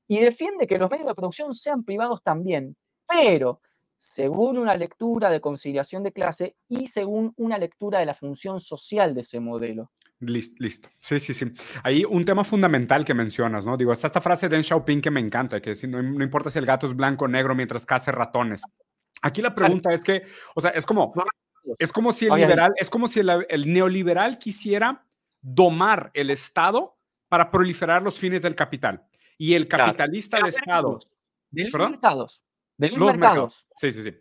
y 0.07 0.19
defiende 0.19 0.67
que 0.67 0.77
los 0.77 0.91
medios 0.91 1.07
de 1.07 1.15
producción 1.15 1.55
sean 1.55 1.83
privados 1.83 2.21
también, 2.21 2.77
pero 3.07 3.61
según 3.97 4.59
una 4.59 4.75
lectura 4.75 5.31
de 5.31 5.41
conciliación 5.41 6.03
de 6.03 6.11
clase 6.11 6.55
y 6.69 6.85
según 6.85 7.33
una 7.37 7.57
lectura 7.57 7.97
de 7.97 8.05
la 8.05 8.13
función 8.13 8.59
social 8.59 9.15
de 9.15 9.21
ese 9.21 9.39
modelo. 9.39 9.89
Listo, 10.19 10.89
Sí, 10.99 11.19
sí, 11.19 11.33
sí. 11.33 11.45
Ahí 11.83 12.05
un 12.07 12.23
tema 12.23 12.43
fundamental 12.43 13.03
que 13.03 13.15
mencionas, 13.15 13.65
¿no? 13.65 13.77
Digo, 13.77 13.93
está 13.93 14.05
esta 14.05 14.21
frase 14.21 14.47
de 14.47 14.57
Deng 14.57 14.63
Xiaoping 14.63 15.01
que 15.01 15.09
me 15.09 15.19
encanta, 15.19 15.59
que 15.59 15.73
no, 15.87 16.03
no 16.03 16.23
importa 16.23 16.51
si 16.51 16.59
el 16.59 16.67
gato 16.67 16.85
es 16.85 16.95
blanco 16.95 17.25
o 17.25 17.27
negro 17.27 17.55
mientras 17.55 17.87
cace 17.87 18.11
ratones. 18.11 18.61
Aquí 19.21 19.41
la 19.41 19.53
pregunta 19.53 19.93
es 19.93 20.03
que, 20.03 20.23
o 20.55 20.61
sea, 20.61 20.71
es 20.71 20.85
como, 20.85 21.13
es 21.77 21.91
como 21.91 22.11
si 22.11 22.25
el 22.25 22.35
liberal, 22.35 22.73
es 22.77 22.89
como 22.89 23.07
si 23.07 23.19
el, 23.19 23.73
neoliberal 23.73 24.37
quisiera 24.39 25.05
domar 25.41 26.11
el 26.13 26.31
Estado 26.31 26.97
para 27.29 27.51
proliferar 27.51 28.01
los 28.01 28.17
fines 28.17 28.41
del 28.41 28.55
capital. 28.55 29.03
Y 29.37 29.53
el 29.53 29.67
capitalista 29.67 30.37
del 30.37 30.47
Estado. 30.47 30.99
De 31.49 31.63
los 31.65 31.91
mercados. 31.91 32.43
De 32.77 32.89
los, 32.89 32.99
mercados. 32.99 33.67
Sí, 33.75 33.91
sí, 33.91 34.03
sí. 34.03 34.11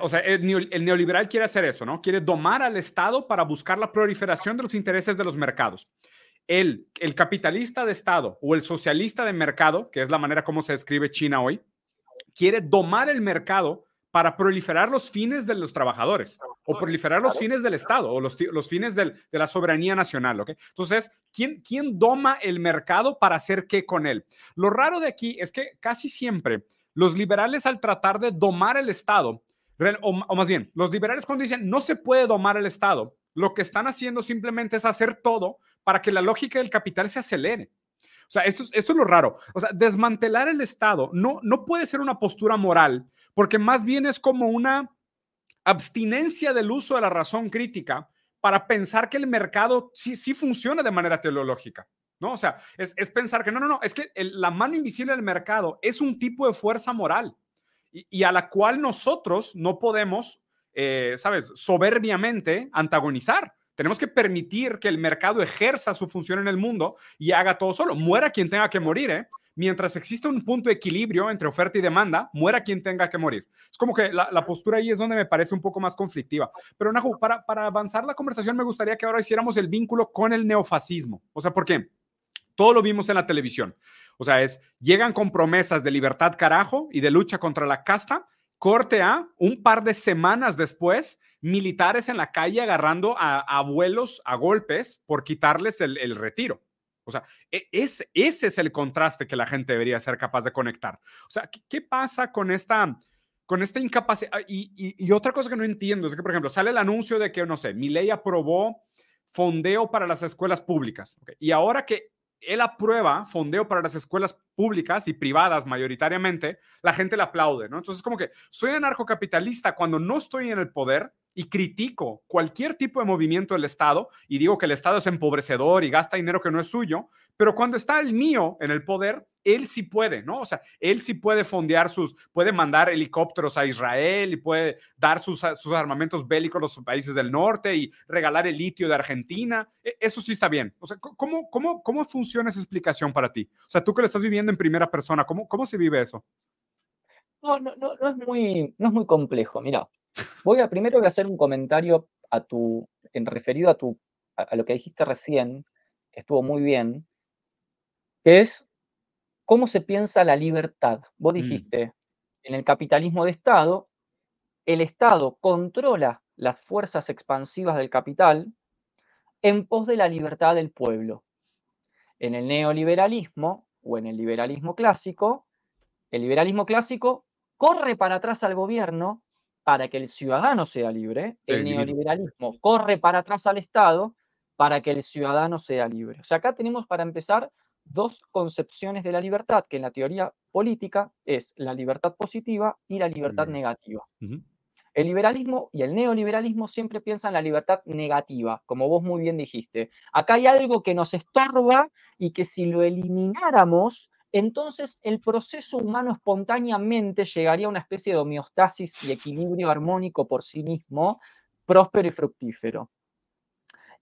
o 0.00 0.08
sea, 0.08 0.20
el, 0.20 0.44
neoliberal 0.84 1.28
quiere 1.28 1.44
hacer 1.44 1.64
eso, 1.64 1.84
¿no? 1.84 2.00
Quiere 2.00 2.20
domar 2.20 2.62
al 2.62 2.76
Estado 2.76 3.26
para 3.26 3.42
buscar 3.42 3.78
la 3.78 3.90
proliferación 3.90 4.56
de 4.56 4.62
los 4.62 4.74
intereses 4.74 5.16
de 5.16 5.24
los 5.24 5.36
mercados. 5.36 5.88
El, 6.46 6.88
el 7.00 7.16
capitalista 7.16 7.84
de 7.84 7.90
Estado 7.90 8.38
o 8.40 8.54
el 8.54 8.62
socialista 8.62 9.24
de 9.24 9.32
mercado, 9.32 9.90
que 9.90 10.02
es 10.02 10.10
la 10.10 10.18
manera 10.18 10.44
como 10.44 10.62
se 10.62 10.72
describe 10.72 11.10
China 11.10 11.42
hoy, 11.42 11.60
quiere 12.32 12.60
domar 12.60 13.08
el 13.08 13.20
mercado 13.20 13.85
para 14.16 14.34
proliferar 14.34 14.90
los 14.90 15.10
fines 15.10 15.44
de 15.44 15.54
los 15.54 15.74
trabajadores 15.74 16.38
o 16.64 16.78
proliferar 16.78 17.20
los 17.20 17.38
fines 17.38 17.62
del 17.62 17.74
Estado 17.74 18.10
o 18.10 18.18
los, 18.18 18.40
los 18.50 18.66
fines 18.66 18.94
de 18.94 19.14
la 19.30 19.46
soberanía 19.46 19.94
nacional. 19.94 20.40
¿ok? 20.40 20.52
Entonces, 20.70 21.10
¿quién, 21.34 21.60
¿quién 21.60 21.98
doma 21.98 22.38
el 22.40 22.58
mercado 22.58 23.18
para 23.18 23.36
hacer 23.36 23.66
qué 23.66 23.84
con 23.84 24.06
él? 24.06 24.24
Lo 24.54 24.70
raro 24.70 25.00
de 25.00 25.08
aquí 25.08 25.36
es 25.38 25.52
que 25.52 25.72
casi 25.80 26.08
siempre 26.08 26.64
los 26.94 27.14
liberales 27.14 27.66
al 27.66 27.78
tratar 27.78 28.18
de 28.18 28.30
domar 28.30 28.78
el 28.78 28.88
Estado, 28.88 29.42
o, 30.00 30.24
o 30.26 30.34
más 30.34 30.48
bien, 30.48 30.70
los 30.72 30.90
liberales 30.90 31.26
cuando 31.26 31.42
dicen 31.42 31.68
no 31.68 31.82
se 31.82 31.96
puede 31.96 32.26
domar 32.26 32.56
el 32.56 32.64
Estado, 32.64 33.18
lo 33.34 33.52
que 33.52 33.60
están 33.60 33.86
haciendo 33.86 34.22
simplemente 34.22 34.76
es 34.76 34.86
hacer 34.86 35.20
todo 35.22 35.58
para 35.84 36.00
que 36.00 36.10
la 36.10 36.22
lógica 36.22 36.58
del 36.58 36.70
capital 36.70 37.10
se 37.10 37.18
acelere. 37.18 37.70
O 38.28 38.30
sea, 38.30 38.44
esto, 38.44 38.64
esto 38.72 38.92
es 38.92 38.96
lo 38.96 39.04
raro. 39.04 39.36
O 39.52 39.60
sea, 39.60 39.68
desmantelar 39.74 40.48
el 40.48 40.62
Estado 40.62 41.10
no, 41.12 41.38
no 41.42 41.66
puede 41.66 41.84
ser 41.84 42.00
una 42.00 42.18
postura 42.18 42.56
moral 42.56 43.10
porque 43.36 43.58
más 43.58 43.84
bien 43.84 44.06
es 44.06 44.18
como 44.18 44.48
una 44.48 44.90
abstinencia 45.62 46.54
del 46.54 46.70
uso 46.70 46.94
de 46.94 47.02
la 47.02 47.10
razón 47.10 47.50
crítica 47.50 48.08
para 48.40 48.66
pensar 48.66 49.10
que 49.10 49.18
el 49.18 49.26
mercado 49.26 49.90
sí, 49.92 50.16
sí 50.16 50.32
funciona 50.32 50.82
de 50.82 50.90
manera 50.90 51.20
teleológica. 51.20 51.86
¿no? 52.18 52.32
O 52.32 52.38
sea, 52.38 52.62
es, 52.78 52.94
pensar 53.10 53.44
que 53.44 53.52
no, 53.52 53.60
no, 53.60 53.68
no, 53.68 53.78
es 53.82 53.92
que 53.92 54.10
la 54.14 54.50
mano 54.50 54.74
invisible 54.74 55.12
del 55.12 55.20
mercado 55.20 55.78
es 55.82 56.00
un 56.00 56.18
tipo 56.18 56.46
de 56.46 56.54
fuerza 56.54 56.94
moral 56.94 57.36
y, 57.92 58.22
a 58.22 58.32
la 58.32 58.48
cual 58.48 58.80
nosotros 58.80 59.54
no 59.54 59.78
podemos, 59.78 60.42
eh, 60.72 61.16
¿sabes?, 61.18 61.52
soberbiamente 61.56 62.70
antagonizar. 62.72 63.52
Tenemos 63.74 63.98
que 63.98 64.08
permitir 64.08 64.78
que 64.78 64.88
el 64.88 64.96
mercado 64.96 65.42
ejerza 65.42 65.92
su 65.92 66.08
función 66.08 66.38
en 66.38 66.48
el 66.48 66.56
mundo 66.56 66.96
y 67.18 67.32
haga 67.32 67.58
todo 67.58 67.74
solo. 67.74 67.94
Muera 67.94 68.30
quien 68.30 68.48
tenga 68.48 68.70
que 68.70 68.80
morir, 68.80 69.10
¿eh? 69.10 69.28
Mientras 69.56 69.96
existe 69.96 70.28
un 70.28 70.42
punto 70.42 70.68
de 70.68 70.74
equilibrio 70.74 71.28
entre 71.30 71.48
oferta 71.48 71.78
y 71.78 71.80
demanda, 71.80 72.30
muera 72.32 72.62
quien 72.62 72.82
tenga 72.82 73.10
que 73.10 73.18
morir. 73.18 73.48
Es 73.70 73.76
como 73.76 73.92
que 73.92 74.12
la, 74.12 74.46
postura 74.46 74.78
ahí 74.78 74.90
es 74.90 74.98
donde 74.98 75.16
me 75.16 75.26
parece 75.26 75.54
un 75.54 75.60
poco 75.60 75.80
más 75.80 75.96
conflictiva. 75.96 76.50
Pero, 76.78 76.92
Nahu, 76.92 77.18
para, 77.18 77.44
para 77.44 77.66
avanzar 77.66 78.04
la 78.04 78.14
conversación, 78.14 78.56
me 78.56 78.62
gustaría 78.62 78.96
que 78.96 79.06
ahora 79.06 79.20
hiciéramos 79.20 79.56
el 79.56 79.66
vínculo 79.66 80.12
con 80.12 80.32
el 80.32 80.46
neofascismo. 80.46 81.22
O 81.32 81.40
sea, 81.40 81.52
¿por 81.52 81.64
qué? 81.64 81.90
Todo 82.54 82.72
lo 82.74 82.82
vimos 82.82 83.08
en 83.08 83.16
la 83.16 83.26
televisión. 83.26 83.74
O 84.18 84.24
sea, 84.24 84.42
es, 84.42 84.60
llegan 84.78 85.12
con 85.12 85.32
promesas 85.32 85.82
de 85.82 85.90
libertad 85.90 86.36
carajo 86.38 86.88
y 86.92 87.00
de 87.00 87.10
lucha 87.10 87.38
contra 87.38 87.66
la 87.66 87.82
casta, 87.82 88.28
corte 88.58 89.02
a 89.02 89.26
un 89.38 89.62
par 89.62 89.82
de 89.82 89.94
semanas 89.94 90.56
después, 90.56 91.20
militares 91.40 92.08
en 92.08 92.16
la 92.16 92.30
calle 92.30 92.62
agarrando 92.62 93.16
a, 93.18 93.40
abuelos 93.40 94.22
a 94.24 94.36
golpes 94.36 95.02
por 95.06 95.24
quitarles 95.24 95.80
el 95.80 96.14
retiro. 96.14 96.65
O 97.06 97.12
sea, 97.12 97.24
e, 97.50 97.68
es, 97.70 98.06
ese 98.12 98.48
es 98.48 98.58
el 98.58 98.72
contraste 98.72 99.26
que 99.26 99.36
la 99.36 99.46
gente 99.46 99.72
debería 99.72 100.00
ser 100.00 100.18
capaz 100.18 100.44
de 100.44 100.52
conectar. 100.52 100.98
O 101.26 101.30
sea, 101.30 101.48
¿qué, 101.68 101.80
pasa 101.80 102.32
con 102.32 102.50
esta, 102.50 102.96
con 103.46 103.62
esta 103.62 103.78
incapacidad? 103.78 104.32
Ah, 104.34 104.40
y, 104.46 105.10
otra 105.12 105.32
cosa 105.32 105.48
que 105.48 105.56
no 105.56 105.64
entiendo 105.64 106.06
es 106.06 106.16
que, 106.16 106.22
por 106.22 106.32
ejemplo, 106.32 106.50
sale 106.50 106.70
el 106.70 106.78
anuncio 106.78 107.18
de 107.18 107.30
que, 107.30 107.46
no 107.46 107.56
sé, 107.56 107.74
mi 107.74 107.88
ley 107.88 108.10
aprobó 108.10 108.82
fondeo 109.30 109.90
para 109.90 110.06
las 110.06 110.22
escuelas 110.22 110.60
públicas. 110.60 111.16
Y 111.38 111.52
ahora 111.52 111.86
que 111.86 112.10
él 112.40 112.60
aprueba 112.60 113.26
fondeo 113.26 113.68
para 113.68 113.82
las 113.82 113.94
escuelas 113.94 114.38
públicas 114.54 115.08
y 115.08 115.12
privadas 115.12 115.66
mayoritariamente, 115.66 116.58
la 116.82 116.92
gente 116.92 117.16
le 117.16 117.22
aplaude, 117.22 117.68
¿no? 117.68 117.78
Entonces, 117.78 118.02
como 118.02 118.16
que 118.16 118.30
soy 118.50 118.70
anarcocapitalista 118.70 119.74
cuando 119.74 119.98
no 119.98 120.16
estoy 120.16 120.50
en 120.50 120.58
el 120.58 120.70
poder, 120.70 121.12
y 121.36 121.50
critico 121.50 122.24
cualquier 122.26 122.74
tipo 122.76 122.98
de 122.98 123.06
movimiento 123.06 123.52
del 123.52 123.64
Estado 123.64 124.08
y 124.26 124.38
digo 124.38 124.56
que 124.56 124.64
el 124.64 124.72
Estado 124.72 124.96
es 124.96 125.06
empobrecedor 125.06 125.84
y 125.84 125.90
gasta 125.90 126.16
dinero 126.16 126.40
que 126.40 126.50
no 126.50 126.58
es 126.58 126.66
suyo, 126.66 127.10
pero 127.36 127.54
cuando 127.54 127.76
está 127.76 128.00
el 128.00 128.12
mío 128.12 128.56
en 128.60 128.70
el 128.70 128.84
poder, 128.84 129.26
él 129.44 129.66
sí 129.66 129.84
puede, 129.84 130.22
¿no? 130.22 130.40
O 130.40 130.44
sea, 130.44 130.60
él 130.80 131.00
sí 131.02 131.14
puede 131.14 131.44
fondear 131.44 131.88
sus, 131.88 132.16
puede 132.32 132.52
mandar 132.52 132.88
helicópteros 132.90 133.56
a 133.56 133.64
Israel 133.64 134.32
y 134.32 134.36
puede 134.36 134.78
dar 134.96 135.20
sus, 135.20 135.42
sus 135.54 135.72
armamentos 135.72 136.26
bélicos 136.26 136.58
a 136.58 136.62
los 136.62 136.84
países 136.84 137.14
del 137.14 137.30
norte 137.30 137.74
y 137.74 137.92
regalar 138.08 138.46
el 138.46 138.58
litio 138.58 138.88
de 138.88 138.94
Argentina. 138.94 139.68
E, 139.84 139.96
eso 140.00 140.20
sí 140.20 140.32
está 140.32 140.48
bien. 140.48 140.74
O 140.80 140.86
sea, 140.86 140.96
¿cómo, 140.98 141.48
cómo, 141.48 141.82
cómo 141.82 142.04
funciona 142.04 142.50
esa 142.50 142.58
explicación 142.58 143.12
para 143.12 143.30
ti? 143.30 143.48
O 143.60 143.70
sea, 143.70 143.84
tú 143.84 143.94
que 143.94 144.02
lo 144.02 144.06
estás 144.06 144.22
viviendo 144.22 144.50
en 144.50 144.58
primera 144.58 144.90
persona, 144.90 145.24
¿cómo, 145.24 145.46
cómo 145.46 145.64
se 145.64 145.76
vive 145.76 146.00
eso? 146.00 146.24
No, 147.42 147.60
no, 147.60 147.76
no, 147.76 147.94
no, 147.94 148.08
es, 148.08 148.16
muy, 148.16 148.74
no 148.78 148.88
es 148.88 148.94
muy 148.94 149.06
complejo. 149.06 149.60
Mira, 149.60 149.86
Voy 150.44 150.60
a 150.60 150.68
primero 150.68 150.98
voy 150.98 151.06
a 151.06 151.08
hacer 151.08 151.26
un 151.26 151.36
comentario 151.36 152.08
a 152.30 152.40
tu, 152.40 152.88
en 153.12 153.26
referido 153.26 153.70
a, 153.70 153.74
tu, 153.74 153.98
a, 154.36 154.56
lo 154.56 154.64
que 154.64 154.74
dijiste 154.74 155.04
recién, 155.04 155.64
que 156.10 156.20
estuvo 156.20 156.42
muy 156.42 156.62
bien, 156.62 157.06
que 158.26 158.40
es 158.40 158.66
cómo 159.44 159.68
se 159.68 159.80
piensa 159.80 160.24
la 160.24 160.34
libertad. 160.34 161.00
Vos 161.16 161.32
mm. 161.32 161.36
dijiste, 161.36 161.92
en 162.42 162.56
el 162.56 162.64
capitalismo 162.64 163.24
de 163.24 163.30
Estado, 163.30 163.88
el 164.66 164.80
Estado 164.80 165.36
controla 165.36 166.22
las 166.34 166.60
fuerzas 166.60 167.08
expansivas 167.08 167.76
del 167.76 167.88
capital 167.88 168.52
en 169.42 169.64
pos 169.64 169.86
de 169.86 169.96
la 169.96 170.08
libertad 170.08 170.56
del 170.56 170.72
pueblo. 170.72 171.22
En 172.18 172.34
el 172.34 172.48
neoliberalismo 172.48 173.68
o 173.80 173.96
en 173.96 174.08
el 174.08 174.16
liberalismo 174.16 174.74
clásico, 174.74 175.46
el 176.10 176.22
liberalismo 176.22 176.66
clásico 176.66 177.26
corre 177.56 177.94
para 177.94 178.16
atrás 178.16 178.42
al 178.42 178.56
gobierno 178.56 179.22
para 179.62 179.86
que 179.86 179.98
el 179.98 180.08
ciudadano 180.08 180.64
sea 180.64 180.90
libre, 180.90 181.36
el 181.46 181.62
neoliberalismo 181.62 182.58
corre 182.60 182.98
para 182.98 183.20
atrás 183.20 183.46
al 183.46 183.58
Estado 183.58 184.16
para 184.56 184.80
que 184.80 184.90
el 184.90 185.04
ciudadano 185.04 185.58
sea 185.58 185.86
libre. 185.86 186.18
O 186.18 186.24
sea, 186.24 186.38
acá 186.38 186.56
tenemos 186.56 186.88
para 186.88 187.04
empezar 187.04 187.52
dos 187.86 188.22
concepciones 188.30 189.04
de 189.04 189.12
la 189.12 189.20
libertad, 189.20 189.64
que 189.68 189.76
en 189.76 189.82
la 189.82 189.90
teoría 189.90 190.32
política 190.50 191.10
es 191.24 191.54
la 191.56 191.74
libertad 191.74 192.14
positiva 192.16 192.78
y 192.88 192.98
la 192.98 193.08
libertad 193.08 193.46
negativa. 193.46 194.04
El 194.20 195.06
liberalismo 195.06 195.68
y 195.72 195.82
el 195.82 195.94
neoliberalismo 195.94 196.68
siempre 196.68 197.00
piensan 197.00 197.34
la 197.34 197.42
libertad 197.42 197.80
negativa, 197.84 198.62
como 198.64 198.88
vos 198.88 199.02
muy 199.02 199.20
bien 199.20 199.36
dijiste. 199.36 199.90
Acá 200.12 200.34
hay 200.34 200.46
algo 200.46 200.82
que 200.82 200.94
nos 200.94 201.12
estorba 201.12 201.88
y 202.16 202.32
que 202.32 202.44
si 202.44 202.64
lo 202.64 202.82
elimináramos, 202.82 204.10
entonces 204.32 204.98
el 205.02 205.20
proceso 205.20 205.76
humano 205.76 206.12
espontáneamente 206.12 207.24
llegaría 207.24 207.66
a 207.66 207.70
una 207.70 207.80
especie 207.80 208.14
de 208.14 208.18
homeostasis 208.18 209.02
y 209.04 209.12
equilibrio 209.12 209.70
armónico 209.70 210.26
por 210.26 210.42
sí 210.42 210.62
mismo, 210.62 211.20
próspero 211.66 212.08
y 212.08 212.12
fructífero. 212.12 212.90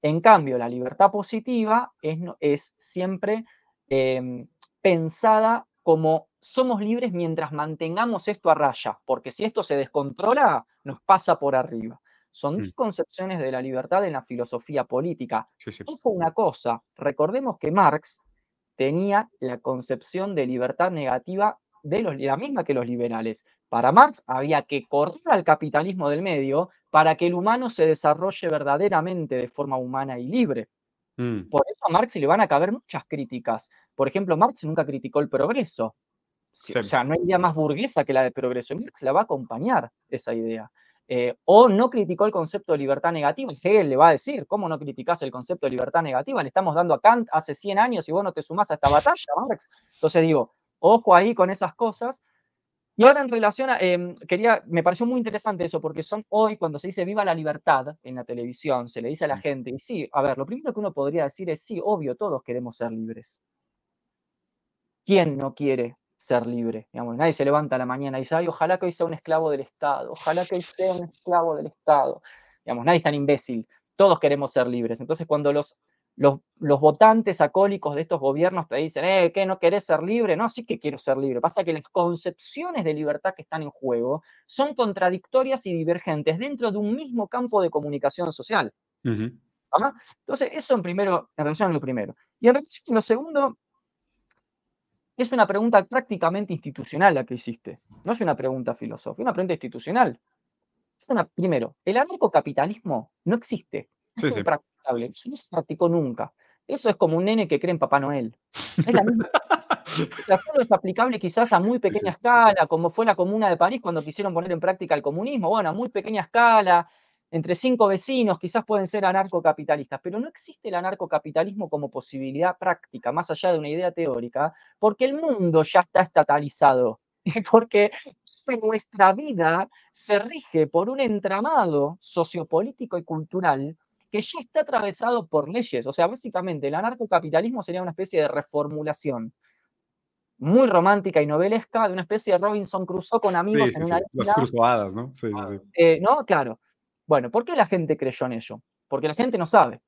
En 0.04 0.20
cambio, 0.20 0.58
la 0.58 0.68
libertad 0.68 1.10
positiva 1.10 1.94
es, 2.02 2.74
siempre 2.76 3.46
em, 3.88 4.48
pensada 4.80 5.66
como 5.82 6.28
somos 6.40 6.80
libres 6.80 7.12
mientras 7.12 7.52
mantengamos 7.52 8.28
esto 8.28 8.50
a 8.50 8.54
raya, 8.54 8.98
porque 9.04 9.30
si 9.30 9.44
esto 9.44 9.62
se 9.62 9.76
descontrola, 9.76 10.66
nos 10.82 11.00
pasa 11.02 11.38
por 11.38 11.56
arriba. 11.56 12.00
Son 12.30 12.58
dos 12.58 12.68
mm. 12.68 12.74
concepciones 12.74 13.38
de 13.38 13.52
la 13.52 13.62
libertad 13.62 14.04
en 14.04 14.12
la 14.12 14.22
filosofía 14.22 14.84
política. 14.84 15.48
Sí, 15.56 15.72
sí. 15.72 15.84
una 16.04 16.32
cosa, 16.32 16.82
recordemos 16.96 17.58
que 17.58 17.70
Marx 17.70 18.20
tenía 18.76 19.30
la 19.40 19.58
concepción 19.58 20.34
de 20.34 20.46
libertad 20.46 20.90
negativa 20.90 21.58
de 21.82 22.02
los, 22.02 22.16
la 22.18 22.36
misma 22.36 22.64
que 22.64 22.74
los 22.74 22.86
liberales. 22.86 23.44
Para 23.68 23.92
Marx 23.92 24.22
había 24.26 24.62
que 24.62 24.84
correr 24.86 25.20
al 25.30 25.44
capitalismo 25.44 26.08
del 26.08 26.22
medio 26.22 26.70
para 26.90 27.16
que 27.16 27.26
el 27.26 27.34
humano 27.34 27.70
se 27.70 27.86
desarrolle 27.86 28.48
verdaderamente 28.48 29.36
de 29.36 29.48
forma 29.48 29.76
humana 29.76 30.18
y 30.18 30.26
libre. 30.26 30.68
Mm. 31.16 31.48
Por 31.48 31.64
eso 31.70 31.86
a 31.86 31.92
Marx 31.92 32.16
le 32.16 32.26
van 32.26 32.40
a 32.40 32.48
caber 32.48 32.72
muchas 32.72 33.04
críticas. 33.06 33.70
Por 33.94 34.08
ejemplo, 34.08 34.36
Marx 34.36 34.64
nunca 34.64 34.84
criticó 34.84 35.20
el 35.20 35.28
progreso. 35.28 35.94
O 36.76 36.82
sea, 36.82 37.02
no 37.02 37.14
hay 37.14 37.20
idea 37.24 37.38
más 37.38 37.54
burguesa 37.54 38.04
que 38.04 38.12
la 38.12 38.22
de 38.22 38.30
progreso. 38.30 38.74
Marx 38.76 39.02
la 39.02 39.12
va 39.12 39.20
a 39.20 39.24
acompañar 39.24 39.90
esa 40.08 40.34
idea. 40.34 40.70
Eh, 41.06 41.34
o 41.44 41.68
no 41.68 41.90
criticó 41.90 42.24
el 42.24 42.32
concepto 42.32 42.72
de 42.72 42.78
libertad 42.78 43.12
negativa. 43.12 43.52
Y 43.52 43.56
Hegel 43.56 43.90
le 43.90 43.96
va 43.96 44.08
a 44.08 44.12
decir, 44.12 44.46
¿cómo 44.46 44.68
no 44.68 44.78
criticás 44.78 45.20
el 45.22 45.30
concepto 45.30 45.66
de 45.66 45.70
libertad 45.70 46.02
negativa? 46.02 46.42
Le 46.42 46.48
estamos 46.48 46.74
dando 46.74 46.94
a 46.94 47.00
Kant 47.00 47.28
hace 47.32 47.54
100 47.54 47.78
años 47.78 48.08
y 48.08 48.12
vos 48.12 48.24
no 48.24 48.32
te 48.32 48.42
sumás 48.42 48.70
a 48.70 48.74
esta 48.74 48.88
batalla, 48.88 49.26
Marx. 49.48 49.68
Entonces 49.94 50.22
digo, 50.22 50.54
ojo 50.78 51.14
ahí 51.14 51.34
con 51.34 51.50
esas 51.50 51.74
cosas. 51.74 52.22
Y 52.96 53.04
ahora 53.04 53.22
en 53.22 53.28
relación 53.28 53.70
a, 53.70 53.78
em, 53.80 54.14
quería, 54.28 54.62
me 54.66 54.82
pareció 54.84 55.04
muy 55.06 55.18
interesante 55.18 55.64
eso, 55.64 55.80
porque 55.80 56.02
son 56.04 56.24
hoy, 56.28 56.56
cuando 56.56 56.78
se 56.78 56.88
dice 56.88 57.04
viva 57.04 57.24
la 57.24 57.34
libertad 57.34 57.96
en 58.02 58.14
la 58.14 58.24
televisión, 58.24 58.88
se 58.88 59.02
le 59.02 59.08
dice 59.08 59.24
a 59.24 59.28
la 59.28 59.38
gente, 59.38 59.70
y 59.70 59.78
sí, 59.80 60.08
a 60.12 60.22
ver, 60.22 60.38
lo 60.38 60.46
primero 60.46 60.72
que 60.72 60.80
uno 60.80 60.92
podría 60.92 61.24
decir 61.24 61.50
es, 61.50 61.62
sí, 61.62 61.80
obvio, 61.82 62.14
todos 62.14 62.42
queremos 62.44 62.76
ser 62.76 62.92
libres. 62.92 63.40
¿Quién 65.04 65.36
no 65.36 65.54
quiere 65.54 65.96
ser 66.16 66.46
libre? 66.46 66.88
Digamos, 66.92 67.16
nadie 67.16 67.32
se 67.32 67.44
levanta 67.44 67.76
a 67.76 67.78
la 67.78 67.86
mañana 67.86 68.18
y 68.18 68.22
dice, 68.22 68.36
ay, 68.36 68.48
ojalá 68.48 68.78
que 68.78 68.86
hoy 68.86 68.92
sea 68.92 69.06
un 69.06 69.14
esclavo 69.14 69.50
del 69.50 69.60
Estado, 69.60 70.12
ojalá 70.12 70.46
que 70.46 70.54
hoy 70.54 70.62
sea 70.62 70.92
un 70.94 71.04
esclavo 71.04 71.56
del 71.56 71.66
Estado. 71.66 72.22
Digamos, 72.64 72.84
nadie 72.86 72.98
es 72.98 73.02
tan 73.02 73.14
imbécil, 73.14 73.66
todos 73.96 74.18
queremos 74.20 74.52
ser 74.52 74.66
libres. 74.66 75.00
Entonces, 75.00 75.26
cuando 75.26 75.52
los 75.52 75.76
los, 76.16 76.40
votantes 76.58 77.40
acólicos 77.40 77.94
de 77.94 78.02
estos 78.02 78.20
gobiernos 78.20 78.68
te 78.68 78.76
dicen, 78.76 79.04
eh, 79.04 79.32
¿qué 79.32 79.46
no 79.46 79.58
querés 79.58 79.84
ser 79.84 80.02
libre? 80.02 80.36
No, 80.36 80.48
sí 80.48 80.64
que 80.64 80.78
quiero 80.78 80.98
ser 80.98 81.18
libre. 81.18 81.40
Pasa 81.40 81.64
que 81.64 81.72
las 81.72 81.82
concepciones 81.82 82.84
de 82.84 82.94
libertad 82.94 83.34
que 83.34 83.42
están 83.42 83.62
en 83.62 83.70
juego 83.70 84.22
son 84.46 84.74
contradictorias 84.74 85.66
y 85.66 85.74
divergentes 85.74 86.38
dentro 86.38 86.70
de 86.70 86.78
un 86.78 86.94
mismo 86.94 87.28
campo 87.28 87.60
de 87.60 87.70
comunicación 87.70 88.32
social. 88.32 88.72
Entonces, 89.02 90.50
eso 90.52 90.74
en 90.74 90.82
primero, 90.82 91.30
en 91.36 91.44
relación 91.44 91.70
a 91.70 91.74
lo 91.74 91.80
primero. 91.80 92.16
Y 92.40 92.48
en 92.48 92.54
relación 92.54 92.92
a 92.92 92.94
lo 92.94 93.00
segundo, 93.00 93.58
es 95.16 95.32
una 95.32 95.46
pregunta 95.46 95.84
prácticamente 95.84 96.52
institucional 96.52 97.14
la 97.14 97.24
que 97.24 97.34
hiciste. 97.34 97.80
No 98.04 98.12
es 98.12 98.20
una 98.20 98.36
pregunta 98.36 98.74
filosófica, 98.74 99.22
es 99.22 99.24
una 99.24 99.32
pregunta 99.32 99.54
institucional. 99.54 100.20
Es 100.98 101.08
una, 101.08 101.26
primero, 101.26 101.76
el 101.84 101.96
anarcocapitalismo 101.96 103.12
no 103.24 103.36
existe. 103.36 103.90
Es 104.16 104.32
sí, 104.32 104.42
eso 104.98 105.30
no 105.30 105.36
se 105.36 105.48
practicó 105.48 105.88
nunca. 105.88 106.32
Eso 106.66 106.88
es 106.88 106.96
como 106.96 107.18
un 107.18 107.24
nene 107.26 107.46
que 107.46 107.60
cree 107.60 107.72
en 107.72 107.78
Papá 107.78 108.00
Noel. 108.00 108.36
Es 108.78 108.92
la 108.92 109.02
misma. 109.02 109.28
es 110.60 110.72
aplicable 110.72 111.18
quizás 111.18 111.52
a 111.52 111.60
muy 111.60 111.78
pequeña 111.78 112.12
escala, 112.12 112.66
como 112.66 112.90
fue 112.90 113.04
la 113.04 113.14
Comuna 113.14 113.48
de 113.50 113.56
París 113.56 113.80
cuando 113.82 114.02
quisieron 114.02 114.32
poner 114.32 114.52
en 114.52 114.60
práctica 114.60 114.94
el 114.94 115.02
comunismo. 115.02 115.50
Bueno, 115.50 115.70
a 115.70 115.72
muy 115.72 115.90
pequeña 115.90 116.22
escala, 116.22 116.88
entre 117.30 117.54
cinco 117.54 117.88
vecinos, 117.88 118.38
quizás 118.38 118.64
pueden 118.64 118.86
ser 118.86 119.04
anarcocapitalistas, 119.04 120.00
pero 120.02 120.20
no 120.20 120.28
existe 120.28 120.68
el 120.68 120.76
anarcocapitalismo 120.76 121.68
como 121.68 121.90
posibilidad 121.90 122.56
práctica, 122.56 123.12
más 123.12 123.30
allá 123.30 123.52
de 123.52 123.58
una 123.58 123.68
idea 123.68 123.92
teórica, 123.92 124.54
porque 124.78 125.04
el 125.04 125.14
mundo 125.14 125.62
ya 125.64 125.80
está 125.80 126.02
estatalizado, 126.02 127.00
porque 127.50 127.90
nuestra 128.62 129.12
vida 129.12 129.68
se 129.92 130.18
rige 130.18 130.66
por 130.66 130.88
un 130.88 131.00
entramado 131.00 131.98
sociopolítico 132.00 132.98
y 132.98 133.04
cultural 133.04 133.76
que 134.14 134.20
ya 134.20 134.38
está 134.38 134.60
atravesado 134.60 135.26
por 135.26 135.48
leyes. 135.48 135.84
O 135.88 135.92
sea, 135.92 136.06
básicamente 136.06 136.68
el 136.68 136.74
anarcocapitalismo 136.76 137.64
sería 137.64 137.82
una 137.82 137.90
especie 137.90 138.20
de 138.20 138.28
reformulación 138.28 139.34
muy 140.38 140.68
romántica 140.68 141.20
y 141.20 141.26
novelesca 141.26 141.88
de 141.88 141.94
una 141.94 142.02
especie 142.02 142.34
de 142.34 142.38
Robinson 142.38 142.86
Crusoe 142.86 143.18
con 143.18 143.34
amigos 143.34 143.74
en 143.74 143.86
una 143.86 143.96
isla. 143.96 144.08
Las 144.12 144.28
cruzadas, 144.28 144.94
¿no? 144.94 145.12
Sí, 145.16 145.26
sí. 145.26 145.60
Eh, 145.74 145.98
no, 146.00 146.24
claro. 146.24 146.60
Bueno, 147.08 147.28
¿por 147.28 147.44
qué 147.44 147.56
la 147.56 147.66
gente 147.66 147.96
creyó 147.96 148.26
en 148.26 148.34
ello? 148.34 148.62
Porque 148.86 149.08
la 149.08 149.14
gente 149.14 149.36
no 149.36 149.46
sabe 149.46 149.80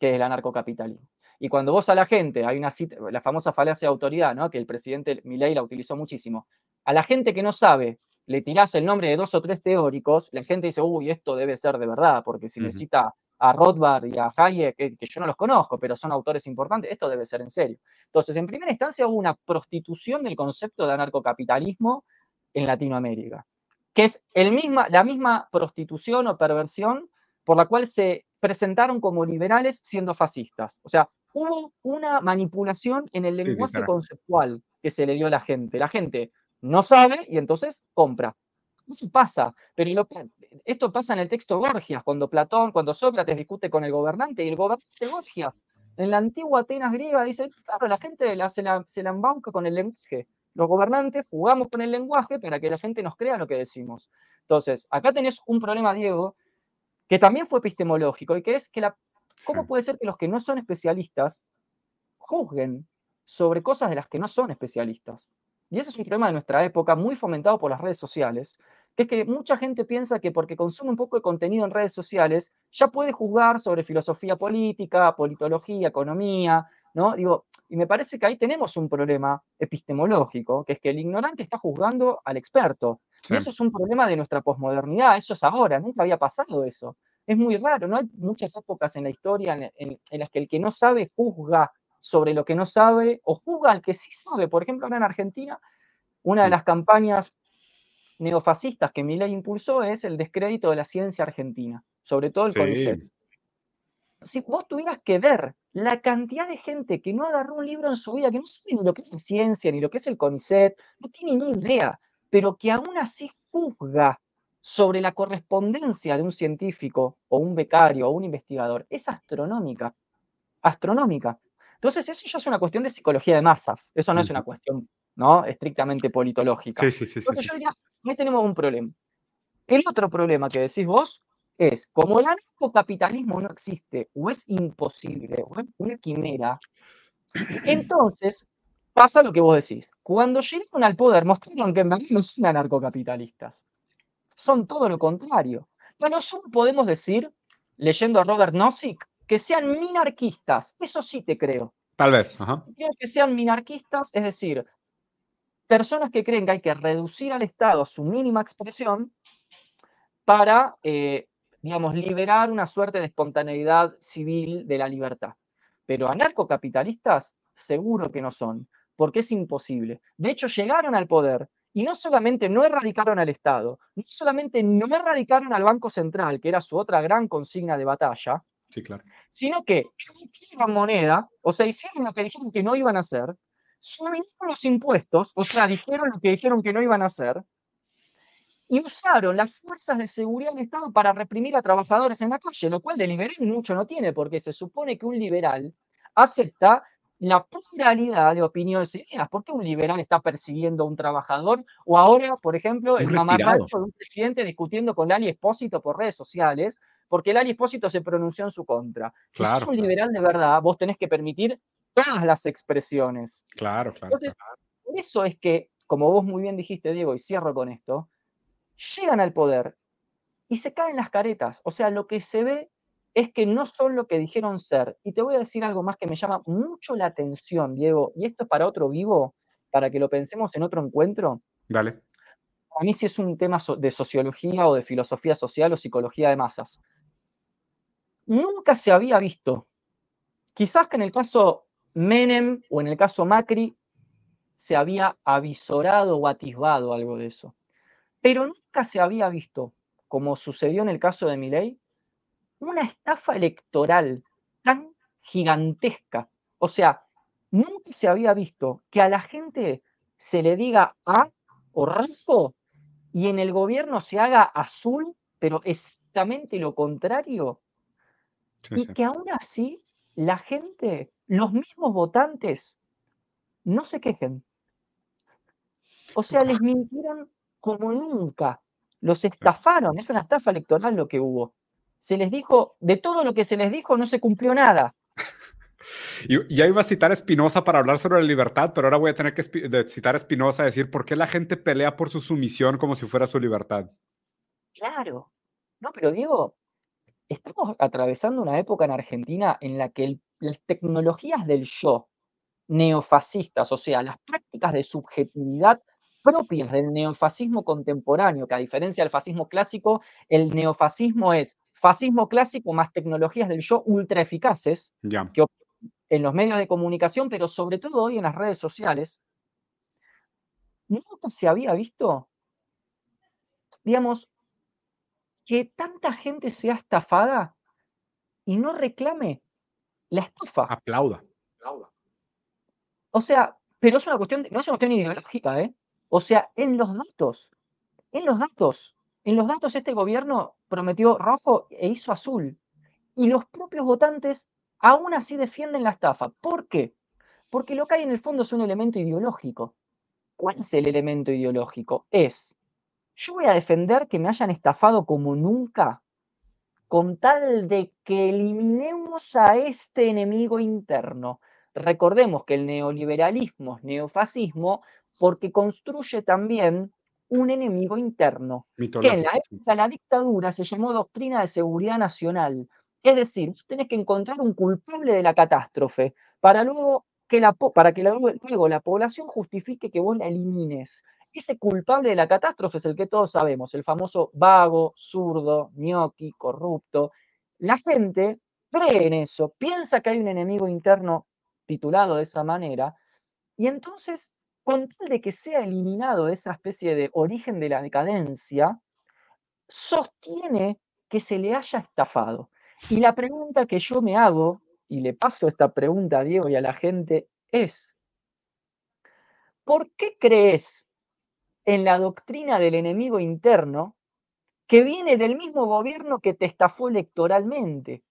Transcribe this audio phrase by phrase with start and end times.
[0.00, 1.06] qué es el anarcocapitalismo.
[1.38, 4.50] Y cuando vos a la gente, hay una cita, la famosa falacia de autoridad, ¿no?
[4.50, 6.48] que el presidente Milei la utilizó muchísimo,
[6.84, 10.28] a la gente que no sabe le tirás el nombre de dos o tres teóricos,
[10.32, 14.18] la gente dice, uy, esto debe ser de verdad, porque si necesita a Rothbard y
[14.18, 17.50] a Hayek, que, yo no los conozco, pero son autores importantes, esto debe ser en
[17.50, 17.78] serio.
[18.06, 22.04] Entonces, en primera instancia hubo una prostitución del concepto de anarcocapitalismo
[22.52, 23.46] en Latinoamérica,
[23.94, 27.08] que es el misma, la misma prostitución o perversión
[27.44, 30.78] por la cual se presentaron como liberales siendo fascistas.
[30.82, 35.40] O sea, hubo una manipulación en el lenguaje conceptual que se le dio a la
[35.40, 35.78] gente.
[35.78, 36.30] La gente
[36.60, 38.36] no sabe y entonces compra.
[38.90, 40.08] Eso pasa, pero
[40.64, 44.48] esto pasa en el texto Gorgias, cuando Platón, cuando Sócrates discute con el gobernante, y
[44.48, 45.54] el gobernante Gorgias,
[45.96, 49.66] en la antigua Atenas griega, dice, claro, la gente se, la, se la embauca con
[49.66, 50.26] el lenguaje.
[50.54, 54.10] Los gobernantes jugamos con el lenguaje para que la gente nos crea lo que decimos.
[54.42, 56.36] Entonces, acá tenés un problema, Diego,
[57.08, 58.96] que también fue epistemológico, y que es que la,
[59.44, 61.44] ¿cómo puede ser que los que no son especialistas
[62.18, 62.88] juzguen
[63.24, 65.30] sobre cosas de las que no son especialistas?
[65.70, 68.58] Y ese es un problema de nuestra época, muy fomentado por las redes sociales,
[69.08, 71.92] que es que mucha gente piensa que porque consume un poco de contenido en redes
[71.92, 77.14] sociales, ya puede juzgar sobre filosofía política, politología, economía, ¿no?
[77.14, 81.42] Digo, y me parece que ahí tenemos un problema epistemológico, que es que el ignorante
[81.42, 83.00] está juzgando al experto.
[83.28, 86.96] Y eso es un problema de nuestra posmodernidad, eso es ahora, nunca había pasado eso.
[87.26, 90.48] Es muy raro, no hay muchas épocas en la historia en, en las que el
[90.48, 91.70] que no sabe juzga
[92.00, 94.48] sobre lo que no sabe o juzga al que sí sabe.
[94.48, 95.60] Por ejemplo, ahora en Argentina,
[96.22, 97.32] una de las campañas
[98.20, 103.00] neofascistas que Milei impulsó es el descrédito de la ciencia argentina, sobre todo el CONICET.
[104.22, 107.96] Si vos tuvieras que ver la cantidad de gente que no agarró un libro en
[107.96, 110.06] su vida, que no sabe ni lo que es la ciencia, ni lo que es
[110.06, 111.98] el CONICET, no tiene ni idea,
[112.28, 114.20] pero que aún así juzga
[114.60, 119.94] sobre la correspondencia de un científico o un becario o un investigador, es astronómica.
[120.60, 121.40] Astronómica.
[121.76, 123.90] Entonces, eso ya es una cuestión de psicología de masas.
[123.94, 124.86] Eso no es una cuestión
[125.20, 125.44] ¿no?
[125.44, 126.82] estrictamente politológica.
[126.82, 128.90] Sí, sí, sí, Entonces, yo diría, ahí tenemos un problema.
[129.66, 131.22] El otro problema que decís vos
[131.58, 136.58] es, como el anarcocapitalismo no existe, o es imposible, o es una quimera,
[137.64, 138.46] entonces
[138.94, 139.90] pasa lo que vos decís.
[140.02, 143.66] Cuando llegaron al poder, mostraron que en verdad no son anarcocapitalistas.
[144.34, 145.68] Son todo lo contrario.
[145.98, 147.30] Bueno, solo podemos decir,
[147.76, 151.74] leyendo a Robert Nozick, que sean minarquistas, eso sí te creo.
[151.94, 152.38] Tal vez.
[152.74, 154.64] Creo que sean minarquistas, es decir,
[155.70, 159.12] personas que creen que hay que reducir al Estado a su mínima expresión
[160.24, 161.28] para, eh,
[161.62, 165.34] digamos, liberar una suerte de espontaneidad civil de la libertad.
[165.86, 170.00] Pero anarcocapitalistas seguro que no son, porque es imposible.
[170.16, 174.86] De hecho, llegaron al poder y no solamente no erradicaron al Estado, no solamente no
[174.86, 179.04] erradicaron al Banco Central, que era su otra gran consigna de batalla, sí, claro.
[179.28, 179.84] sino que
[180.20, 183.36] emitieron moneda, o sea, hicieron lo que dijeron que no iban a hacer,
[183.80, 187.42] subieron los impuestos, o sea, dijeron lo que dijeron que no iban a hacer,
[188.68, 192.70] y usaron las fuerzas de seguridad del Estado para reprimir a trabajadores en la calle,
[192.70, 195.74] lo cual de liberal mucho no tiene, porque se supone que un liberal
[196.14, 196.84] acepta
[197.18, 199.28] la pluralidad de opiniones y ideas.
[199.28, 201.64] ¿Por qué un liberal está persiguiendo a un trabajador?
[201.84, 206.14] O ahora, por ejemplo, el mamarracho de un presidente discutiendo con Lali Espósito por redes
[206.14, 209.12] sociales, porque Lali Espósito se pronunció en su contra.
[209.32, 211.60] Si sos un liberal de verdad, vos tenés que permitir
[211.94, 213.44] todas las expresiones.
[213.50, 214.14] Claro, claro.
[214.14, 214.34] Entonces,
[214.84, 218.10] por eso es que, como vos muy bien dijiste, Diego, y cierro con esto,
[218.96, 219.76] llegan al poder
[220.48, 221.60] y se caen las caretas.
[221.64, 222.70] O sea, lo que se ve
[223.14, 224.98] es que no son lo que dijeron ser.
[225.02, 228.26] Y te voy a decir algo más que me llama mucho la atención, Diego, y
[228.26, 229.34] esto es para otro vivo,
[229.70, 231.42] para que lo pensemos en otro encuentro.
[231.68, 232.02] Dale.
[232.78, 236.36] A mí sí es un tema de sociología o de filosofía social o psicología de
[236.36, 236.80] masas.
[238.26, 239.66] Nunca se había visto,
[240.54, 243.76] quizás que en el caso Menem o en el caso Macri
[244.56, 247.54] se había avisorado o atisbado algo de eso,
[248.20, 249.72] pero nunca se había visto,
[250.08, 251.78] como sucedió en el caso de Milei,
[252.58, 254.22] una estafa electoral
[254.62, 256.28] tan gigantesca.
[256.58, 257.04] O sea,
[257.50, 259.82] nunca se había visto que a la gente
[260.16, 261.30] se le diga A
[261.72, 262.54] o rojo
[263.12, 267.60] y en el gobierno se haga azul, pero exactamente lo contrario.
[268.70, 269.82] y que aún así
[270.14, 272.78] la gente, los mismos votantes,
[273.64, 274.44] no se quejen.
[276.14, 278.60] O sea, les mintieron como nunca.
[279.00, 279.98] Los estafaron.
[279.98, 281.54] Es una estafa electoral lo que hubo
[282.00, 284.96] se les dijo, de todo lo que se les dijo no se cumplió nada.
[286.28, 289.10] Y ya iba a citar a Espinosa para hablar sobre la libertad, pero ahora voy
[289.10, 289.42] a tener que
[289.88, 293.06] citar a Espinosa a decir por qué la gente pelea por su sumisión como si
[293.06, 293.90] fuera su libertad.
[294.74, 295.32] Claro.
[295.80, 296.54] No, pero Diego,
[297.30, 302.08] estamos atravesando una época en Argentina en la que las tecnologías del yo,
[302.68, 305.82] neofascistas, o sea, las prácticas de subjetividad
[306.22, 312.72] propias del neofascismo contemporáneo, que a diferencia del fascismo clásico, el neofascismo es fascismo clásico
[312.72, 314.92] más tecnologías del yo ultra eficaces
[315.32, 315.44] que
[316.10, 319.22] en los medios de comunicación, pero sobre todo hoy en las redes sociales,
[320.88, 322.28] nunca se había visto,
[323.84, 324.28] digamos,
[325.46, 327.56] que tanta gente sea estafada
[328.44, 329.40] y no reclame
[330.10, 330.64] la estafa.
[330.64, 331.24] Aplauda.
[333.12, 335.74] O sea, pero es una cuestión, no es una cuestión ideológica, ¿eh?
[336.08, 337.50] O sea, en los datos,
[338.12, 338.94] en los datos,
[339.24, 342.58] en los datos este gobierno prometió rojo e hizo azul.
[343.14, 344.48] Y los propios votantes
[344.78, 346.30] aún así defienden la estafa.
[346.40, 346.94] ¿Por qué?
[347.48, 349.74] Porque lo que hay en el fondo es un elemento ideológico.
[350.36, 352.06] ¿Cuál es el elemento ideológico?
[352.10, 352.56] Es,
[353.14, 356.02] yo voy a defender que me hayan estafado como nunca,
[356.90, 361.40] con tal de que eliminemos a este enemigo interno.
[361.72, 364.82] Recordemos que el neoliberalismo es neofascismo
[365.16, 366.92] porque construye también
[367.28, 371.96] un enemigo interno, que en la época de la dictadura se llamó doctrina de seguridad
[371.96, 372.68] nacional.
[373.04, 377.92] Es decir, tenés que encontrar un culpable de la catástrofe para luego que la, para
[377.92, 381.04] que luego la población justifique que vos la elimines.
[381.32, 386.32] Ese culpable de la catástrofe es el que todos sabemos, el famoso vago, zurdo, gnocchi,
[386.32, 387.12] corrupto.
[387.58, 391.26] La gente cree en eso, piensa que hay un enemigo interno
[391.66, 392.96] titulado de esa manera,
[393.56, 398.80] y entonces con tal de que sea eliminado esa especie de origen de la decadencia,
[399.68, 400.78] sostiene
[401.08, 402.50] que se le haya estafado.
[402.88, 406.56] Y la pregunta que yo me hago, y le paso esta pregunta a Diego y
[406.56, 407.94] a la gente, es,
[409.64, 410.86] ¿por qué crees
[411.64, 413.96] en la doctrina del enemigo interno
[414.68, 418.02] que viene del mismo gobierno que te estafó electoralmente?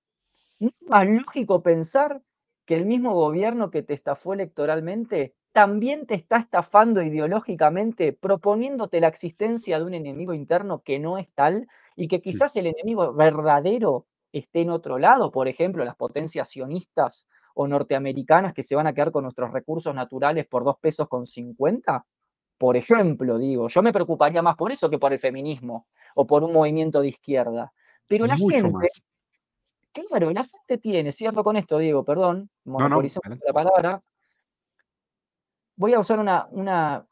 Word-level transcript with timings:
¿No 0.60 0.68
es 0.70 0.84
más 0.89 1.08
lógico 1.08 1.64
pensar 1.64 2.22
que 2.66 2.76
el 2.76 2.86
mismo 2.86 3.14
gobierno 3.14 3.72
que 3.72 3.84
te 3.84 3.93
estafó 3.93 4.34
electoralmente 4.34 5.36
también 5.54 6.06
te 6.06 6.16
está 6.16 6.38
estafando 6.38 7.02
ideológicamente, 7.02 8.14
proponiéndote 8.14 9.00
la 9.02 9.08
existencia 9.08 9.80
de 9.80 9.86
un 9.86 9.93
enemigo 9.95 10.34
interno 10.34 10.82
que 10.84 11.00
no 11.00 11.18
es 11.18 11.28
tal 11.34 11.68
y 11.95 12.08
que 12.08 12.22
quizás 12.22 12.56
el 12.56 12.68
enemigo 12.68 13.14
verdadero 13.14 14.06
esté 14.32 14.62
en 14.62 14.70
otro 14.70 15.00
lado, 15.00 15.32
por 15.32 15.47
ejemplo, 15.47 15.84
las 15.86 15.95
potencias 15.95 16.50
sionistas 16.50 17.28
o 17.56 17.68
norteamericanas 17.68 18.54
que 18.54 18.64
se 18.64 18.76
van 18.76 18.88
a 18.88 18.93
quedar 18.93 19.12
con 19.12 19.24
nuestros 19.24 19.52
recursos 19.52 19.95
naturales 19.95 20.47
por 20.47 20.64
dos 20.64 20.78
pesos 20.80 21.08
con 21.10 21.26
cincuenta. 21.26 22.06
Por 22.60 22.76
ejemplo, 22.76 23.38
digo, 23.38 23.70
yo 23.70 23.82
me 23.82 23.93
preocuparía 23.93 24.41
más 24.41 24.57
por 24.57 24.74
eso 24.74 24.89
que 24.89 24.99
por 24.99 25.14
el 25.14 25.20
feminismo 25.20 25.88
o 26.14 26.28
por 26.28 26.43
un 26.43 26.51
movimiento 26.51 26.99
de 26.99 27.07
izquierda. 27.07 27.72
Pero 28.05 28.28
la 28.28 28.36
gente, 28.36 28.70
claro, 29.93 30.30
la 30.32 30.43
gente 30.43 30.78
tiene, 30.78 31.14
cierto 31.14 31.41
con 31.41 31.55
esto, 31.55 31.78
digo, 31.78 32.03
perdón, 32.03 32.49
monopolizamos 32.66 33.39
la 33.45 33.53
palabra, 33.53 34.03
voy 35.78 35.93
a 35.93 35.99
usar 35.99 36.20
una, 36.20 36.47
una, 36.51 37.07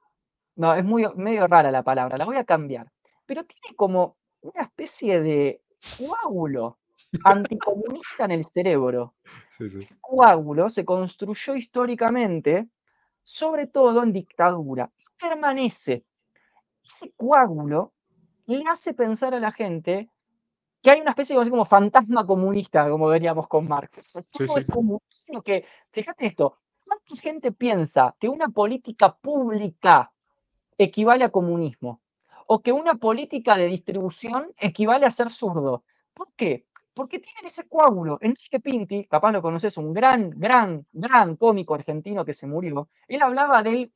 no, 0.57 0.75
es 0.75 0.83
muy, 0.83 1.07
medio 1.15 1.47
rara 1.47 1.71
la 1.71 1.81
palabra, 1.81 2.17
la 2.17 2.25
voy 2.25 2.35
a 2.35 2.43
cambiar, 2.43 2.91
pero 3.25 3.45
tiene 3.45 3.73
como 3.77 4.17
una 4.41 4.63
especie 4.63 5.21
de 5.21 5.61
coágulo 5.97 6.77
anticomunista 7.23 8.25
en 8.25 8.31
el 8.31 8.43
cerebro. 8.43 9.15
Ese 9.57 9.95
coágulo 10.01 10.69
se 10.69 10.83
construyó 10.83 11.55
históricamente, 11.55 12.67
sobre 13.27 13.67
todo 13.67 14.03
en 14.03 14.13
dictadura, 14.13 14.89
permanece. 15.19 16.05
Ese 16.81 17.11
coágulo 17.11 17.91
le 18.45 18.63
hace 18.69 18.93
pensar 18.93 19.33
a 19.33 19.39
la 19.41 19.51
gente 19.51 20.09
que 20.81 20.91
hay 20.91 21.01
una 21.01 21.09
especie 21.09 21.37
de 21.37 21.49
como 21.49 21.65
fantasma 21.65 22.25
comunista, 22.25 22.89
como 22.89 23.07
veríamos 23.07 23.49
con 23.49 23.67
Marx. 23.67 23.99
que, 25.43 25.65
fíjate 25.91 26.25
esto, 26.25 26.59
¿cuánta 26.85 27.21
gente 27.21 27.51
piensa 27.51 28.15
que 28.17 28.29
una 28.29 28.47
política 28.47 29.13
pública 29.17 30.13
equivale 30.77 31.25
a 31.25 31.29
comunismo? 31.29 31.99
O 32.45 32.61
que 32.61 32.71
una 32.71 32.95
política 32.95 33.57
de 33.57 33.65
distribución 33.65 34.53
equivale 34.55 35.05
a 35.05 35.11
ser 35.11 35.31
zurdo. 35.31 35.83
¿Por 36.13 36.29
qué? 36.37 36.65
Porque 36.97 37.19
tienen 37.19 37.45
ese 37.45 37.67
coágulo. 37.67 38.17
Enrique 38.21 38.59
Pinti, 38.59 39.05
capaz 39.05 39.31
lo 39.31 39.41
conoces, 39.41 39.77
un 39.77 39.93
gran, 39.93 40.31
gran, 40.31 40.83
gran 40.91 41.35
cómico 41.35 41.75
argentino 41.75 42.25
que 42.25 42.33
se 42.33 42.47
murió. 42.47 42.89
Él 43.07 43.21
hablaba 43.21 43.61
del 43.61 43.91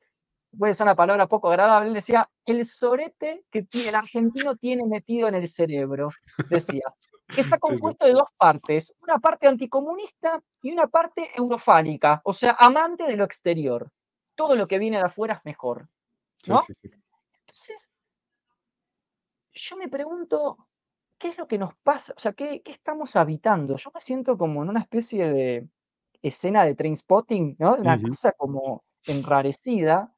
puede 0.56 0.74
ser 0.74 0.84
una 0.84 0.94
palabra 0.94 1.26
poco 1.26 1.48
agradable, 1.48 1.88
él 1.88 1.94
decía, 1.94 2.28
el 2.46 2.64
sorete 2.66 3.44
que 3.50 3.66
el 3.72 3.94
argentino 3.94 4.54
tiene 4.56 4.84
metido 4.86 5.28
en 5.28 5.34
el 5.34 5.48
cerebro, 5.48 6.10
decía, 6.48 6.82
que 7.26 7.40
está 7.40 7.58
compuesto 7.94 8.06
de 8.06 8.12
dos 8.12 8.28
partes, 8.36 8.94
una 9.00 9.18
parte 9.18 9.48
anticomunista 9.48 10.42
y 10.62 10.70
una 10.70 10.86
parte 10.86 11.30
eurofánica, 11.34 12.20
o 12.24 12.32
sea, 12.32 12.56
amante 12.58 13.04
de 13.04 13.16
lo 13.16 13.24
exterior. 13.24 13.90
Todo 14.34 14.54
lo 14.54 14.66
que 14.66 14.78
viene 14.78 14.98
de 14.98 15.04
afuera 15.04 15.34
es 15.34 15.44
mejor. 15.44 15.88
¿no? 16.46 16.60
Entonces, 17.40 17.90
yo 19.54 19.76
me 19.76 19.88
pregunto, 19.88 20.56
¿qué 21.22 21.28
es 21.28 21.38
lo 21.38 21.46
que 21.46 21.56
nos 21.56 21.72
pasa? 21.84 22.12
O 22.16 22.18
sea, 22.18 22.32
¿qué, 22.32 22.62
¿qué, 22.62 22.72
estamos 22.72 23.14
habitando? 23.14 23.76
Yo 23.76 23.92
me 23.94 24.00
siento 24.00 24.36
como 24.36 24.64
en 24.64 24.70
una 24.70 24.80
especie 24.80 25.30
de 25.32 25.68
escena 26.20 26.64
de 26.64 26.74
train 26.74 26.96
spotting, 26.96 27.54
¿no? 27.60 27.76
Una 27.76 28.00
cosa 28.02 28.32
como 28.32 28.82
enrarecida, 29.06 30.12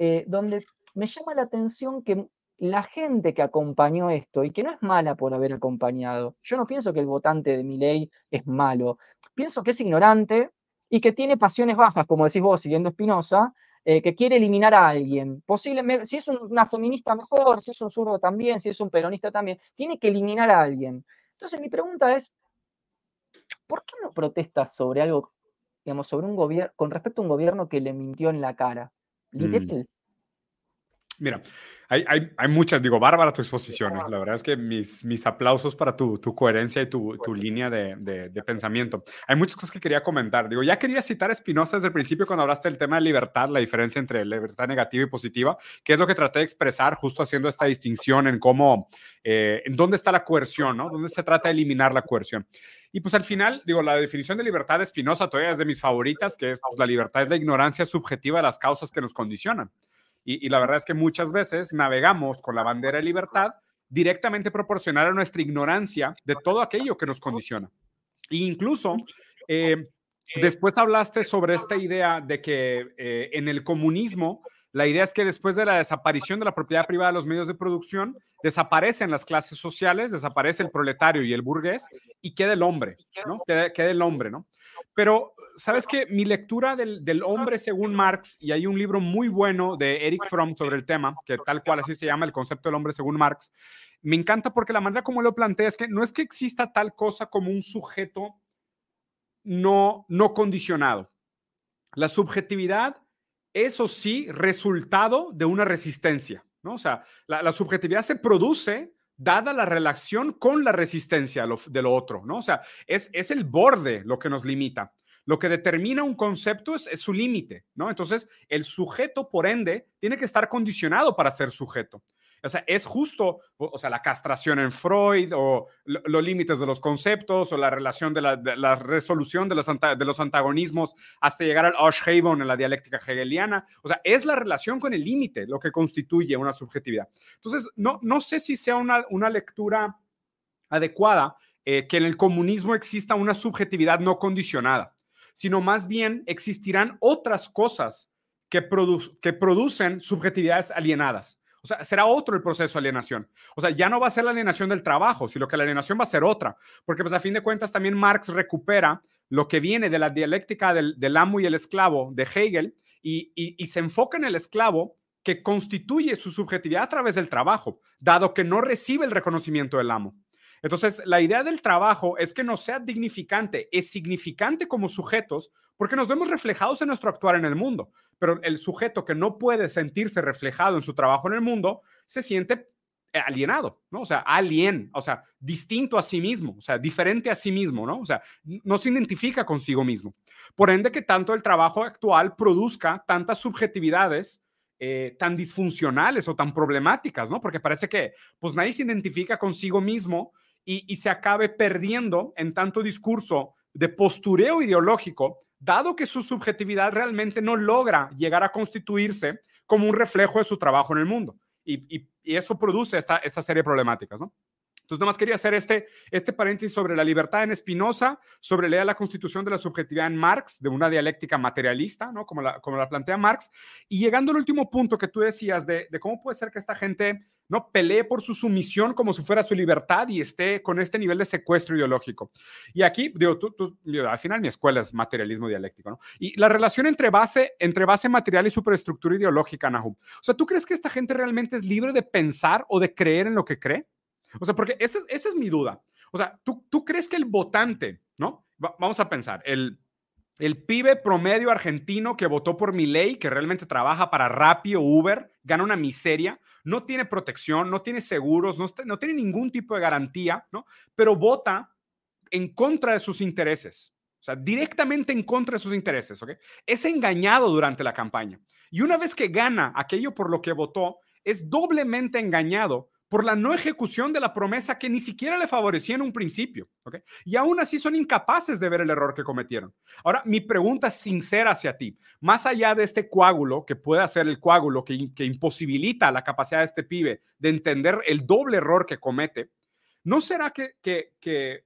eh, 0.00 0.24
donde 0.26 0.66
me 0.96 1.06
llama 1.06 1.34
la 1.34 1.42
atención 1.42 2.02
que 2.02 2.26
la 2.56 2.82
gente 2.82 3.34
que 3.34 3.42
acompañó 3.42 4.10
esto, 4.10 4.42
y 4.42 4.50
que 4.50 4.64
no 4.64 4.72
es 4.72 4.82
mala 4.82 5.14
por 5.14 5.32
haber 5.32 5.52
acompañado, 5.52 6.34
yo 6.42 6.56
no 6.56 6.66
pienso 6.66 6.92
que 6.92 6.98
el 6.98 7.06
votante 7.06 7.56
de 7.56 7.62
mi 7.62 7.78
ley 7.78 8.10
es 8.32 8.44
malo, 8.44 8.98
pienso 9.34 9.62
que 9.62 9.70
es 9.70 9.80
ignorante 9.80 10.50
y 10.90 11.00
que 11.00 11.12
tiene 11.12 11.36
pasiones 11.36 11.76
bajas, 11.76 12.04
como 12.06 12.24
decís 12.24 12.42
vos, 12.42 12.60
siguiendo 12.60 12.88
Espinosa, 12.88 13.54
eh, 13.84 14.02
que 14.02 14.14
quiere 14.14 14.36
eliminar 14.36 14.74
a 14.74 14.88
alguien. 14.88 15.42
Posiblemente, 15.46 16.04
si 16.04 16.16
es 16.16 16.28
una 16.28 16.66
feminista 16.66 17.14
mejor, 17.14 17.62
si 17.62 17.70
es 17.70 17.80
un 17.80 17.90
zurdo 17.90 18.18
también, 18.18 18.60
si 18.60 18.68
es 18.68 18.80
un 18.80 18.90
peronista 18.90 19.30
también, 19.30 19.58
tiene 19.74 19.98
que 19.98 20.08
eliminar 20.08 20.50
a 20.50 20.60
alguien. 20.60 21.04
Entonces 21.32 21.60
mi 21.60 21.68
pregunta 21.68 22.14
es, 22.14 22.34
¿por 23.66 23.84
qué 23.84 23.94
no 24.02 24.12
protestas 24.12 24.74
sobre 24.74 25.02
algo, 25.02 25.32
digamos, 25.84 26.08
sobre 26.08 26.26
un 26.26 26.36
gobierno, 26.36 26.72
con 26.76 26.90
respecto 26.90 27.20
a 27.20 27.24
un 27.24 27.28
gobierno 27.28 27.68
que 27.68 27.80
le 27.80 27.92
mintió 27.92 28.30
en 28.30 28.40
la 28.40 28.56
cara? 28.56 28.92
Mm. 29.32 29.82
Mira, 31.18 31.42
hay, 31.90 32.04
hay, 32.06 32.30
hay, 32.36 32.48
muchas, 32.48 32.82
digo, 32.82 33.00
bárbara 33.00 33.32
tu 33.32 33.40
exposición. 33.40 33.96
¿eh? 33.96 34.00
La 34.10 34.18
verdad 34.18 34.34
es 34.34 34.42
que 34.42 34.58
mis, 34.58 35.04
mis 35.06 35.26
aplausos 35.26 35.74
para 35.74 35.96
tu, 35.96 36.18
tu 36.18 36.34
coherencia 36.34 36.82
y 36.82 36.86
tu, 36.86 37.16
tu 37.24 37.34
línea 37.34 37.70
de, 37.70 37.96
de, 37.96 38.42
pensamiento. 38.42 39.04
Hay 39.26 39.36
muchas 39.36 39.56
cosas 39.56 39.70
que 39.70 39.80
quería 39.80 40.02
comentar. 40.02 40.50
Digo, 40.50 40.62
ya 40.62 40.78
quería 40.78 41.00
citar 41.00 41.30
a 41.30 41.34
Spinoza 41.34 41.78
desde 41.78 41.86
el 41.86 41.94
principio 41.94 42.26
cuando 42.26 42.42
hablaste 42.42 42.68
del 42.68 42.76
tema 42.76 42.96
de 42.96 43.02
libertad, 43.02 43.48
la 43.48 43.60
diferencia 43.60 43.98
entre 43.98 44.22
libertad 44.24 44.68
negativa 44.68 45.04
y 45.04 45.06
positiva, 45.06 45.56
que 45.82 45.94
es 45.94 45.98
lo 45.98 46.06
que 46.06 46.14
traté 46.14 46.40
de 46.40 46.44
expresar 46.44 46.94
justo 46.94 47.22
haciendo 47.22 47.48
esta 47.48 47.64
distinción 47.64 48.28
en 48.28 48.38
cómo, 48.38 48.88
eh, 49.24 49.62
en 49.64 49.74
dónde 49.74 49.96
está 49.96 50.12
la 50.12 50.24
coerción, 50.24 50.76
¿no? 50.76 50.90
Dónde 50.90 51.08
se 51.08 51.22
trata 51.22 51.48
de 51.48 51.54
eliminar 51.54 51.94
la 51.94 52.02
coerción. 52.02 52.46
Y 52.92 53.00
pues 53.00 53.14
al 53.14 53.24
final, 53.24 53.62
digo, 53.64 53.82
la 53.82 53.96
definición 53.96 54.36
de 54.36 54.44
libertad 54.44 54.78
de 54.78 54.86
Spinoza 54.86 55.28
todavía 55.28 55.52
es 55.52 55.58
de 55.58 55.64
mis 55.64 55.80
favoritas, 55.80 56.36
que 56.36 56.50
es 56.50 56.60
pues, 56.60 56.78
la 56.78 56.86
libertad 56.86 57.22
es 57.22 57.30
la 57.30 57.36
ignorancia 57.36 57.86
subjetiva 57.86 58.38
de 58.38 58.42
las 58.42 58.58
causas 58.58 58.90
que 58.90 59.00
nos 59.00 59.14
condicionan. 59.14 59.70
Y, 60.24 60.48
la 60.48 60.60
verdad 60.60 60.76
es 60.76 60.84
que 60.84 60.94
muchas 60.94 61.32
veces 61.32 61.72
navegamos 61.72 62.42
con 62.42 62.54
la 62.54 62.62
bandera 62.62 62.98
de 62.98 63.04
libertad 63.04 63.54
directamente 63.88 64.50
proporcional 64.50 65.06
a 65.06 65.12
nuestra 65.12 65.40
ignorancia 65.40 66.14
de 66.24 66.36
todo 66.44 66.60
aquello 66.60 66.96
que 66.98 67.06
nos 67.06 67.20
condiciona. 67.20 67.70
E 68.28 68.36
incluso, 68.36 68.96
eh, 69.46 69.88
después 70.36 70.76
hablaste 70.76 71.24
sobre 71.24 71.54
esta 71.54 71.76
idea 71.76 72.20
de 72.20 72.42
que 72.42 72.88
eh, 72.98 73.30
en 73.32 73.48
el 73.48 73.64
comunismo, 73.64 74.42
la 74.72 74.86
idea 74.86 75.04
es 75.04 75.14
que 75.14 75.24
después 75.24 75.56
de 75.56 75.64
la 75.64 75.78
desaparición 75.78 76.38
de 76.38 76.44
la 76.44 76.54
propiedad 76.54 76.86
privada 76.86 77.10
de 77.10 77.14
los 77.14 77.26
medios 77.26 77.48
de 77.48 77.54
producción, 77.54 78.18
desaparecen 78.42 79.10
las 79.10 79.24
clases 79.24 79.58
sociales, 79.58 80.12
desaparece 80.12 80.62
el 80.62 80.70
proletario 80.70 81.22
y 81.22 81.32
el 81.32 81.42
burgués 81.42 81.86
y 82.20 82.34
queda 82.34 82.52
el 82.52 82.62
hombre, 82.62 82.98
¿no? 83.26 83.40
Queda, 83.46 83.72
queda 83.72 83.90
el 83.90 84.02
hombre, 84.02 84.30
¿no? 84.30 84.46
Pero, 84.94 85.32
¿sabes 85.58 85.86
qué? 85.86 86.06
Mi 86.06 86.24
lectura 86.24 86.76
del, 86.76 87.04
del, 87.04 87.22
hombre 87.22 87.58
según 87.58 87.94
Marx, 87.94 88.38
y 88.40 88.52
hay 88.52 88.66
un 88.66 88.78
libro 88.78 89.00
muy 89.00 89.28
bueno 89.28 89.76
de 89.76 90.06
Eric 90.06 90.28
Fromm 90.30 90.54
sobre 90.54 90.76
el 90.76 90.86
tema, 90.86 91.14
que 91.26 91.36
tal 91.44 91.62
cual 91.62 91.80
así 91.80 91.94
se 91.94 92.06
llama, 92.06 92.24
el 92.24 92.32
concepto 92.32 92.68
del 92.68 92.76
hombre 92.76 92.92
según 92.92 93.16
Marx, 93.16 93.52
me 94.00 94.16
encanta 94.16 94.54
porque 94.54 94.72
la 94.72 94.80
manera 94.80 95.02
como 95.02 95.20
lo 95.20 95.34
plantea 95.34 95.68
es 95.68 95.76
que 95.76 95.88
no 95.88 96.02
es 96.02 96.12
que 96.12 96.22
exista 96.22 96.72
tal 96.72 96.94
cosa 96.94 97.26
como 97.26 97.50
un 97.50 97.62
sujeto 97.62 98.36
no, 99.42 100.06
no 100.08 100.32
condicionado. 100.32 101.12
La 101.94 102.08
subjetividad, 102.08 103.02
eso 103.52 103.88
sí, 103.88 104.28
resultado 104.30 105.30
de 105.32 105.44
una 105.44 105.64
resistencia, 105.64 106.44
¿no? 106.62 106.74
O 106.74 106.78
sea, 106.78 107.04
la, 107.26 107.42
la 107.42 107.52
subjetividad 107.52 108.02
se 108.02 108.16
produce 108.16 108.94
dada 109.16 109.52
la 109.52 109.64
relación 109.64 110.32
con 110.32 110.62
la 110.62 110.70
resistencia 110.72 111.44
de 111.66 111.82
lo 111.82 111.92
otro, 111.92 112.24
¿no? 112.24 112.38
O 112.38 112.42
sea, 112.42 112.62
es, 112.86 113.10
es 113.12 113.30
el 113.32 113.44
borde 113.44 114.02
lo 114.04 114.18
que 114.18 114.30
nos 114.30 114.44
limita. 114.44 114.94
Lo 115.28 115.38
que 115.38 115.50
determina 115.50 116.02
un 116.02 116.14
concepto 116.14 116.74
es, 116.74 116.88
su 116.98 117.12
límite, 117.12 117.66
¿no? 117.74 117.90
Entonces, 117.90 118.30
el 118.48 118.64
sujeto, 118.64 119.28
por 119.28 119.46
ende, 119.46 119.86
tiene 119.98 120.16
que 120.16 120.24
estar 120.24 120.48
condicionado 120.48 121.14
para 121.14 121.30
ser 121.30 121.50
sujeto. 121.50 122.02
O 122.42 122.48
sea, 122.48 122.64
es 122.66 122.86
justo, 122.86 123.40
o, 123.58 123.76
sea, 123.76 123.90
la 123.90 124.00
castración 124.00 124.58
en 124.58 124.72
Freud 124.72 125.34
o 125.36 125.66
los 125.84 126.24
límites 126.24 126.58
de 126.58 126.64
los 126.64 126.80
conceptos 126.80 127.52
o 127.52 127.58
la 127.58 127.68
relación 127.68 128.14
de 128.14 128.22
la, 128.22 128.76
resolución 128.76 129.50
de 129.50 129.54
los, 129.54 130.18
antagonismos 130.18 130.94
hasta 131.20 131.44
llegar 131.44 131.66
al 131.66 131.74
Oshhaven 131.78 132.40
en 132.40 132.48
la 132.48 132.56
dialéctica 132.56 132.96
hegeliana. 132.96 133.66
O 133.82 133.88
sea, 133.88 134.00
es 134.04 134.24
la 134.24 134.34
relación 134.34 134.80
con 134.80 134.94
el 134.94 135.04
límite 135.04 135.46
lo 135.46 135.58
que 135.58 135.70
constituye 135.70 136.38
una 136.38 136.54
subjetividad. 136.54 137.06
Entonces, 137.34 137.68
no, 137.76 137.98
no 138.00 138.22
sé 138.22 138.40
si 138.40 138.56
sea 138.56 138.76
una, 138.76 139.04
una 139.10 139.28
lectura 139.28 139.94
adecuada 140.70 141.36
eh, 141.70 141.86
que 141.86 141.98
en 141.98 142.04
el 142.04 142.16
comunismo 142.16 142.74
exista 142.74 143.14
una 143.14 143.34
subjetividad 143.34 144.00
no 144.00 144.18
condicionada, 144.18 144.96
sino 145.38 145.60
más 145.60 145.86
bien 145.86 146.24
existirán 146.26 146.96
otras 146.98 147.48
cosas 147.48 148.10
que, 148.48 148.60
producen 148.60 150.00
subjetividades 150.00 150.72
alienadas. 150.72 151.40
O 151.62 151.66
sea, 151.68 151.84
será 151.84 152.06
otro 152.06 152.34
el 152.34 152.42
proceso 152.42 152.72
de 152.72 152.80
alienación. 152.80 153.28
O 153.54 153.60
sea, 153.60 153.70
ya 153.70 153.88
no 153.88 154.00
va 154.00 154.08
a 154.08 154.10
ser 154.10 154.24
la 154.24 154.32
alienación 154.32 154.68
del 154.68 154.82
trabajo, 154.82 155.28
sino 155.28 155.46
que 155.46 155.56
la 155.56 155.62
alienación 155.62 155.96
va 155.96 156.02
a 156.02 156.06
ser 156.06 156.24
otra. 156.24 156.56
Porque 156.84 157.04
pues 157.04 157.12
a 157.12 157.20
fin 157.20 157.34
de 157.34 157.40
cuentas 157.40 157.70
también 157.70 157.94
Marx 157.94 158.30
recupera 158.30 159.00
lo 159.28 159.46
que 159.46 159.60
viene 159.60 159.88
de 159.88 160.00
la 160.00 160.10
dialéctica 160.10 160.74
del, 160.74 161.16
amo 161.16 161.38
y 161.38 161.46
el 161.46 161.54
esclavo 161.54 162.10
de 162.12 162.24
Hegel 162.24 162.76
y 163.00 163.66
se 163.66 163.78
enfoca 163.78 164.16
en 164.16 164.24
el 164.24 164.34
esclavo 164.34 164.96
que 165.22 165.40
constituye 165.44 166.16
su 166.16 166.32
subjetividad 166.32 166.82
a 166.82 166.88
través 166.88 167.14
del 167.14 167.28
trabajo, 167.28 167.80
dado 168.00 168.34
que 168.34 168.42
no 168.42 168.60
recibe 168.60 169.04
el 169.04 169.12
reconocimiento 169.12 169.78
del 169.78 169.92
amo. 169.92 170.16
Entonces, 170.62 171.02
la 171.04 171.20
idea 171.20 171.42
del 171.42 171.62
trabajo 171.62 172.18
es 172.18 172.34
que 172.34 172.44
no 172.44 172.56
sea 172.56 172.78
dignificante, 172.78 173.68
es 173.70 173.90
significante 173.90 174.66
como 174.66 174.88
sujetos 174.88 175.52
porque 175.76 175.96
nos 175.96 176.08
vemos 176.08 176.28
reflejados 176.28 176.82
en 176.82 176.88
nuestro 176.88 177.10
actuar 177.10 177.36
en 177.36 177.44
el 177.44 177.54
mundo 177.54 177.92
pero 178.18 178.40
el 178.42 178.58
sujeto 178.58 179.04
que 179.04 179.14
no 179.14 179.38
puede 179.38 179.68
sentirse 179.68 180.20
reflejado 180.20 180.76
en 180.76 180.82
su 180.82 180.94
trabajo 180.94 181.28
en 181.28 181.34
el 181.34 181.40
mundo 181.40 181.82
se 182.04 182.22
siente 182.22 182.68
alienado, 183.12 183.80
¿no? 183.90 184.02
O 184.02 184.06
sea, 184.06 184.18
alien, 184.18 184.90
o 184.92 185.00
sea, 185.00 185.24
distinto 185.40 185.96
a 185.96 186.02
sí 186.02 186.20
mismo, 186.20 186.54
o 186.58 186.60
sea, 186.60 186.78
diferente 186.78 187.30
a 187.30 187.34
sí 187.34 187.50
mismo, 187.50 187.86
¿no? 187.86 188.00
O 188.00 188.04
sea, 188.04 188.22
no 188.44 188.76
se 188.76 188.90
identifica 188.90 189.46
consigo 189.46 189.82
mismo. 189.82 190.14
Por 190.54 190.68
ende, 190.68 190.92
que 190.92 191.02
tanto 191.02 191.32
el 191.32 191.42
trabajo 191.42 191.82
actual 191.82 192.36
produzca 192.36 193.02
tantas 193.06 193.38
subjetividades 193.38 194.42
eh, 194.78 195.16
tan 195.18 195.36
disfuncionales 195.36 196.28
o 196.28 196.36
tan 196.36 196.52
problemáticas, 196.52 197.30
¿no? 197.30 197.40
Porque 197.40 197.60
parece 197.60 197.88
que, 197.88 198.12
pues, 198.38 198.54
nadie 198.54 198.72
se 198.74 198.82
identifica 198.82 199.38
consigo 199.38 199.80
mismo 199.80 200.32
y, 200.70 200.96
se 200.96 201.08
acabe 201.08 201.48
perdiendo 201.48 202.34
en 202.36 202.52
tanto 202.52 202.82
discurso 202.82 203.54
de 203.72 203.88
postureo 203.88 204.60
ideológico 204.60 205.40
dado 205.58 205.96
que 205.96 206.04
su 206.04 206.20
subjetividad 206.20 206.92
realmente 206.92 207.40
no 207.40 207.56
logra 207.56 208.10
llegar 208.18 208.44
a 208.44 208.52
constituirse 208.52 209.40
como 209.64 209.88
un 209.88 209.94
reflejo 209.94 210.38
de 210.38 210.44
su 210.44 210.58
trabajo 210.58 210.92
en 210.92 210.98
el 210.98 211.06
mundo. 211.06 211.36
Y, 211.64 212.06
eso 212.22 212.58
produce 212.58 212.98
esta, 212.98 213.16
esta 213.16 213.40
serie 213.40 213.60
de 213.60 213.64
problemáticas, 213.64 214.20
¿no? 214.20 214.34
Entonces, 214.88 215.00
nada 215.00 215.10
más 215.10 215.18
quería 215.18 215.34
hacer 215.34 215.52
este, 215.52 215.86
este 216.10 216.32
paréntesis 216.32 216.72
sobre 216.72 216.96
la 216.96 217.04
libertad 217.04 217.42
en 217.42 217.54
Spinoza, 217.54 218.18
sobre 218.40 218.70
leer 218.70 218.86
la 218.86 218.94
constitución 218.94 219.44
de 219.44 219.50
la 219.50 219.58
subjetividad 219.58 220.06
en 220.06 220.16
Marx, 220.16 220.62
de 220.62 220.70
una 220.70 220.88
dialéctica 220.88 221.36
materialista, 221.36 222.10
¿no? 222.10 222.24
Como 222.24 222.40
la, 222.40 222.58
como 222.60 222.78
la 222.78 222.88
plantea 222.88 223.18
Marx. 223.18 223.50
Y 223.86 223.98
llegando 223.98 224.32
al 224.32 224.38
último 224.38 224.70
punto 224.70 224.96
que 224.96 225.08
tú 225.08 225.20
decías 225.20 225.66
de, 225.66 225.88
de 225.90 226.00
cómo 226.00 226.22
puede 226.22 226.36
ser 226.36 226.50
que 226.50 226.58
esta 226.58 226.74
gente 226.74 227.20
no 227.48 227.70
pelee 227.70 228.04
por 228.04 228.22
su 228.22 228.34
sumisión 228.34 228.94
como 228.94 229.12
si 229.12 229.22
fuera 229.22 229.42
su 229.42 229.54
libertad 229.54 230.08
y 230.08 230.22
esté 230.22 230.62
con 230.62 230.80
este 230.80 230.98
nivel 230.98 231.18
de 231.18 231.26
secuestro 231.26 231.76
ideológico. 231.76 232.30
Y 232.72 232.80
aquí, 232.80 233.12
digo, 233.14 233.38
tú, 233.38 233.54
al 234.08 234.18
final 234.18 234.40
mi 234.40 234.48
escuela 234.48 234.80
es 234.80 234.94
materialismo 234.94 235.48
dialéctico, 235.48 235.90
¿no? 235.90 236.00
Y 236.18 236.38
la 236.40 236.48
relación 236.48 236.86
entre 236.86 237.10
base, 237.10 237.52
entre 237.58 237.84
base 237.84 238.08
material 238.08 238.46
y 238.46 238.50
superestructura 238.50 239.16
ideológica, 239.16 239.68
Nahum. 239.68 239.92
O 239.92 240.22
sea, 240.22 240.34
¿tú 240.34 240.46
crees 240.46 240.64
que 240.64 240.72
esta 240.72 240.88
gente 240.88 241.12
realmente 241.12 241.56
es 241.56 241.64
libre 241.64 241.92
de 241.92 242.02
pensar 242.02 242.64
o 242.70 242.80
de 242.80 242.94
creer 242.94 243.26
en 243.26 243.34
lo 243.34 243.44
que 243.44 243.58
cree? 243.58 243.86
O 244.40 244.44
sea, 244.44 244.54
porque 244.54 244.76
esa 244.78 244.98
es, 245.08 245.34
mi 245.34 245.48
duda. 245.48 245.82
O 246.12 246.18
sea, 246.18 246.38
¿tú, 246.44 246.66
¿tú 246.70 246.84
crees 246.84 247.08
que 247.08 247.16
el 247.16 247.24
votante, 247.24 248.02
¿no? 248.16 248.46
vamos 248.58 248.98
a 248.98 249.08
pensar, 249.08 249.40
el, 249.46 249.78
el 250.38 250.64
pibe 250.64 250.96
promedio 250.96 251.50
argentino 251.50 252.16
que 252.16 252.26
votó 252.26 252.56
por 252.56 252.72
mi 252.72 252.86
ley, 252.86 253.16
que 253.16 253.30
realmente 253.30 253.66
trabaja 253.66 254.10
para 254.10 254.28
Rappi 254.28 254.74
o 254.74 254.80
Uber, 254.80 255.32
gana 255.42 255.64
una 255.64 255.76
miseria, 255.76 256.40
no 256.64 256.84
tiene 256.84 257.04
protección, 257.04 257.70
no 257.70 257.82
tiene 257.82 258.00
seguros, 258.00 258.58
no, 258.58 258.66
no 258.84 258.98
tiene 258.98 259.14
ningún 259.14 259.50
tipo 259.50 259.74
de 259.74 259.80
garantía, 259.80 260.46
¿no? 260.52 260.66
Pero 260.94 261.16
vota 261.16 261.72
en 262.30 262.54
contra 262.54 262.92
de 262.92 263.00
sus 263.00 263.20
intereses. 263.20 263.94
O 264.20 264.24
sea, 264.24 264.36
directamente 264.36 265.12
en 265.12 265.22
contra 265.22 265.54
de 265.54 265.58
sus 265.60 265.72
intereses, 265.72 266.22
¿ok? 266.22 266.30
Es 266.66 266.84
engañado 266.84 267.48
durante 267.48 267.84
la 267.84 267.94
campaña. 267.94 268.40
Y 268.70 268.82
una 268.82 268.96
vez 268.96 269.14
que 269.14 269.28
gana 269.28 269.72
aquello 269.74 270.14
por 270.14 270.30
lo 270.30 270.42
que 270.42 270.52
votó, 270.52 270.98
es 271.24 271.48
doblemente 271.48 272.18
engañado 272.18 272.90
por 273.08 273.24
la 273.24 273.34
no 273.34 273.54
ejecución 273.54 274.12
de 274.12 274.20
la 274.20 274.34
promesa 274.34 274.78
que 274.78 274.90
ni 274.90 275.00
siquiera 275.00 275.38
le 275.38 275.46
favorecía 275.46 275.94
en 275.94 276.02
un 276.02 276.12
principio. 276.12 276.68
¿okay? 276.84 277.00
Y 277.24 277.36
aún 277.36 277.58
así 277.58 277.78
son 277.78 277.94
incapaces 277.94 278.60
de 278.60 278.68
ver 278.68 278.82
el 278.82 278.90
error 278.90 279.14
que 279.14 279.24
cometieron. 279.24 279.74
Ahora, 280.04 280.22
mi 280.26 280.40
pregunta 280.40 280.90
sincera 280.90 281.52
hacia 281.52 281.76
ti, 281.76 281.98
más 282.20 282.44
allá 282.44 282.74
de 282.74 282.84
este 282.84 283.08
coágulo, 283.08 283.64
que 283.64 283.76
puede 283.76 284.06
ser 284.08 284.28
el 284.28 284.38
coágulo 284.38 284.84
que, 284.84 285.14
que 285.14 285.24
imposibilita 285.24 286.12
la 286.12 286.22
capacidad 286.22 286.60
de 286.60 286.66
este 286.66 286.84
pibe 286.84 287.22
de 287.38 287.48
entender 287.48 288.00
el 288.06 288.26
doble 288.26 288.58
error 288.58 288.84
que 288.84 288.98
comete, 288.98 289.50
¿no 290.04 290.20
será 290.20 290.50
que, 290.50 290.74
que, 290.82 291.14
que, 291.18 291.64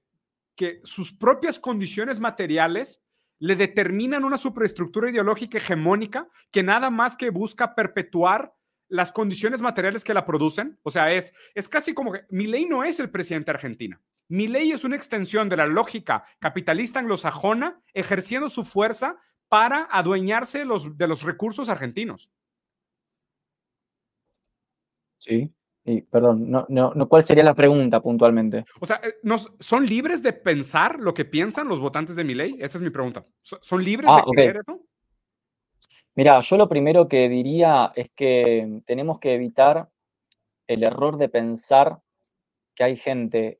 que 0.55 0.79
sus 0.83 1.11
propias 1.11 1.59
condiciones 1.59 2.19
materiales 2.19 3.03
le 3.39 3.57
determinan 3.57 4.23
una 4.23 4.37
superestructura 4.37 5.09
ideológica 5.09 5.57
hegemónica 5.57 6.29
que 6.51 6.63
nada 6.63 6.89
más 6.89 7.17
que 7.17 7.29
busca 7.29 7.75
perpetuar 7.75 8.53
las 8.93 9.11
condiciones 9.11 9.59
materiales 9.59 10.03
que 10.03 10.13
la 10.13 10.23
producen. 10.23 10.77
O 10.83 10.91
sea, 10.91 11.11
es, 11.11 11.33
es 11.55 11.67
casi 11.67 11.95
como 11.95 12.11
que 12.11 12.25
mi 12.29 12.45
ley 12.45 12.65
no 12.65 12.83
es 12.83 12.99
el 12.99 13.09
presidente 13.09 13.51
de 13.51 13.55
Argentina. 13.55 13.99
Mi 14.27 14.47
ley 14.47 14.71
es 14.71 14.83
una 14.83 14.95
extensión 14.95 15.49
de 15.49 15.57
la 15.57 15.65
lógica 15.65 16.25
capitalista 16.37 16.99
anglosajona 16.99 17.81
ejerciendo 17.93 18.49
su 18.49 18.63
fuerza 18.63 19.17
para 19.49 19.87
adueñarse 19.91 20.59
de 20.59 20.65
los, 20.65 20.95
de 20.95 21.07
los 21.07 21.23
recursos 21.23 21.69
argentinos. 21.69 22.29
Sí, 25.17 25.51
perdón, 26.11 26.51
no, 26.51 26.67
no, 26.69 27.09
¿cuál 27.09 27.23
sería 27.23 27.43
la 27.43 27.55
pregunta 27.55 27.99
puntualmente? 27.99 28.63
O 28.79 28.85
sea, 28.85 29.01
eh, 29.03 29.15
¿son 29.59 29.87
libres 29.87 30.21
de 30.21 30.33
pensar 30.33 30.99
lo 30.99 31.15
que 31.15 31.25
piensan 31.25 31.67
los 31.67 31.79
votantes 31.79 32.15
de 32.15 32.23
mi 32.23 32.35
ley? 32.35 32.57
Esa 32.59 32.77
es 32.77 32.83
mi 32.83 32.91
pregunta. 32.91 33.25
¿Son 33.41 33.83
libres 33.83 34.09
ah, 34.11 34.23
de 34.23 34.31
creer 34.35 34.57
eso? 34.57 34.85
Mira, 36.15 36.39
yo 36.39 36.57
lo 36.57 36.69
primero 36.69 37.07
que 37.07 37.27
diría 37.27 37.91
es 37.95 38.11
que 38.15 38.81
tenemos 38.85 39.19
que 39.19 39.33
evitar 39.33 39.89
el 40.67 40.83
error 40.83 41.17
de 41.17 41.29
pensar 41.29 42.01
que 42.75 42.83
hay 42.83 42.97
gente 42.97 43.59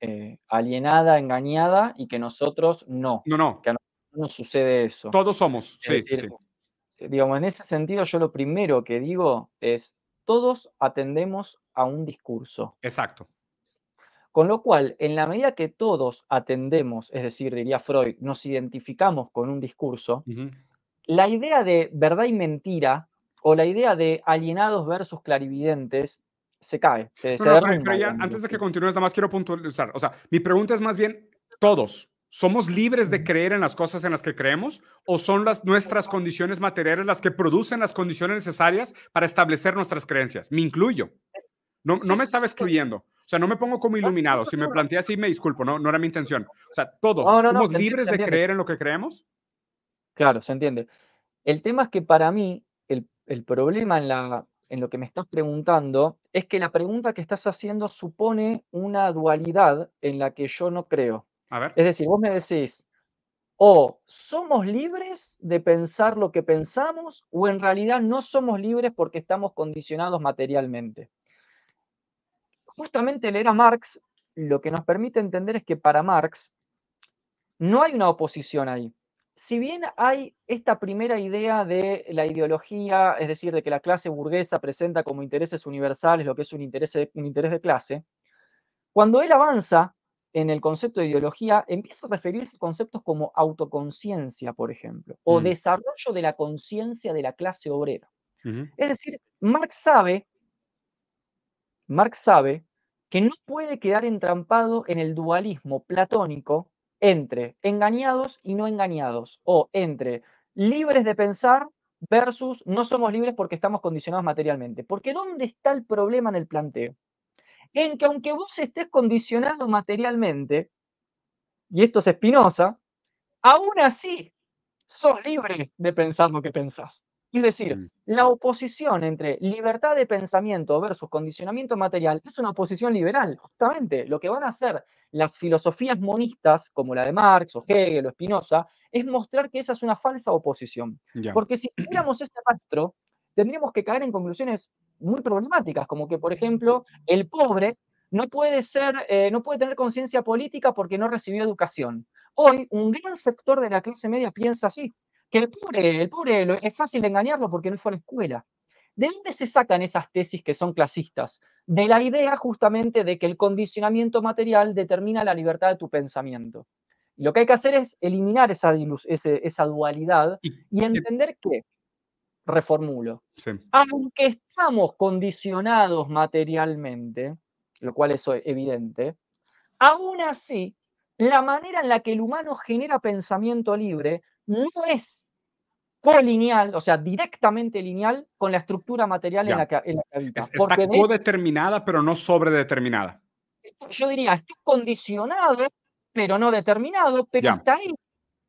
eh, 0.00 0.38
alienada, 0.48 1.18
engañada 1.18 1.94
y 1.96 2.06
que 2.06 2.18
nosotros 2.18 2.86
no. 2.88 3.22
No, 3.26 3.36
no. 3.36 3.62
Que 3.62 3.70
a 3.70 3.72
nosotros 3.72 4.20
no 4.20 4.28
sucede 4.28 4.84
eso. 4.84 5.10
Todos 5.10 5.36
somos. 5.36 5.78
Sí, 5.80 6.02
sí. 6.02 6.28
Digamos, 7.08 7.38
en 7.38 7.44
ese 7.44 7.62
sentido, 7.62 8.04
yo 8.04 8.18
lo 8.18 8.32
primero 8.32 8.84
que 8.84 9.00
digo 9.00 9.50
es: 9.60 9.94
todos 10.24 10.70
atendemos 10.78 11.58
a 11.74 11.84
un 11.84 12.04
discurso. 12.04 12.76
Exacto. 12.82 13.28
Con 14.32 14.48
lo 14.48 14.62
cual, 14.62 14.96
en 14.98 15.16
la 15.16 15.26
medida 15.26 15.54
que 15.54 15.68
todos 15.68 16.26
atendemos, 16.28 17.10
es 17.14 17.22
decir, 17.22 17.54
diría 17.54 17.78
Freud, 17.78 18.16
nos 18.20 18.44
identificamos 18.44 19.30
con 19.30 19.48
un 19.48 19.60
discurso, 19.60 20.24
la 21.06 21.28
idea 21.28 21.62
de 21.62 21.90
verdad 21.92 22.24
y 22.24 22.32
mentira 22.32 23.08
o 23.42 23.54
la 23.54 23.64
idea 23.64 23.96
de 23.96 24.22
alienados 24.26 24.86
versus 24.86 25.22
clarividentes 25.22 26.20
se 26.60 26.80
cae, 26.80 27.10
se, 27.14 27.36
antes 28.18 28.42
de 28.42 28.48
que 28.48 28.58
continúes, 28.58 28.94
nada 28.94 29.02
más 29.02 29.12
quiero 29.12 29.28
puntualizar. 29.28 29.90
O 29.94 30.00
sea, 30.00 30.12
mi 30.30 30.40
pregunta 30.40 30.74
es 30.74 30.80
más 30.80 30.96
bien, 30.96 31.28
¿todos 31.60 32.08
somos 32.28 32.68
libres 32.68 33.08
de 33.08 33.22
creer 33.22 33.52
en 33.52 33.60
las 33.60 33.76
cosas 33.76 34.04
en 34.04 34.12
las 34.12 34.22
que 34.22 34.34
creemos 34.34 34.82
o 35.06 35.18
son 35.18 35.44
las 35.44 35.64
nuestras 35.64 36.08
condiciones 36.08 36.60
materiales 36.60 37.06
las 37.06 37.20
que 37.20 37.30
producen 37.30 37.78
las 37.80 37.92
condiciones 37.92 38.36
necesarias 38.36 38.94
para 39.12 39.26
establecer 39.26 39.74
nuestras 39.74 40.06
creencias? 40.06 40.50
Me 40.50 40.62
incluyo. 40.62 41.10
No, 41.84 42.00
no 42.02 42.16
me 42.16 42.24
estaba 42.24 42.46
excluyendo. 42.46 42.96
O 42.96 43.28
sea, 43.28 43.38
no 43.38 43.46
me 43.46 43.56
pongo 43.56 43.78
como 43.78 43.96
iluminado. 43.96 44.44
Si 44.44 44.56
me 44.56 44.68
planteé 44.68 44.98
así, 44.98 45.16
me 45.16 45.28
disculpo, 45.28 45.64
no, 45.64 45.78
no 45.78 45.88
era 45.88 45.98
mi 45.98 46.06
intención. 46.06 46.46
O 46.70 46.74
sea, 46.74 46.90
todos 47.00 47.24
somos 47.24 47.72
libres 47.72 48.06
de 48.06 48.18
creer 48.18 48.50
en 48.50 48.56
lo 48.56 48.64
que 48.64 48.76
creemos. 48.76 49.24
Claro, 50.16 50.40
se 50.40 50.52
entiende. 50.52 50.88
El 51.44 51.62
tema 51.62 51.84
es 51.84 51.88
que 51.90 52.00
para 52.02 52.32
mí 52.32 52.64
el, 52.88 53.44
problema 53.44 53.98
en, 53.98 54.08
la, 54.08 54.46
en 54.70 54.80
lo 54.80 54.88
que 54.88 54.96
me 54.98 55.04
estás 55.04 55.26
preguntando 55.26 56.16
es 56.32 56.46
que 56.46 56.58
la 56.58 56.72
pregunta 56.72 57.12
que 57.12 57.20
estás 57.20 57.46
haciendo 57.46 57.86
supone 57.86 58.64
una 58.70 59.12
dualidad 59.12 59.90
en 60.00 60.18
la 60.18 60.30
que 60.32 60.46
yo 60.46 60.70
no 60.70 60.88
creo. 60.88 61.26
A 61.50 61.58
ver. 61.58 61.72
Es 61.76 61.84
decir, 61.84 62.06
vos 62.06 62.18
me 62.18 62.30
decís, 62.30 62.88
o 63.56 64.00
somos 64.06 64.64
libres 64.64 65.36
de 65.40 65.60
pensar 65.60 66.16
lo 66.16 66.32
que 66.32 66.42
pensamos, 66.42 67.26
o 67.30 67.46
en 67.46 67.60
realidad 67.60 68.00
no 68.00 68.22
somos 68.22 68.58
libres 68.58 68.92
porque 68.96 69.18
estamos 69.18 69.52
condicionados 69.52 70.20
materialmente. 70.20 71.10
Justamente 72.64 73.30
leer 73.30 73.48
a 73.48 73.52
Marx 73.52 74.00
lo 74.34 74.62
que 74.62 74.70
nos 74.70 74.84
permite 74.84 75.20
entender 75.20 75.56
es 75.56 75.64
que 75.64 75.76
para 75.76 76.02
Marx 76.02 76.50
no 77.58 77.82
hay 77.82 77.94
una 77.94 78.08
oposición 78.08 78.68
ahí 78.70 78.94
si 79.36 79.58
bien 79.58 79.82
hay 79.98 80.34
esta 80.46 80.78
primera 80.80 81.20
idea 81.20 81.66
de 81.66 82.06
la 82.08 82.24
ideología, 82.26 83.12
es 83.20 83.28
decir, 83.28 83.52
de 83.52 83.62
que 83.62 83.68
la 83.68 83.80
clase 83.80 84.08
burguesa 84.08 84.60
presenta 84.60 85.02
como 85.02 85.22
intereses 85.22 85.66
universales 85.66 86.24
lo 86.24 86.34
que 86.34 86.42
es 86.42 86.52
un 86.54 86.62
interés 86.62 86.94
de, 86.94 87.10
un 87.14 87.26
interés 87.26 87.50
de 87.50 87.60
clase, 87.60 88.04
cuando 88.94 89.20
él 89.20 89.30
avanza 89.30 89.94
en 90.32 90.48
el 90.48 90.62
concepto 90.62 91.00
de 91.00 91.08
ideología, 91.08 91.64
empieza 91.68 92.06
a 92.06 92.10
referirse 92.10 92.56
a 92.56 92.58
conceptos 92.58 93.02
como 93.02 93.30
autoconciencia, 93.34 94.54
por 94.54 94.70
ejemplo, 94.70 95.18
o 95.22 95.40
mm. 95.40 95.44
desarrollo 95.44 96.12
de 96.14 96.22
la 96.22 96.32
conciencia 96.32 97.12
de 97.12 97.22
la 97.22 97.34
clase 97.34 97.70
obrera. 97.70 98.10
Es 98.76 98.88
decir, 98.90 99.20
Marx 99.40 99.74
sabe, 99.74 100.24
Marx 101.88 102.18
sabe 102.18 102.64
que 103.10 103.20
no 103.20 103.32
puede 103.44 103.80
quedar 103.80 104.04
entrampado 104.04 104.84
en 104.86 105.00
el 105.00 105.16
dualismo 105.16 105.82
platónico 105.82 106.70
entre 107.00 107.56
engañados 107.62 108.40
y 108.42 108.54
no 108.54 108.66
engañados, 108.66 109.40
o 109.44 109.68
entre 109.72 110.22
libres 110.54 111.04
de 111.04 111.14
pensar 111.14 111.68
versus 112.00 112.62
no 112.66 112.84
somos 112.84 113.12
libres 113.12 113.34
porque 113.34 113.54
estamos 113.54 113.80
condicionados 113.80 114.24
materialmente. 114.24 114.84
Porque 114.84 115.12
¿dónde 115.12 115.46
está 115.46 115.72
el 115.72 115.84
problema 115.84 116.30
en 116.30 116.36
el 116.36 116.46
planteo? 116.46 116.94
En 117.72 117.98
que 117.98 118.06
aunque 118.06 118.32
vos 118.32 118.58
estés 118.58 118.88
condicionado 118.88 119.68
materialmente, 119.68 120.70
y 121.70 121.84
esto 121.84 121.98
es 121.98 122.06
Espinosa, 122.06 122.78
aún 123.42 123.80
así 123.80 124.32
sos 124.86 125.24
libre 125.24 125.72
de 125.76 125.92
pensar 125.92 126.30
lo 126.30 126.40
que 126.40 126.52
pensás. 126.52 127.04
Es 127.32 127.42
decir, 127.42 127.76
mm. 127.76 127.90
la 128.06 128.28
oposición 128.28 129.04
entre 129.04 129.36
libertad 129.40 129.94
de 129.94 130.06
pensamiento 130.06 130.80
versus 130.80 131.10
condicionamiento 131.10 131.76
material 131.76 132.22
es 132.24 132.38
una 132.38 132.50
oposición 132.50 132.94
liberal. 132.94 133.36
Justamente 133.36 134.06
lo 134.06 134.20
que 134.20 134.28
van 134.28 134.44
a 134.44 134.48
hacer 134.48 134.84
las 135.16 135.36
filosofías 135.36 135.98
monistas, 135.98 136.70
como 136.70 136.94
la 136.94 137.04
de 137.04 137.12
Marx 137.12 137.56
o 137.56 137.64
Hegel 137.66 138.06
o 138.06 138.10
Spinoza, 138.10 138.66
es 138.92 139.04
mostrar 139.04 139.50
que 139.50 139.58
esa 139.58 139.72
es 139.72 139.82
una 139.82 139.96
falsa 139.96 140.32
oposición. 140.32 141.00
Porque 141.32 141.56
si 141.56 141.68
siguiéramos 141.68 142.20
ese 142.20 142.34
rastro, 142.44 142.94
tendríamos 143.34 143.72
que 143.72 143.82
caer 143.82 144.02
en 144.02 144.12
conclusiones 144.12 144.70
muy 144.98 145.20
problemáticas, 145.22 145.86
como 145.86 146.06
que, 146.08 146.18
por 146.18 146.32
ejemplo, 146.32 146.84
el 147.06 147.28
pobre 147.28 147.78
no 148.10 148.28
puede, 148.28 148.62
ser, 148.62 148.94
eh, 149.08 149.30
no 149.30 149.42
puede 149.42 149.58
tener 149.58 149.74
conciencia 149.74 150.22
política 150.22 150.72
porque 150.72 150.98
no 150.98 151.08
recibió 151.08 151.42
educación. 151.42 152.06
Hoy, 152.34 152.66
un 152.70 152.90
gran 152.90 153.16
sector 153.16 153.60
de 153.60 153.70
la 153.70 153.80
clase 153.80 154.08
media 154.08 154.30
piensa 154.30 154.68
así, 154.68 154.94
que 155.30 155.38
el 155.38 155.50
pobre, 155.50 156.02
el 156.02 156.08
pobre 156.08 156.58
es 156.62 156.76
fácil 156.76 157.04
engañarlo 157.04 157.50
porque 157.50 157.70
no 157.70 157.78
fue 157.78 157.90
a 157.90 157.94
la 157.94 157.98
escuela. 157.98 158.46
¿De 158.96 159.08
dónde 159.08 159.32
se 159.32 159.46
sacan 159.46 159.82
esas 159.82 160.10
tesis 160.10 160.42
que 160.42 160.54
son 160.54 160.72
clasistas? 160.72 161.40
De 161.66 161.86
la 161.86 162.02
idea 162.02 162.36
justamente 162.36 163.04
de 163.04 163.18
que 163.18 163.26
el 163.26 163.36
condicionamiento 163.36 164.22
material 164.22 164.74
determina 164.74 165.22
la 165.22 165.34
libertad 165.34 165.68
de 165.68 165.76
tu 165.76 165.90
pensamiento. 165.90 166.66
lo 167.18 167.32
que 167.32 167.40
hay 167.40 167.46
que 167.46 167.52
hacer 167.52 167.74
es 167.74 167.96
eliminar 168.00 168.50
esa, 168.50 168.74
esa 169.06 169.64
dualidad 169.64 170.38
y, 170.42 170.84
entender 170.84 171.36
que, 171.40 171.62
reformulo, 172.46 173.22
aunque 173.72 174.26
estamos 174.26 174.96
condicionados 174.96 176.08
materialmente, 176.08 177.36
lo 177.80 177.94
cual 177.94 178.12
es 178.12 178.24
evidente, 178.44 179.16
aún 179.78 180.20
así, 180.20 180.76
la 181.18 181.42
manera 181.42 181.80
en 181.80 181.88
la 181.88 182.00
que 182.00 182.12
el 182.12 182.20
humano 182.20 182.54
genera 182.54 182.98
pensamiento 182.98 183.76
libre 183.76 184.22
no 184.46 184.66
es 184.88 185.25
colineal, 186.06 186.72
o 186.72 186.80
sea, 186.80 186.96
directamente 186.96 187.82
lineal 187.82 188.28
con 188.38 188.52
la 188.52 188.58
estructura 188.58 189.08
material 189.08 189.48
en 189.48 189.58
la, 189.58 189.66
que, 189.66 189.80
en 189.84 190.00
habita. 190.12 190.40
está 190.40 190.76
codeterminada, 190.86 191.84
pero 191.84 192.00
no 192.00 192.14
sobredeterminada. 192.14 193.20
Yo 193.90 194.06
diría, 194.08 194.34
está 194.34 194.54
condicionado, 194.62 195.66
pero 196.12 196.38
no 196.38 196.52
determinado, 196.52 197.26
pero 197.26 197.54
está 197.54 197.74
ahí. 197.74 197.92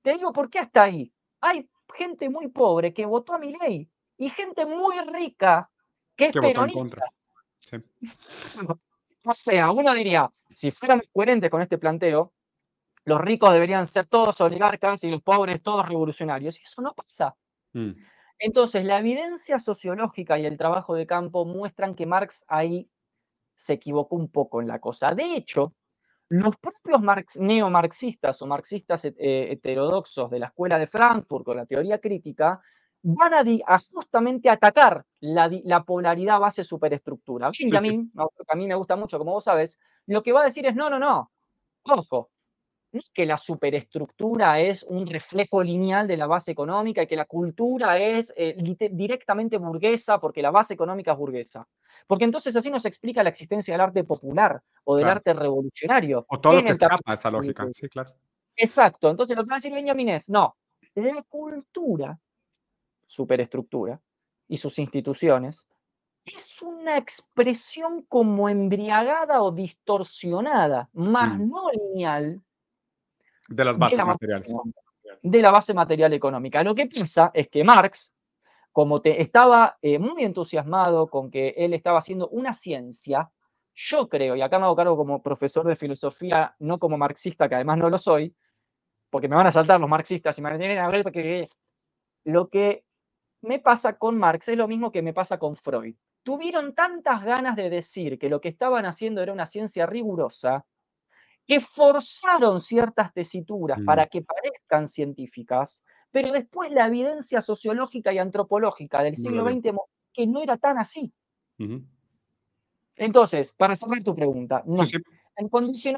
Te 0.03 0.14
digo, 0.14 0.32
¿por 0.32 0.51
qué 0.51 0.60
está 0.60 0.84
ahí? 0.84 1.12
Hay 1.41 1.68
gente 1.95 2.30
muy 2.30 2.49
pobre 2.49 2.93
que 2.93 3.08
votó 3.08 3.34
a 3.34 3.39
mi 3.39 3.55
ley 3.55 3.89
y 4.20 4.30
gente 4.30 4.68
muy 4.68 4.95
rica 5.12 5.68
que 6.16 6.28
es 6.28 6.34
peronista. 6.34 7.05
O 9.26 9.34
sea, 9.34 9.72
uno 9.72 9.95
diría, 9.95 10.30
si 10.51 10.70
fuéramos 10.70 11.08
coherentes 11.12 11.49
con 11.49 11.64
este 11.64 11.80
planteo, 11.80 12.34
los 13.05 13.20
ricos 13.20 13.51
deberían 13.51 13.88
ser 13.88 14.05
todos 14.05 14.39
oligarcas 14.41 15.03
y 15.03 15.10
los 15.10 15.24
pobres 15.24 15.64
todos 15.64 15.89
revolucionarios. 15.89 16.60
Y 16.60 16.64
eso 16.64 16.84
no 16.84 16.93
pasa. 16.93 17.36
Mm. 17.74 17.91
Entonces, 18.39 18.86
la 18.86 18.99
evidencia 18.99 19.59
sociológica 19.59 20.38
y 20.38 20.45
el 20.45 20.57
trabajo 20.57 20.95
de 20.95 21.07
campo 21.07 21.45
muestran 21.45 21.95
que 21.95 22.05
Marx 22.05 22.45
ahí 22.47 22.89
se 23.55 23.74
equivocó 23.74 24.15
un 24.15 24.30
poco 24.30 24.61
en 24.61 24.68
la 24.68 24.80
cosa. 24.80 25.13
De 25.15 25.36
hecho, 25.36 25.74
los 26.30 26.55
propios 26.57 27.01
marx, 27.01 27.38
neomarxistas 27.38 28.41
o 28.41 28.47
marxistas 28.47 29.05
eh, 29.05 29.13
heterodoxos 29.18 30.30
de 30.30 30.39
la 30.39 30.47
escuela 30.47 30.78
de 30.78 30.88
Frankfurt 30.88 31.45
con 31.45 31.57
la 31.57 31.65
teoría 31.65 31.99
crítica 31.99 32.61
van 33.01 33.34
a, 33.34 33.80
justamente 33.80 34.49
atacar 34.49 35.05
la, 35.22 35.84
polaridad 35.86 36.39
base 36.39 36.63
superestructura. 36.63 37.51
Benjamin, 37.57 38.11
a 38.15 38.55
mí 38.55 38.68
me 38.68 38.76
gusta 38.76 38.95
mucho, 38.95 39.18
como 39.18 39.32
vos 39.32 39.45
sabes, 39.45 39.80
lo 40.07 40.22
que 40.22 40.34
va 40.34 40.41
a 40.41 40.45
decir 40.45 40.65
es, 40.65 40.76
no, 40.76 40.89
no, 40.89 40.99
no, 40.99 41.32
ojo, 41.84 42.32
que 43.14 43.26
la 43.26 43.38
superestructura 43.38 44.60
es 44.60 44.84
un 44.84 45.08
reflejo 45.08 45.64
lineal 45.64 46.08
de 46.08 46.18
la 46.18 46.28
base 46.28 46.52
económica 46.52 47.04
y 47.04 47.08
que 47.08 47.16
la 47.16 47.26
cultura 47.26 47.98
es 47.98 48.34
eh, 48.36 48.56
directamente 48.91 49.58
burguesa 49.58 50.20
porque 50.20 50.41
la 50.41 50.52
base 50.52 50.74
económica 50.74 51.14
es 51.14 51.18
burguesa. 51.18 51.68
Porque 52.06 52.26
entonces 52.26 52.56
así 52.56 52.70
nos 52.70 52.86
explica 52.86 53.24
la 53.24 53.30
existencia 53.30 53.74
del 53.74 53.82
arte 53.82 54.04
popular 54.04 54.62
o 54.84 54.95
del 54.95 55.08
arte 55.08 55.34
revolucionario. 55.34 56.26
O 56.30 56.39
todo 56.39 56.54
lo 56.54 56.64
que 56.64 56.72
escapa 56.72 57.00
a 57.06 57.14
esa 57.14 57.30
lógica, 57.30 57.68
sí, 57.72 57.89
claro. 57.89 58.14
Exacto. 58.56 59.10
Entonces 59.10 59.36
lo 59.36 59.43
que 59.43 59.50
va 59.50 59.56
a 59.56 59.60
decir 59.60 59.74
Benjamin 59.74 60.10
es, 60.10 60.30
no, 60.30 60.56
la 60.95 61.22
cultura 61.24 62.20
superestructura 63.08 64.00
y 64.48 64.58
sus 64.58 64.78
instituciones, 64.80 65.66
es 66.26 66.62
una 66.62 66.98
expresión 66.98 68.04
como 68.04 68.50
embriagada 68.50 69.41
o 69.41 69.52
distorsionada, 69.52 70.89
más 70.93 71.38
mm. 71.38 71.50
no 71.50 71.72
lineal. 71.72 72.43
De 73.48 73.66
las 73.66 73.78
bases 73.78 74.04
materiales. 74.06 74.54
De 75.22 75.41
la 75.41 75.52
base 75.52 75.74
material 75.74 76.14
económica. 76.14 76.64
Lo 76.64 76.76
que 76.76 76.88
pasa 76.88 77.32
es 77.34 77.50
que 77.50 77.64
Marx, 77.64 78.14
como 78.72 79.02
te, 79.02 79.22
estaba 79.22 79.78
eh, 79.82 80.00
muy 80.00 80.24
entusiasmado 80.24 81.08
con 81.08 81.32
que 81.32 81.56
él 81.58 81.74
estaba 81.74 82.00
haciendo 82.00 82.28
una 82.30 82.54
ciencia, 82.54 83.32
yo 83.74 84.10
creo, 84.10 84.36
y 84.36 84.41
acá 84.41 84.58
me 84.60 84.66
hago 84.66 84.76
cargo 84.76 84.98
como 84.98 85.22
profesor 85.22 85.66
de 85.66 85.76
filosofía, 85.76 86.56
no 86.60 86.80
como 86.80 86.98
marxista, 86.98 87.48
que 87.48 87.56
además 87.56 87.78
no 87.78 87.89
lo 87.89 87.98
soy, 87.98 88.36
porque 89.10 89.28
me 89.28 89.36
van 89.36 89.48
a 89.48 89.52
saltar 89.52 89.80
los 89.80 89.89
marxistas 89.89 90.38
y 90.38 90.41
me 90.41 90.50
van 90.50 90.62
a 90.62 90.64
decir, 90.64 90.80
a 90.80 90.89
ver, 90.89 91.04
porque 91.04 91.48
lo 92.24 92.50
que 92.50 92.84
me 93.41 93.60
pasa 93.60 93.98
con 93.98 94.18
Marx 94.18 94.50
es 94.50 94.58
lo 94.58 94.68
mismo 94.68 94.91
que 94.91 95.02
me 95.02 95.14
pasa 95.14 95.38
con 95.38 95.56
Freud. 95.56 95.95
Tuvieron 96.24 96.74
tantas 96.74 97.24
ganas 97.24 97.56
de 97.56 97.70
decir 97.70 98.20
que 98.20 98.30
lo 98.30 98.41
que 98.41 98.50
estaban 98.50 98.86
haciendo 98.86 99.22
era 99.22 99.32
una 99.32 99.48
ciencia 99.48 99.86
rigurosa 99.86 100.66
que 101.48 101.62
forzaron 101.62 102.60
ciertas 102.60 103.14
tesituras 103.14 103.80
para 103.86 104.04
mm. 104.04 104.10
que 104.10 104.22
parezcan 104.22 104.88
científicas, 104.88 105.84
pero 106.12 106.32
después 106.32 106.72
la 106.72 106.88
evidencia 106.88 107.41
sociológica 107.41 108.12
y 108.12 108.18
antropológica 108.18 109.02
del 109.02 109.16
siglo 109.16 109.48
XX 109.50 109.72
que 110.14 110.28
no 110.28 110.41
era 110.41 110.58
tan 110.58 110.78
así. 110.78 111.14
Entonces, 112.98 113.54
para 113.54 113.76
cerrar 113.76 114.04
tu 114.04 114.14
pregunta, 114.14 114.64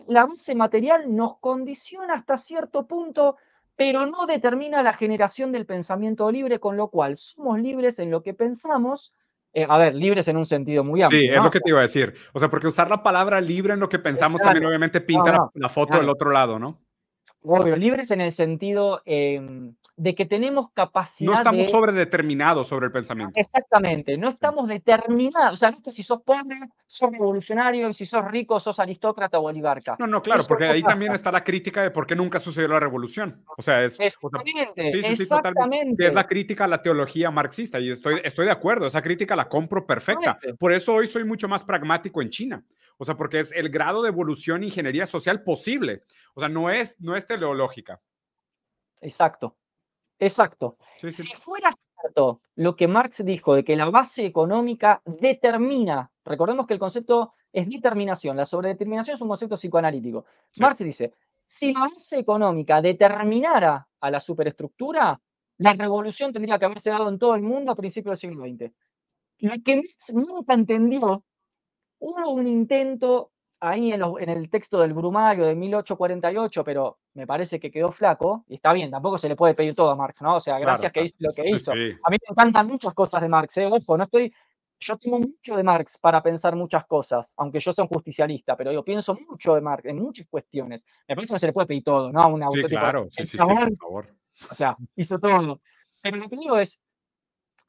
la 0.07 0.25
base 0.25 0.55
material 0.55 1.15
nos 1.15 1.39
condiciona 1.39 2.13
hasta 2.13 2.37
cierto 2.37 2.85
punto 2.87 3.37
pero 3.79 4.05
no 4.05 4.25
determina 4.25 4.83
la 4.83 4.91
generación 4.91 5.53
del 5.53 5.65
pensamiento 5.65 6.29
libre, 6.33 6.59
con 6.59 6.75
lo 6.75 6.89
cual 6.89 7.15
somos 7.15 7.61
libres 7.61 7.97
en 7.99 8.11
lo 8.11 8.23
que 8.23 8.33
pensamos. 8.33 9.13
Eh, 9.53 9.65
a 9.67 9.77
ver, 9.77 9.95
libres 9.95 10.27
en 10.27 10.37
un 10.37 10.45
sentido 10.45 10.83
muy 10.83 11.01
amplio. 11.01 11.19
Sí, 11.19 11.27
es 11.27 11.43
lo 11.43 11.49
que 11.49 11.59
te 11.59 11.69
iba 11.69 11.79
a 11.79 11.83
decir. 11.83 12.13
O 12.33 12.39
sea, 12.39 12.49
porque 12.49 12.67
usar 12.67 12.89
la 12.89 13.01
palabra 13.01 13.41
libre 13.41 13.73
en 13.73 13.79
lo 13.79 13.89
que 13.89 13.99
pensamos 13.99 14.41
también 14.41 14.65
obviamente 14.65 15.01
pinta 15.01 15.49
la, 15.53 15.69
foto 15.69 15.97
del 15.97 16.09
otro 16.09 16.31
lado, 16.31 16.59
¿no? 16.59 16.79
Obvio, 17.41 17.75
libres 17.77 18.11
en 18.11 18.19
el 18.19 18.33
sentido 18.33 19.01
em, 19.05 19.73
de 19.95 20.13
que 20.13 20.25
tenemos 20.25 20.71
capacidad. 20.73 21.31
No 21.31 21.37
estamos 21.37 21.71
sobredeterminados 21.71 22.67
sobre 22.67 22.87
el 22.87 22.91
pensamiento. 22.91 23.33
Exactamente, 23.35 24.17
no 24.17 24.29
estamos 24.29 24.67
determinados. 24.67 25.53
O 25.53 25.57
sea, 25.57 25.71
no 25.71 25.77
es 25.77 25.83
que 25.83 25.91
si 25.93 26.03
sos 26.03 26.21
pobre, 26.21 26.57
sos 26.85 27.11
revolucionario, 27.11 27.87
y 27.87 27.93
si 27.93 28.05
sos 28.05 28.25
rico, 28.25 28.59
sos 28.59 28.79
aristócrata 28.79 29.39
o 29.39 29.47
oligarca. 29.47 29.95
No, 29.99 30.07
no, 30.07 30.21
claro, 30.21 30.43
porque 30.47 30.65
ahí 30.65 30.83
también 30.83 31.13
está 31.13 31.31
la 31.31 31.43
crítica 31.43 31.81
de 31.81 31.91
por 31.91 32.05
qué 32.05 32.15
nunca 32.15 32.39
sucedió 32.39 32.67
la 32.67 32.79
revolución. 32.79 33.43
O 33.57 33.61
sea, 33.61 33.83
es. 33.83 33.97
Exactamente, 33.99 34.89
exactamente. 35.09 36.07
es 36.07 36.13
la 36.13 36.27
crítica 36.27 36.65
a 36.65 36.67
la 36.67 36.81
teología 36.81 37.31
marxista, 37.31 37.79
y 37.79 37.89
estoy, 37.89 38.19
estoy 38.23 38.45
de 38.45 38.51
acuerdo, 38.51 38.87
esa 38.87 39.01
crítica 39.01 39.35
la 39.35 39.47
compro 39.47 39.85
perfecta. 39.85 40.37
Por 40.59 40.73
eso 40.73 40.93
hoy 40.93 41.07
soy 41.07 41.23
mucho 41.23 41.47
más 41.47 41.63
pragmático 41.63 42.21
en 42.21 42.29
China. 42.29 42.63
O 43.01 43.05
sea, 43.05 43.15
porque 43.15 43.39
es 43.39 43.53
el 43.53 43.69
grado 43.69 44.01
de 44.01 44.09
evolución 44.09 44.63
ingeniería 44.63 45.05
social 45.05 45.41
posible. 45.41 46.03
O 46.33 46.41
sea, 46.41 46.49
no 46.49 46.69
es, 46.69 46.99
no 46.99 47.15
es 47.15 47.25
teleológica. 47.25 48.01
Exacto. 48.99 49.55
Exacto. 50.19 50.77
Si 50.97 51.33
fuera 51.33 51.71
cierto 52.01 52.41
lo 52.55 52.75
que 52.75 52.89
Marx 52.89 53.23
dijo 53.23 53.55
de 53.55 53.63
que 53.63 53.77
la 53.77 53.89
base 53.89 54.25
económica 54.25 55.01
determina, 55.05 56.11
recordemos 56.25 56.67
que 56.67 56.73
el 56.73 56.79
concepto 56.79 57.33
es 57.53 57.69
determinación, 57.69 58.35
la 58.35 58.45
sobredeterminación 58.45 59.15
es 59.15 59.21
un 59.21 59.29
concepto 59.29 59.55
psicoanalítico. 59.55 60.25
Marx 60.59 60.79
dice, 60.79 61.13
si 61.39 61.73
la 61.73 61.81
base 61.81 62.19
económica 62.19 62.81
determinara 62.81 63.87
a 64.01 64.11
la 64.11 64.19
superestructura, 64.19 65.19
la 65.57 65.73
revolución 65.73 66.33
tendría 66.33 66.59
que 66.59 66.65
haberse 66.65 66.89
dado 66.89 67.07
en 67.07 67.17
todo 67.17 67.35
el 67.35 67.41
mundo 67.41 67.71
a 67.71 67.75
principios 67.75 68.11
del 68.19 68.29
siglo 68.29 68.43
XX. 68.43 68.71
Lo 69.39 69.53
que 69.63 69.75
Marx 69.77 70.13
nunca 70.13 70.53
entendió, 70.53 71.23
hubo 71.99 72.29
un 72.31 72.47
intento 72.47 73.31
ahí 73.61 73.91
en, 73.91 74.29
el 74.29 74.49
texto 74.49 74.79
del 74.79 74.93
Brumario 74.93 75.45
de 75.45 75.55
1848, 75.55 76.63
pero 76.63 76.99
me 77.13 77.27
parece 77.27 77.59
que 77.59 77.69
quedó 77.69 77.91
flaco, 77.91 78.45
y 78.47 78.55
está 78.55 78.71
bien, 78.73 78.89
tampoco 78.89 79.17
se 79.17 79.27
le 79.27 79.35
puede 79.35 79.53
pedir 79.53 79.75
todo 79.75 79.89
a 79.89 79.95
Marx, 79.95 80.21
¿no? 80.21 80.37
O 80.37 80.39
sea, 80.39 80.57
gracias 80.59 80.91
que 80.91 81.03
hizo 81.03 81.15
lo 81.19 81.31
que 81.33 81.49
hizo. 81.49 81.71
A 81.73 81.75
mí 81.75 81.93
me 82.09 82.17
encantan 82.29 82.67
muchas 82.67 82.93
cosas 82.93 83.21
de 83.21 83.29
Marx, 83.29 83.57
¿eh? 83.57 83.65
ojo, 83.65 83.97
no 83.97 84.05
estoy, 84.05 84.33
yo 84.79 84.97
tengo 84.97 85.19
mucho 85.19 85.57
de 85.57 85.63
Marx 85.63 85.97
para 85.97 86.23
pensar 86.23 86.55
muchas 86.55 86.85
cosas, 86.85 87.33
aunque 87.37 87.59
yo 87.59 87.73
sea 87.73 87.83
un 87.83 87.89
justicialista, 87.89 88.55
pero 88.55 88.71
yo 88.71 88.83
pienso 88.83 89.17
mucho 89.27 89.55
de 89.55 89.61
Marx 89.61 89.85
en 89.85 89.99
muchas 89.99 90.27
cuestiones. 90.29 90.85
Me 91.07 91.15
parece 91.15 91.31
que 91.31 91.35
no 91.35 91.39
se 91.39 91.47
le 91.47 91.53
puede 91.53 91.67
pedir 91.67 91.83
todo, 91.83 92.11
¿no? 92.13 92.27
Una 92.29 92.49
sí, 92.49 92.63
claro, 92.63 93.07
sí, 93.11 93.25
sí, 93.25 93.37
por 93.37 93.77
favor. 93.77 94.15
O 94.49 94.55
sea, 94.55 94.77
hizo 94.95 95.19
todo. 95.19 95.59
Pero 96.01 96.15
lo 96.15 96.29
que 96.29 96.37
digo 96.37 96.57
es, 96.57 96.79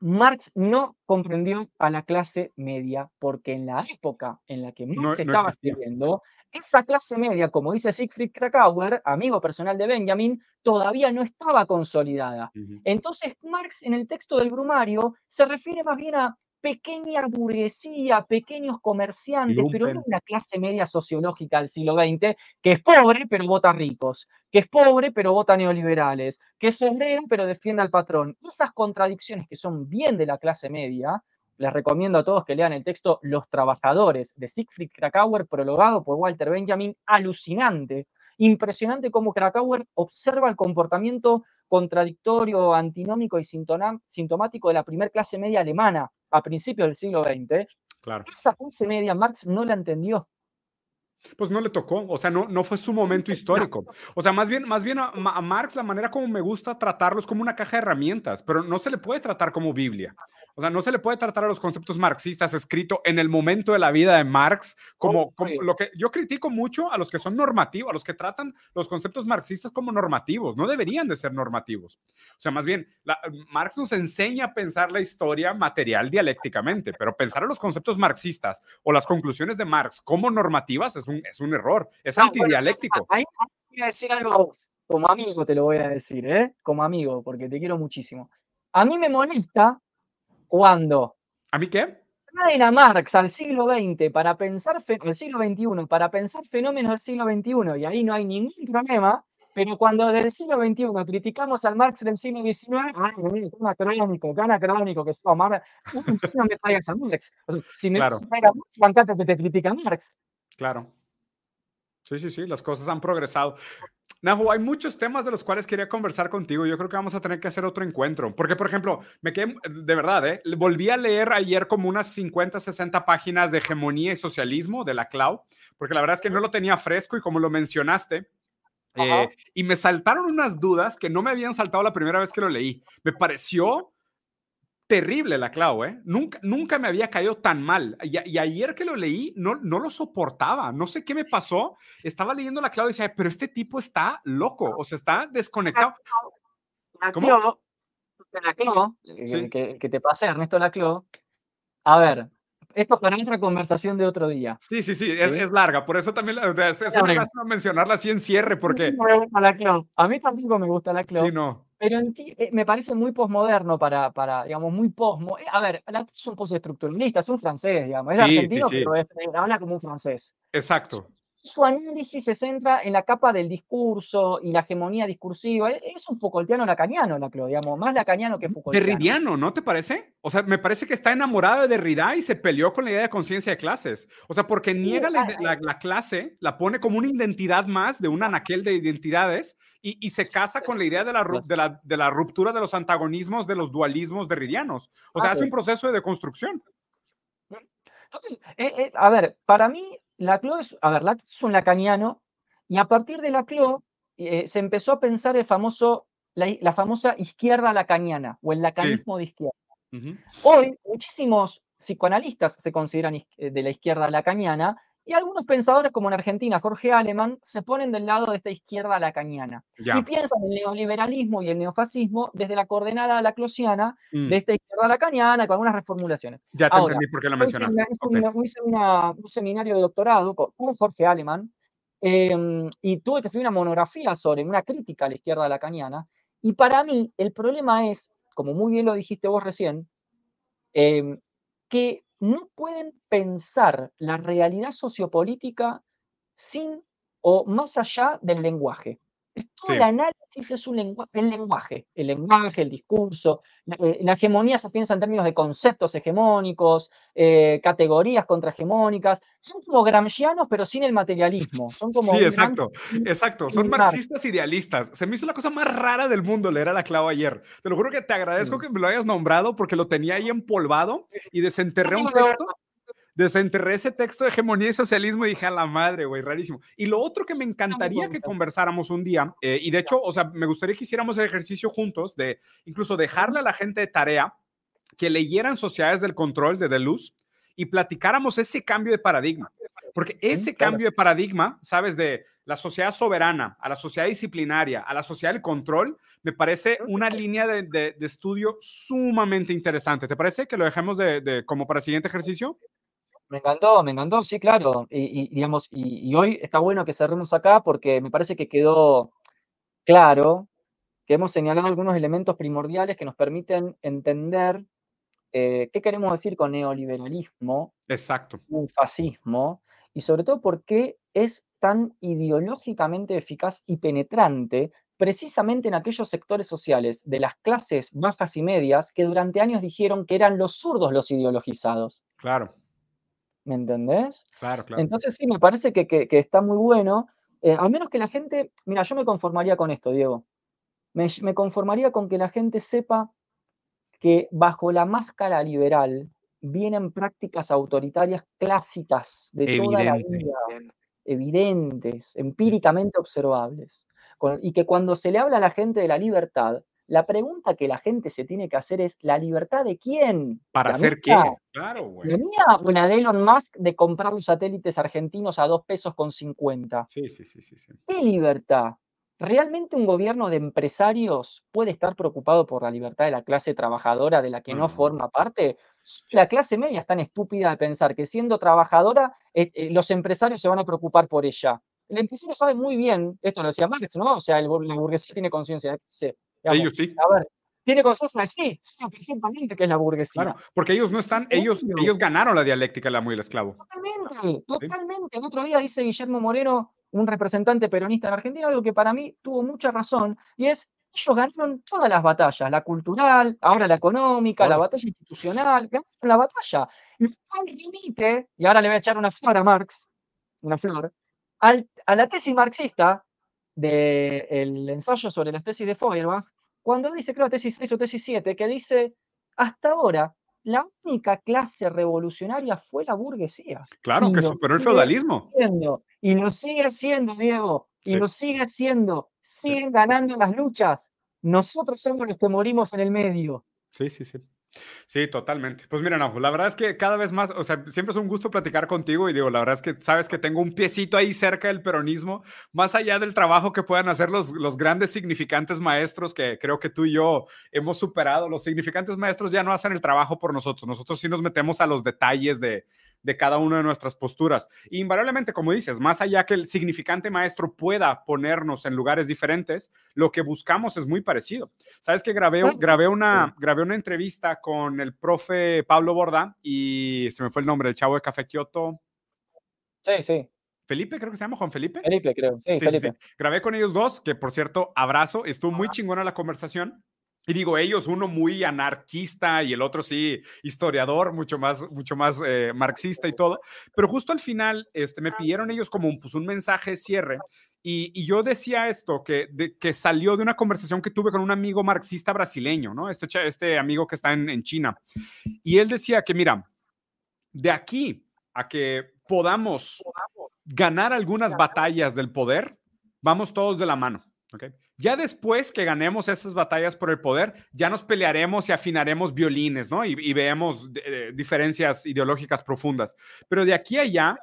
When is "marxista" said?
412.35-413.05, 482.53-483.07, 491.63-492.13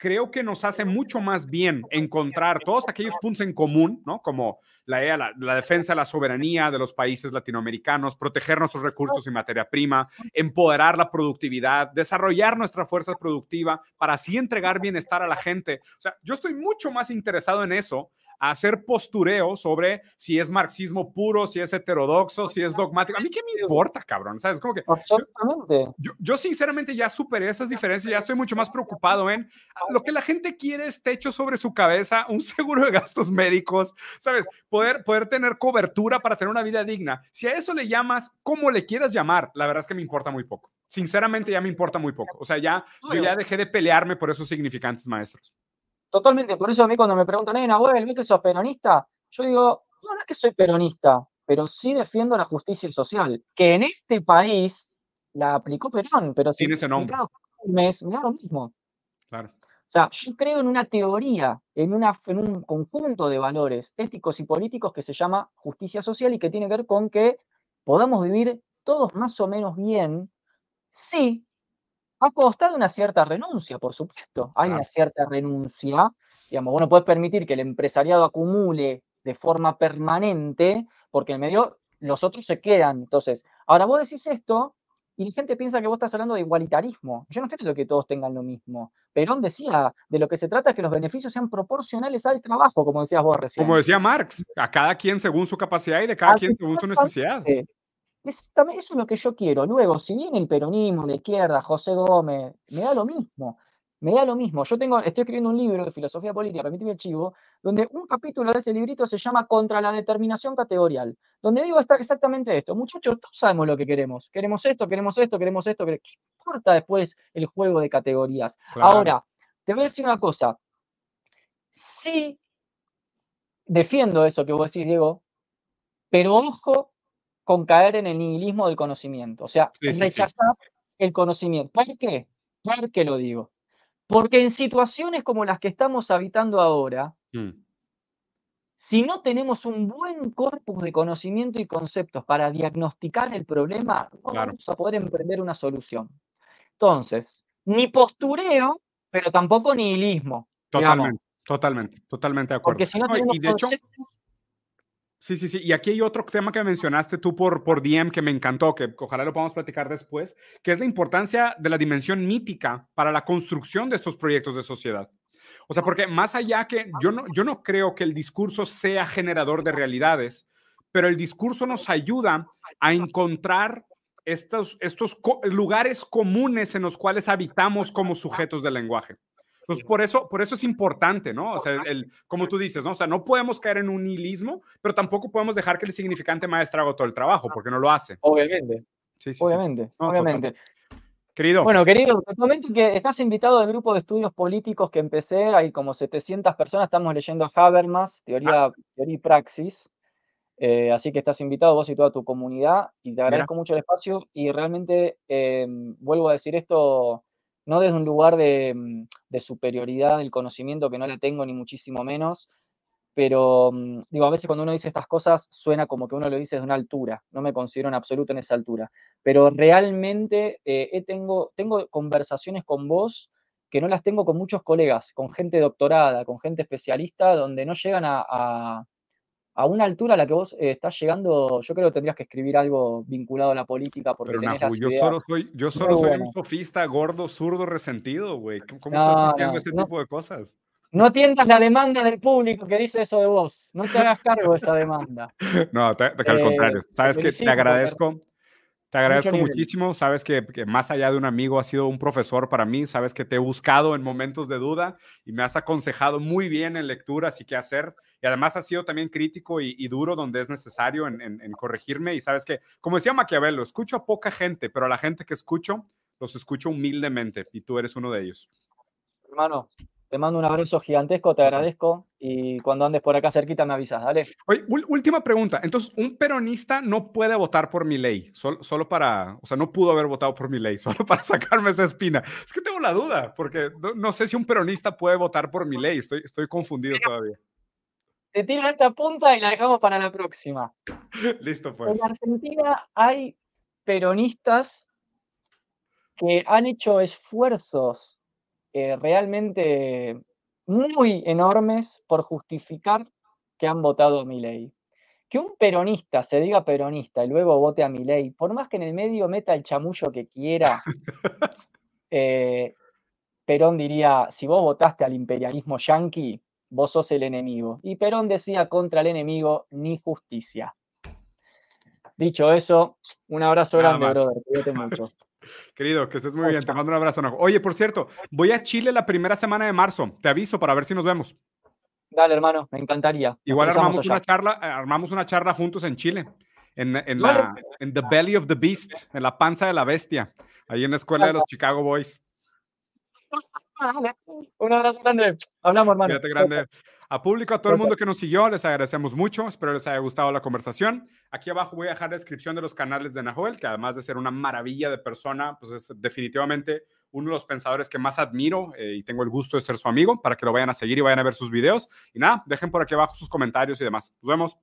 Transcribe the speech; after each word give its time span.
creo 0.00 0.30
que 0.30 0.42
nos 0.42 0.64
hace 0.64 0.84
mucho 0.84 1.20
más 1.20 1.48
bien 1.48 1.82
encontrar 1.90 2.58
todos 2.64 2.88
aquellos 2.88 3.14
puntos 3.20 3.42
en 3.42 3.52
común, 3.52 4.02
¿no? 4.04 4.20
Como 4.20 4.58
la, 4.86 5.16
la, 5.16 5.32
la, 5.38 5.54
defensa 5.54 5.92
de 5.92 5.98
la 5.98 6.04
soberanía 6.06 6.70
de 6.70 6.78
los 6.78 6.92
países 6.92 7.30
latinoamericanos, 7.32 8.16
proteger 8.16 8.58
nuestros 8.58 8.82
recursos 8.82 9.26
y 9.26 9.30
materia 9.30 9.68
prima, 9.68 10.08
empoderar 10.32 10.96
la 10.96 11.10
productividad, 11.10 11.92
desarrollar 11.92 12.56
nuestra 12.56 12.86
fuerza 12.86 13.14
productiva 13.14 13.80
para 13.96 14.14
así 14.14 14.38
entregar 14.38 14.80
bienestar 14.80 15.22
a 15.22 15.28
la 15.28 15.36
gente. 15.36 15.80
O 15.82 16.00
sea, 16.00 16.16
yo 16.22 16.34
estoy 16.34 16.54
mucho 16.54 16.90
más 16.90 17.10
interesado 17.10 17.62
en 17.62 17.72
eso 17.72 18.10
hacer 18.40 18.84
postureo 18.84 19.54
sobre 19.54 20.02
si 20.16 20.38
es 20.38 20.50
marxismo 20.50 21.12
puro, 21.12 21.46
si 21.46 21.60
es 21.60 21.72
heterodoxo, 21.72 22.48
si 22.48 22.62
es 22.62 22.74
dogmático. 22.74 23.18
A 23.18 23.22
mí 23.22 23.30
qué 23.30 23.40
me 23.44 23.60
importa, 23.60 24.02
cabrón, 24.02 24.38
¿sabes? 24.38 24.58
Como 24.58 24.74
que 24.74 24.82
Absolutamente. 24.86 25.94
Yo, 25.98 26.12
yo, 26.18 26.36
sinceramente 26.36 26.96
ya 26.96 27.10
superé 27.10 27.48
esas 27.48 27.68
diferencias, 27.68 28.10
ya 28.10 28.18
estoy 28.18 28.34
mucho 28.34 28.56
más 28.56 28.70
preocupado 28.70 29.30
en 29.30 29.48
lo 29.90 30.02
que 30.02 30.12
la 30.12 30.22
gente 30.22 30.56
quiere 30.56 30.86
es 30.86 31.02
techo 31.02 31.30
sobre 31.30 31.58
su 31.58 31.74
cabeza, 31.74 32.26
un 32.28 32.40
seguro 32.40 32.84
de 32.84 32.90
gastos 32.90 33.30
médicos, 33.30 33.94
¿sabes? 34.18 34.46
Poder, 34.68 35.04
poder 35.04 35.28
tener 35.28 35.58
cobertura 35.58 36.20
para 36.20 36.36
tener 36.36 36.50
una 36.50 36.62
vida 36.62 36.82
digna. 36.82 37.22
Si 37.30 37.46
a 37.46 37.52
eso 37.52 37.74
le 37.74 37.86
llamas, 37.86 38.34
como 38.42 38.70
le 38.70 38.86
quieras 38.86 39.12
llamar, 39.12 39.50
la 39.54 39.66
verdad 39.66 39.80
es 39.80 39.86
que 39.86 39.94
me 39.94 40.02
importa 40.02 40.30
muy 40.30 40.44
poco. 40.44 40.70
Sinceramente 40.88 41.52
ya 41.52 41.60
me 41.60 41.68
importa 41.68 41.98
muy 41.98 42.12
poco. 42.12 42.38
O 42.40 42.44
sea, 42.44 42.58
ya, 42.58 42.84
yo 43.12 43.22
ya 43.22 43.36
dejé 43.36 43.56
de 43.56 43.66
pelearme 43.66 44.16
por 44.16 44.30
esos 44.30 44.48
significantes 44.48 45.06
maestros. 45.06 45.54
Totalmente, 46.10 46.56
por 46.56 46.70
eso 46.70 46.84
a 46.84 46.88
mí 46.88 46.96
cuando 46.96 47.14
me 47.14 47.24
preguntan, 47.24 47.56
eh, 47.56 47.68
Nahuel, 47.68 48.04
¿ves 48.04 48.16
que 48.16 48.24
sos 48.24 48.40
peronista? 48.40 49.06
Yo 49.30 49.44
digo, 49.44 49.84
no, 50.02 50.14
no 50.14 50.18
es 50.18 50.26
que 50.26 50.34
soy 50.34 50.52
peronista, 50.52 51.24
pero 51.46 51.66
sí 51.66 51.94
defiendo 51.94 52.36
la 52.36 52.44
justicia 52.44 52.90
social, 52.90 53.44
que 53.54 53.74
en 53.74 53.84
este 53.84 54.20
país 54.20 54.98
la 55.34 55.54
aplicó 55.54 55.90
Perón, 55.90 56.34
pero 56.34 56.52
si 56.52 56.64
ese 56.64 56.88
nombre. 56.88 57.16
Mes, 57.66 58.02
me 58.02 58.16
da 58.16 58.22
lo 58.22 58.32
mismo. 58.32 58.72
Claro. 59.28 59.50
O 59.60 59.92
sea, 59.92 60.08
yo 60.12 60.36
creo 60.36 60.60
en 60.60 60.66
una 60.66 60.84
teoría, 60.84 61.60
en, 61.74 61.92
una, 61.92 62.18
en 62.26 62.38
un 62.38 62.62
conjunto 62.62 63.28
de 63.28 63.38
valores 63.38 63.92
éticos 63.96 64.40
y 64.40 64.44
políticos 64.44 64.92
que 64.92 65.02
se 65.02 65.12
llama 65.12 65.50
justicia 65.56 66.02
social 66.02 66.32
y 66.32 66.38
que 66.38 66.48
tiene 66.48 66.66
que 66.66 66.76
ver 66.76 66.86
con 66.86 67.10
que 67.10 67.38
podamos 67.84 68.22
vivir 68.22 68.62
todos 68.84 69.14
más 69.14 69.38
o 69.40 69.48
menos 69.48 69.76
bien 69.76 70.30
si 70.88 71.44
ha 72.20 72.30
costado 72.30 72.76
una 72.76 72.88
cierta 72.88 73.24
renuncia, 73.24 73.78
por 73.78 73.94
supuesto. 73.94 74.52
Hay 74.54 74.70
una 74.70 74.84
cierta 74.84 75.24
renuncia. 75.24 76.10
Digamos, 76.50 76.72
bueno, 76.72 76.88
puedes 76.88 77.04
permitir 77.04 77.46
que 77.46 77.54
el 77.54 77.60
empresariado 77.60 78.24
acumule 78.24 79.02
de 79.24 79.34
forma 79.34 79.78
permanente, 79.78 80.86
porque 81.10 81.32
en 81.32 81.40
medio 81.40 81.78
los 82.00 82.22
otros 82.22 82.44
se 82.44 82.60
quedan. 82.60 83.00
Entonces, 83.00 83.44
ahora 83.66 83.86
vos 83.86 84.00
decís 84.00 84.26
esto 84.26 84.74
y 85.16 85.24
la 85.24 85.32
gente 85.32 85.56
piensa 85.56 85.80
que 85.80 85.86
vos 85.86 85.96
estás 85.96 86.14
hablando 86.14 86.34
de 86.34 86.40
igualitarismo. 86.40 87.26
Yo 87.28 87.40
no 87.40 87.46
estoy 87.46 87.56
diciendo 87.58 87.74
que 87.74 87.86
todos 87.86 88.06
tengan 88.06 88.34
lo 88.34 88.42
mismo. 88.42 88.92
Perón 89.12 89.42
decía, 89.42 89.92
de 90.08 90.18
lo 90.18 90.28
que 90.28 90.36
se 90.36 90.48
trata 90.48 90.70
es 90.70 90.76
que 90.76 90.82
los 90.82 90.90
beneficios 90.90 91.32
sean 91.32 91.50
proporcionales 91.50 92.24
al 92.26 92.40
trabajo, 92.40 92.84
como 92.84 93.00
decías 93.00 93.22
vos 93.22 93.36
recién. 93.36 93.66
Como 93.66 93.76
decía 93.76 93.98
Marx, 93.98 94.44
a 94.56 94.70
cada 94.70 94.94
quien 94.94 95.18
según 95.18 95.46
su 95.46 95.56
capacidad 95.56 96.00
y 96.00 96.06
de 96.06 96.16
cada 96.16 96.34
quien 96.34 96.56
según 96.56 96.78
su 96.78 96.86
necesidad. 96.86 97.44
Eso 98.22 98.50
es 98.76 98.90
lo 98.90 99.06
que 99.06 99.16
yo 99.16 99.34
quiero. 99.34 99.64
Luego, 99.64 99.98
si 99.98 100.14
viene 100.14 100.38
el 100.38 100.46
peronismo, 100.46 101.06
la 101.06 101.14
izquierda, 101.14 101.62
José 101.62 101.94
Gómez, 101.94 102.54
me 102.68 102.80
da 102.82 102.94
lo 102.94 103.04
mismo. 103.04 103.58
Me 104.00 104.12
da 104.12 104.24
lo 104.24 104.34
mismo. 104.34 104.64
Yo 104.64 104.78
tengo, 104.78 104.98
estoy 104.98 105.22
escribiendo 105.22 105.50
un 105.50 105.58
libro 105.58 105.84
de 105.84 105.90
filosofía 105.90 106.32
política, 106.32 106.62
permíteme 106.62 106.92
el 106.92 106.96
chivo, 106.96 107.34
donde 107.62 107.86
un 107.92 108.06
capítulo 108.06 108.50
de 108.52 108.58
ese 108.58 108.72
librito 108.72 109.06
se 109.06 109.18
llama 109.18 109.46
Contra 109.46 109.80
la 109.80 109.92
determinación 109.92 110.56
categorial, 110.56 111.16
donde 111.42 111.64
digo 111.64 111.78
exactamente 111.80 112.56
esto. 112.56 112.74
Muchachos, 112.74 113.20
todos 113.20 113.36
sabemos 113.36 113.66
lo 113.66 113.76
que 113.76 113.86
queremos. 113.86 114.30
Queremos 114.30 114.64
esto, 114.64 114.88
queremos 114.88 115.18
esto, 115.18 115.38
queremos 115.38 115.66
esto. 115.66 115.84
¿Qué 115.84 116.00
importa 116.38 116.72
después 116.72 117.16
el 117.34 117.44
juego 117.46 117.80
de 117.80 117.90
categorías? 117.90 118.58
Ahora, 118.74 119.22
te 119.64 119.74
voy 119.74 119.82
a 119.82 119.84
decir 119.84 120.04
una 120.04 120.18
cosa. 120.18 120.58
Sí 121.72 122.38
defiendo 123.66 124.24
eso 124.24 124.44
que 124.44 124.52
vos 124.52 124.72
decís, 124.72 124.86
Diego, 124.86 125.22
pero 126.08 126.34
ojo 126.34 126.89
con 127.50 127.66
caer 127.66 127.96
en 127.96 128.06
el 128.06 128.16
nihilismo 128.16 128.68
del 128.68 128.76
conocimiento, 128.76 129.42
o 129.42 129.48
sea, 129.48 129.72
rechazar 129.80 130.54
el 130.98 131.12
conocimiento. 131.12 131.72
¿Por 131.72 131.98
qué? 131.98 132.28
¿Por 132.62 132.92
qué 132.92 133.02
lo 133.02 133.16
digo? 133.16 133.50
Porque 134.06 134.40
en 134.40 134.52
situaciones 134.52 135.24
como 135.24 135.44
las 135.44 135.58
que 135.58 135.66
estamos 135.66 136.12
habitando 136.12 136.60
ahora, 136.60 137.12
mm. 137.32 137.48
si 138.76 139.02
no 139.02 139.22
tenemos 139.22 139.64
un 139.64 139.88
buen 139.88 140.30
corpus 140.30 140.80
de 140.80 140.92
conocimiento 140.92 141.60
y 141.60 141.66
conceptos 141.66 142.24
para 142.24 142.52
diagnosticar 142.52 143.34
el 143.34 143.44
problema, 143.44 144.08
no 144.24 144.32
vamos 144.32 144.68
a 144.68 144.76
poder 144.76 144.94
emprender 144.94 145.40
una 145.40 145.54
solución. 145.54 146.08
Entonces, 146.74 147.42
ni 147.64 147.88
postureo, 147.88 148.80
pero 149.10 149.32
tampoco 149.32 149.74
nihilismo. 149.74 150.46
Totalmente, 150.70 151.20
totalmente, 151.42 152.00
totalmente 152.06 152.54
de 152.54 152.58
acuerdo. 152.58 152.76
Porque 152.76 152.86
si 152.86 153.00
no 153.00 153.08
tenemos 153.08 153.40
Sí, 155.22 155.36
sí, 155.36 155.48
sí. 155.48 155.60
Y 155.62 155.72
aquí 155.72 155.90
hay 155.90 156.00
otro 156.00 156.24
tema 156.24 156.50
que 156.50 156.64
mencionaste 156.64 157.18
tú 157.18 157.36
por, 157.36 157.62
por 157.62 157.82
DM 157.82 158.10
que 158.10 158.22
me 158.22 158.30
encantó, 158.30 158.74
que 158.74 158.94
ojalá 158.96 159.22
lo 159.22 159.34
podamos 159.34 159.52
platicar 159.52 159.86
después, 159.86 160.34
que 160.62 160.72
es 160.72 160.78
la 160.78 160.86
importancia 160.86 161.54
de 161.58 161.68
la 161.68 161.76
dimensión 161.76 162.26
mítica 162.26 162.88
para 162.94 163.12
la 163.12 163.22
construcción 163.22 163.90
de 163.90 163.96
estos 163.96 164.16
proyectos 164.16 164.56
de 164.56 164.62
sociedad. 164.62 165.10
O 165.68 165.74
sea, 165.74 165.82
porque 165.82 166.06
más 166.06 166.34
allá 166.34 166.66
que 166.66 166.90
yo 167.02 167.12
no, 167.12 167.24
yo 167.34 167.44
no 167.44 167.62
creo 167.62 167.94
que 167.94 168.02
el 168.02 168.14
discurso 168.14 168.64
sea 168.64 169.04
generador 169.04 169.62
de 169.62 169.72
realidades, 169.72 170.48
pero 170.90 171.06
el 171.06 171.18
discurso 171.18 171.66
nos 171.66 171.90
ayuda 171.90 172.46
a 172.80 172.94
encontrar 172.94 173.84
estos, 174.24 174.78
estos 174.80 175.18
lugares 175.44 176.02
comunes 176.06 176.74
en 176.74 176.82
los 176.82 176.96
cuales 176.96 177.28
habitamos 177.28 177.92
como 177.92 178.14
sujetos 178.14 178.62
del 178.62 178.74
lenguaje. 178.74 179.16
Pues 179.66 179.82
por 179.84 180.00
eso, 180.00 180.28
por 180.28 180.42
eso 180.42 180.54
es 180.54 180.64
importante, 180.64 181.32
¿no? 181.32 181.54
O 181.54 181.58
sea, 181.58 181.80
el, 181.86 182.10
como 182.26 182.48
tú 182.48 182.58
dices, 182.58 182.84
¿no? 182.84 182.92
O 182.92 182.94
sea, 182.94 183.06
no 183.06 183.24
podemos 183.24 183.60
caer 183.60 183.78
en 183.78 183.88
un 183.88 184.04
nihilismo, 184.04 184.62
pero 184.80 184.94
tampoco 184.94 185.30
podemos 185.30 185.54
dejar 185.54 185.78
que 185.78 185.86
el 185.86 185.92
significante 185.92 186.48
maestro 186.48 186.82
haga 186.82 186.96
todo 186.96 187.06
el 187.06 187.14
trabajo, 187.14 187.48
porque 187.52 187.70
no 187.70 187.78
lo 187.78 187.90
hace. 187.90 188.16
Obviamente. 188.20 188.84
Sí, 189.18 189.34
sí, 189.34 189.44
obviamente, 189.44 189.90
obviamente. 189.98 190.54
Querido. 191.34 191.62
Bueno, 191.62 191.84
querido, 191.84 192.20
te 192.22 192.34
comento 192.34 192.68
que 192.74 192.96
estás 192.96 193.20
invitado 193.20 193.58
al 193.60 193.68
grupo 193.68 193.92
de 193.92 194.00
estudios 194.00 194.32
políticos 194.32 194.90
que 194.90 194.98
empecé, 194.98 195.44
hay 195.44 195.70
como 195.70 195.94
700 195.94 196.56
personas, 196.56 196.86
estamos 196.86 197.14
leyendo 197.14 197.48
Habermas, 197.54 198.22
teoría, 198.24 198.64
ah. 198.64 198.72
teoría 198.96 199.14
y 199.14 199.18
praxis, 199.18 199.88
eh, 200.56 200.90
así 200.92 201.12
que 201.12 201.20
estás 201.20 201.40
invitado 201.40 201.74
vos 201.74 201.88
y 201.88 201.96
toda 201.96 202.10
tu 202.10 202.24
comunidad, 202.24 202.90
y 203.02 203.14
te 203.14 203.22
agradezco 203.22 203.54
mucho 203.54 203.74
el 203.74 203.78
espacio, 203.78 204.26
y 204.34 204.50
realmente, 204.50 205.18
em, 205.28 205.96
vuelvo 206.00 206.28
a 206.28 206.32
decir 206.32 206.56
esto, 206.56 207.24
no 207.66 207.80
desde 207.80 207.96
un 207.96 208.04
lugar 208.04 208.34
mm, 208.36 209.06
de, 209.28 209.40
superioridad 209.40 210.18
del 210.18 210.30
conocimiento 210.30 210.90
que 210.90 210.98
no 210.98 211.06
la 211.06 211.18
tengo 211.18 211.44
ni 211.46 211.52
muchísimo 211.52 212.04
menos, 212.04 212.48
pero 213.14 213.70
mm, 213.72 214.02
digo, 214.10 214.24
a 214.26 214.30
veces 214.30 214.46
cuando 214.46 214.62
uno 214.62 214.72
dice 214.72 214.88
estas 214.88 215.06
cosas 215.06 215.48
suena 215.50 215.86
como 215.86 216.08
que 216.08 216.14
uno 216.14 216.28
lo 216.28 216.36
dice 216.36 216.56
de 216.56 216.62
una 216.62 216.74
altura, 216.74 217.22
no 217.30 217.42
me 217.42 217.52
considero 217.52 217.88
en 217.88 217.94
absoluto 217.94 218.32
en 218.32 218.38
esa 218.38 218.54
altura, 218.54 218.90
pero 219.22 219.50
realmente 219.50 220.60
eh, 220.64 221.02
tengo, 221.06 221.52
tengo 221.54 221.86
conversaciones 221.88 222.64
con 222.64 222.88
vos 222.88 223.30
que 223.70 223.80
no 223.80 223.88
las 223.88 224.02
tengo 224.02 224.24
con 224.24 224.36
muchos 224.36 224.62
colegas, 224.62 225.12
con 225.12 225.30
gente 225.30 225.60
doctorada, 225.60 226.24
con 226.24 226.40
gente 226.40 226.62
especialista, 226.62 227.36
donde 227.36 227.64
no 227.64 227.74
llegan 227.74 228.04
a 228.04 228.84
una 229.56 229.84
altura 229.84 230.14
a 230.14 230.16
la 230.16 230.26
que 230.26 230.34
vos 230.34 230.54
eh, 230.54 230.70
estás 230.70 230.98
llegando, 230.98 231.60
yo 231.60 231.74
creo 231.74 231.88
que 231.88 231.94
tendrías 231.94 232.16
que 232.16 232.22
escribir 232.22 232.56
algo 232.56 233.04
vinculado 233.06 233.50
a 233.50 233.54
la 233.54 233.64
política. 233.64 234.14
Porque 234.14 234.36
yo 234.78 234.90
solo 234.98 235.20
soy, 235.20 235.50
yo 235.54 235.70
solo 235.70 235.96
soy 235.96 236.18
un 236.18 236.32
sofista 236.32 236.84
gordo, 236.86 237.28
zurdo, 237.28 237.66
resentido, 237.66 238.36
güey. 238.36 238.60
¿Cómo 238.60 238.98
estás 238.98 239.32
diciendo 239.34 239.58
este 239.58 239.70
tipo 239.72 239.98
de 239.98 240.06
cosas? 240.06 240.56
No 240.92 241.06
atiendas 241.06 241.46
la 241.46 241.60
demanda 241.60 242.02
del 242.02 242.18
público 242.18 242.66
que 242.66 242.76
dice 242.76 243.02
eso 243.02 243.20
de 243.20 243.26
vos. 243.26 243.70
No 243.74 243.84
te 243.84 243.98
hagas 243.98 244.20
cargo 244.20 244.50
de 244.50 244.56
esa 244.56 244.74
demanda. 244.74 245.32
no, 245.72 245.86
al 245.86 245.96
eh, 246.00 246.42
contrario. 246.42 246.80
Sabes 246.90 247.16
que 247.16 247.30
te 247.30 247.48
agradezco. 247.48 248.20
Te 248.90 248.98
agradezco 248.98 249.36
muchísimo. 249.36 249.94
Sabes 249.94 250.24
que, 250.24 250.44
que, 250.44 250.66
más 250.66 250.90
allá 250.90 251.12
de 251.12 251.16
un 251.16 251.24
amigo, 251.24 251.60
has 251.60 251.68
sido 251.68 251.86
un 251.86 251.98
profesor 251.98 252.48
para 252.48 252.64
mí. 252.64 252.88
Sabes 252.88 253.14
que 253.14 253.24
te 253.24 253.36
he 253.36 253.38
buscado 253.38 253.94
en 253.94 254.02
momentos 254.02 254.48
de 254.48 254.58
duda 254.58 254.96
y 255.24 255.32
me 255.32 255.44
has 255.44 255.54
aconsejado 255.54 256.18
muy 256.18 256.48
bien 256.48 256.76
en 256.76 256.88
lecturas 256.88 257.40
y 257.40 257.44
qué 257.44 257.54
hacer. 257.54 257.94
Y 258.22 258.26
además 258.26 258.56
has 258.56 258.66
sido 258.66 258.84
también 258.84 259.08
crítico 259.08 259.60
y, 259.60 259.88
duro 259.88 260.14
donde 260.14 260.40
es 260.40 260.50
necesario 260.50 261.06
en, 261.06 261.20
en, 261.20 261.52
corregirme. 261.52 262.14
Y 262.14 262.20
sabes 262.20 262.44
que, 262.44 262.60
como 262.80 262.96
decía 262.96 263.12
Maquiavelo, 263.12 263.62
escucho 263.62 263.96
a 263.96 264.04
poca 264.04 264.30
gente, 264.30 264.68
pero 264.70 264.86
a 264.86 264.88
la 264.88 264.98
gente 264.98 265.24
que 265.24 265.34
escucho, 265.34 265.86
los 266.20 266.36
escucho 266.36 266.70
humildemente 266.70 267.46
y 267.52 267.62
tú 267.62 267.78
eres 267.78 267.96
uno 267.96 268.10
de 268.10 268.22
ellos. 268.22 268.50
Hermano, 269.28 269.68
te 270.10 270.18
mando 270.18 270.40
un 270.40 270.44
abrazo 270.44 270.80
gigantesco, 270.80 271.36
te 271.36 271.42
agradezco 271.42 272.08
y 272.18 272.58
cuando 272.58 272.84
andes 272.84 273.00
por 273.00 273.14
acá 273.14 273.30
cerquita 273.30 273.64
me 273.64 273.74
avisas, 273.74 274.02
dale. 274.02 274.26
Oye, 274.48 274.64
última 274.88 275.22
pregunta. 275.22 275.60
Entonces, 275.62 275.92
un 275.96 276.16
peronista 276.16 276.82
no 276.82 277.12
puede 277.12 277.36
votar 277.36 277.70
por 277.70 277.84
mi 277.84 277.96
ley, 277.96 278.28
solo, 278.34 278.62
solo, 278.62 278.88
para, 278.88 279.38
o 279.40 279.46
sea, 279.46 279.56
no 279.56 279.72
pudo 279.72 279.92
haber 279.92 280.08
votado 280.08 280.34
por 280.34 280.50
mi 280.50 280.58
ley, 280.58 280.78
solo 280.78 281.06
para 281.06 281.22
sacarme 281.22 281.70
esa 281.70 281.84
espina. 281.84 282.22
Es 282.44 282.52
que 282.52 282.60
tengo 282.60 282.80
la 282.80 282.92
duda, 282.92 283.34
porque 283.36 283.70
no, 283.94 284.12
sé 284.12 284.26
si 284.26 284.34
un 284.34 284.44
peronista 284.44 284.96
puede 284.96 285.16
votar 285.16 285.48
por 285.48 285.64
mi 285.64 285.78
ley, 285.78 285.98
estoy, 285.98 286.20
estoy 286.24 286.48
confundido 286.48 286.96
todavía. 287.04 287.38
Te 288.32 288.44
tiro 288.44 288.68
esta 288.68 288.90
punta 288.90 289.36
y 289.36 289.40
la 289.40 289.50
dejamos 289.50 289.80
para 289.80 289.98
la 289.98 290.12
próxima. 290.12 290.72
Listo, 291.40 291.76
pues. 291.76 291.96
En 291.96 292.04
Argentina 292.04 292.88
hay 292.94 293.36
peronistas 293.84 294.86
que 296.16 296.44
han 296.46 296.66
hecho 296.66 297.00
esfuerzos 297.00 298.20
eh, 298.72 298.96
realmente 298.96 300.20
muy 300.66 301.22
enormes 301.26 302.02
por 302.06 302.22
justificar 302.22 303.08
que 303.58 303.66
han 303.66 303.82
votado 303.82 304.20
a 304.20 304.24
mi 304.24 304.40
ley. 304.40 304.72
Que 305.28 305.38
un 305.38 305.56
peronista 305.58 306.22
se 306.22 306.40
diga 306.40 306.64
peronista 306.64 307.24
y 307.24 307.28
luego 307.28 307.58
vote 307.58 307.82
a 307.82 307.88
mi 307.88 308.04
ley, 308.04 308.30
por 308.30 308.52
más 308.52 308.68
que 308.68 308.76
en 308.76 308.82
el 308.82 308.94
medio 308.94 309.28
meta 309.28 309.54
el 309.54 309.62
chamullo 309.62 310.12
que 310.12 310.26
quiera, 310.26 310.82
eh, 312.10 312.74
Perón 313.44 313.76
diría, 313.78 314.28
si 314.30 314.46
vos 314.46 314.62
votaste 314.62 315.04
al 315.04 315.12
imperialismo 315.12 315.76
yanqui, 315.78 316.40
vos 316.70 316.92
sos 316.92 317.10
el 317.12 317.22
enemigo. 317.22 317.80
Y 317.82 317.96
Perón 317.96 318.28
decía 318.28 318.68
contra 318.68 319.02
el 319.02 319.08
enemigo, 319.08 319.66
ni 319.70 320.00
justicia. 320.02 320.74
Dicho 322.16 322.52
eso, 322.52 322.98
un 323.28 323.42
abrazo 323.42 323.78
grande, 323.78 324.10
brother. 324.10 324.42
Cuídate 324.44 324.72
mucho. 324.72 325.08
Querido, 325.74 326.08
que 326.08 326.18
estés 326.18 326.34
muy 326.34 326.50
bien. 326.50 326.64
Te 326.64 326.72
mando 326.72 326.90
un 326.90 326.96
abrazo. 326.96 327.22
Oye, 327.38 327.60
por 327.60 327.74
cierto, 327.74 328.08
voy 328.30 328.52
a 328.52 328.62
Chile 328.62 328.92
la 328.92 329.06
primera 329.06 329.36
semana 329.36 329.66
de 329.66 329.72
marzo. 329.72 330.16
Te 330.20 330.28
aviso 330.28 330.58
para 330.60 330.74
ver 330.74 330.84
si 330.84 330.94
nos 330.94 331.04
vemos. 331.04 331.36
Dale, 332.10 332.34
hermano, 332.34 332.68
me 332.70 332.78
encantaría. 332.78 333.38
Igual 333.44 333.70
armamos 333.70 334.04
una 334.04 334.20
charla, 334.20 334.58
eh, 334.62 334.66
armamos 334.66 335.12
una 335.12 335.24
charla 335.24 335.54
juntos 335.54 335.84
en 335.84 335.96
Chile, 335.96 336.26
en, 336.74 336.96
en 336.96 337.20
la 337.22 337.54
en 337.78 337.94
The 337.94 338.02
Belly 338.10 338.36
of 338.36 338.48
the 338.48 338.56
Beast, 338.56 338.92
en 339.14 339.22
la 339.22 339.38
panza 339.38 339.66
de 339.66 339.72
la 339.72 339.84
bestia, 339.84 340.34
ahí 340.66 340.84
en 340.84 340.90
la 340.90 340.96
escuela 340.96 341.28
de 341.28 341.34
los 341.34 341.44
Chicago 341.44 341.82
Boys. 341.84 342.22
Un 344.58 344.72
abrazo 344.72 345.00
grande. 345.02 345.38
Hablamos, 345.62 345.92
hermano. 345.92 346.14
Fíjate 346.14 346.28
grande. 346.28 346.66
A 347.12 347.20
público, 347.20 347.54
a 347.54 347.60
todo 347.60 347.72
el 347.72 347.78
mundo 347.78 347.96
que 347.96 348.06
nos 348.06 348.18
siguió, 348.18 348.48
les 348.48 348.64
agradecemos 348.64 349.14
mucho. 349.14 349.48
Espero 349.48 349.72
les 349.72 349.84
haya 349.88 349.98
gustado 349.98 350.30
la 350.30 350.40
conversación. 350.40 351.08
Aquí 351.32 351.50
abajo 351.50 351.74
voy 351.74 351.88
a 351.88 351.90
dejar 351.90 352.10
la 352.10 352.16
descripción 352.16 352.54
de 352.54 352.62
los 352.62 352.72
canales 352.72 353.14
de 353.14 353.22
Nahuel, 353.24 353.56
que 353.56 353.66
además 353.66 353.96
de 353.96 354.02
ser 354.02 354.16
una 354.16 354.30
maravilla 354.30 354.90
de 354.90 354.98
persona, 354.98 355.56
pues 355.58 355.72
es 355.72 355.92
definitivamente 355.96 356.84
uno 357.10 357.30
de 357.30 357.32
los 357.32 357.44
pensadores 357.44 357.88
que 357.88 357.98
más 357.98 358.20
admiro 358.20 358.72
eh, 358.76 358.94
y 358.94 359.02
tengo 359.02 359.24
el 359.24 359.28
gusto 359.28 359.56
de 359.56 359.60
ser 359.60 359.76
su 359.76 359.88
amigo 359.88 360.22
para 360.22 360.36
que 360.36 360.46
lo 360.46 360.52
vayan 360.52 360.70
a 360.70 360.74
seguir 360.74 360.98
y 360.98 361.00
vayan 361.00 361.18
a 361.18 361.24
ver 361.24 361.34
sus 361.34 361.50
videos. 361.50 361.88
Y 362.14 362.20
nada, 362.20 362.44
dejen 362.46 362.70
por 362.70 362.80
aquí 362.80 362.94
abajo 362.94 363.16
sus 363.16 363.28
comentarios 363.28 363.80
y 363.80 363.84
demás. 363.84 364.14
Nos 364.22 364.28
vemos. 364.28 364.56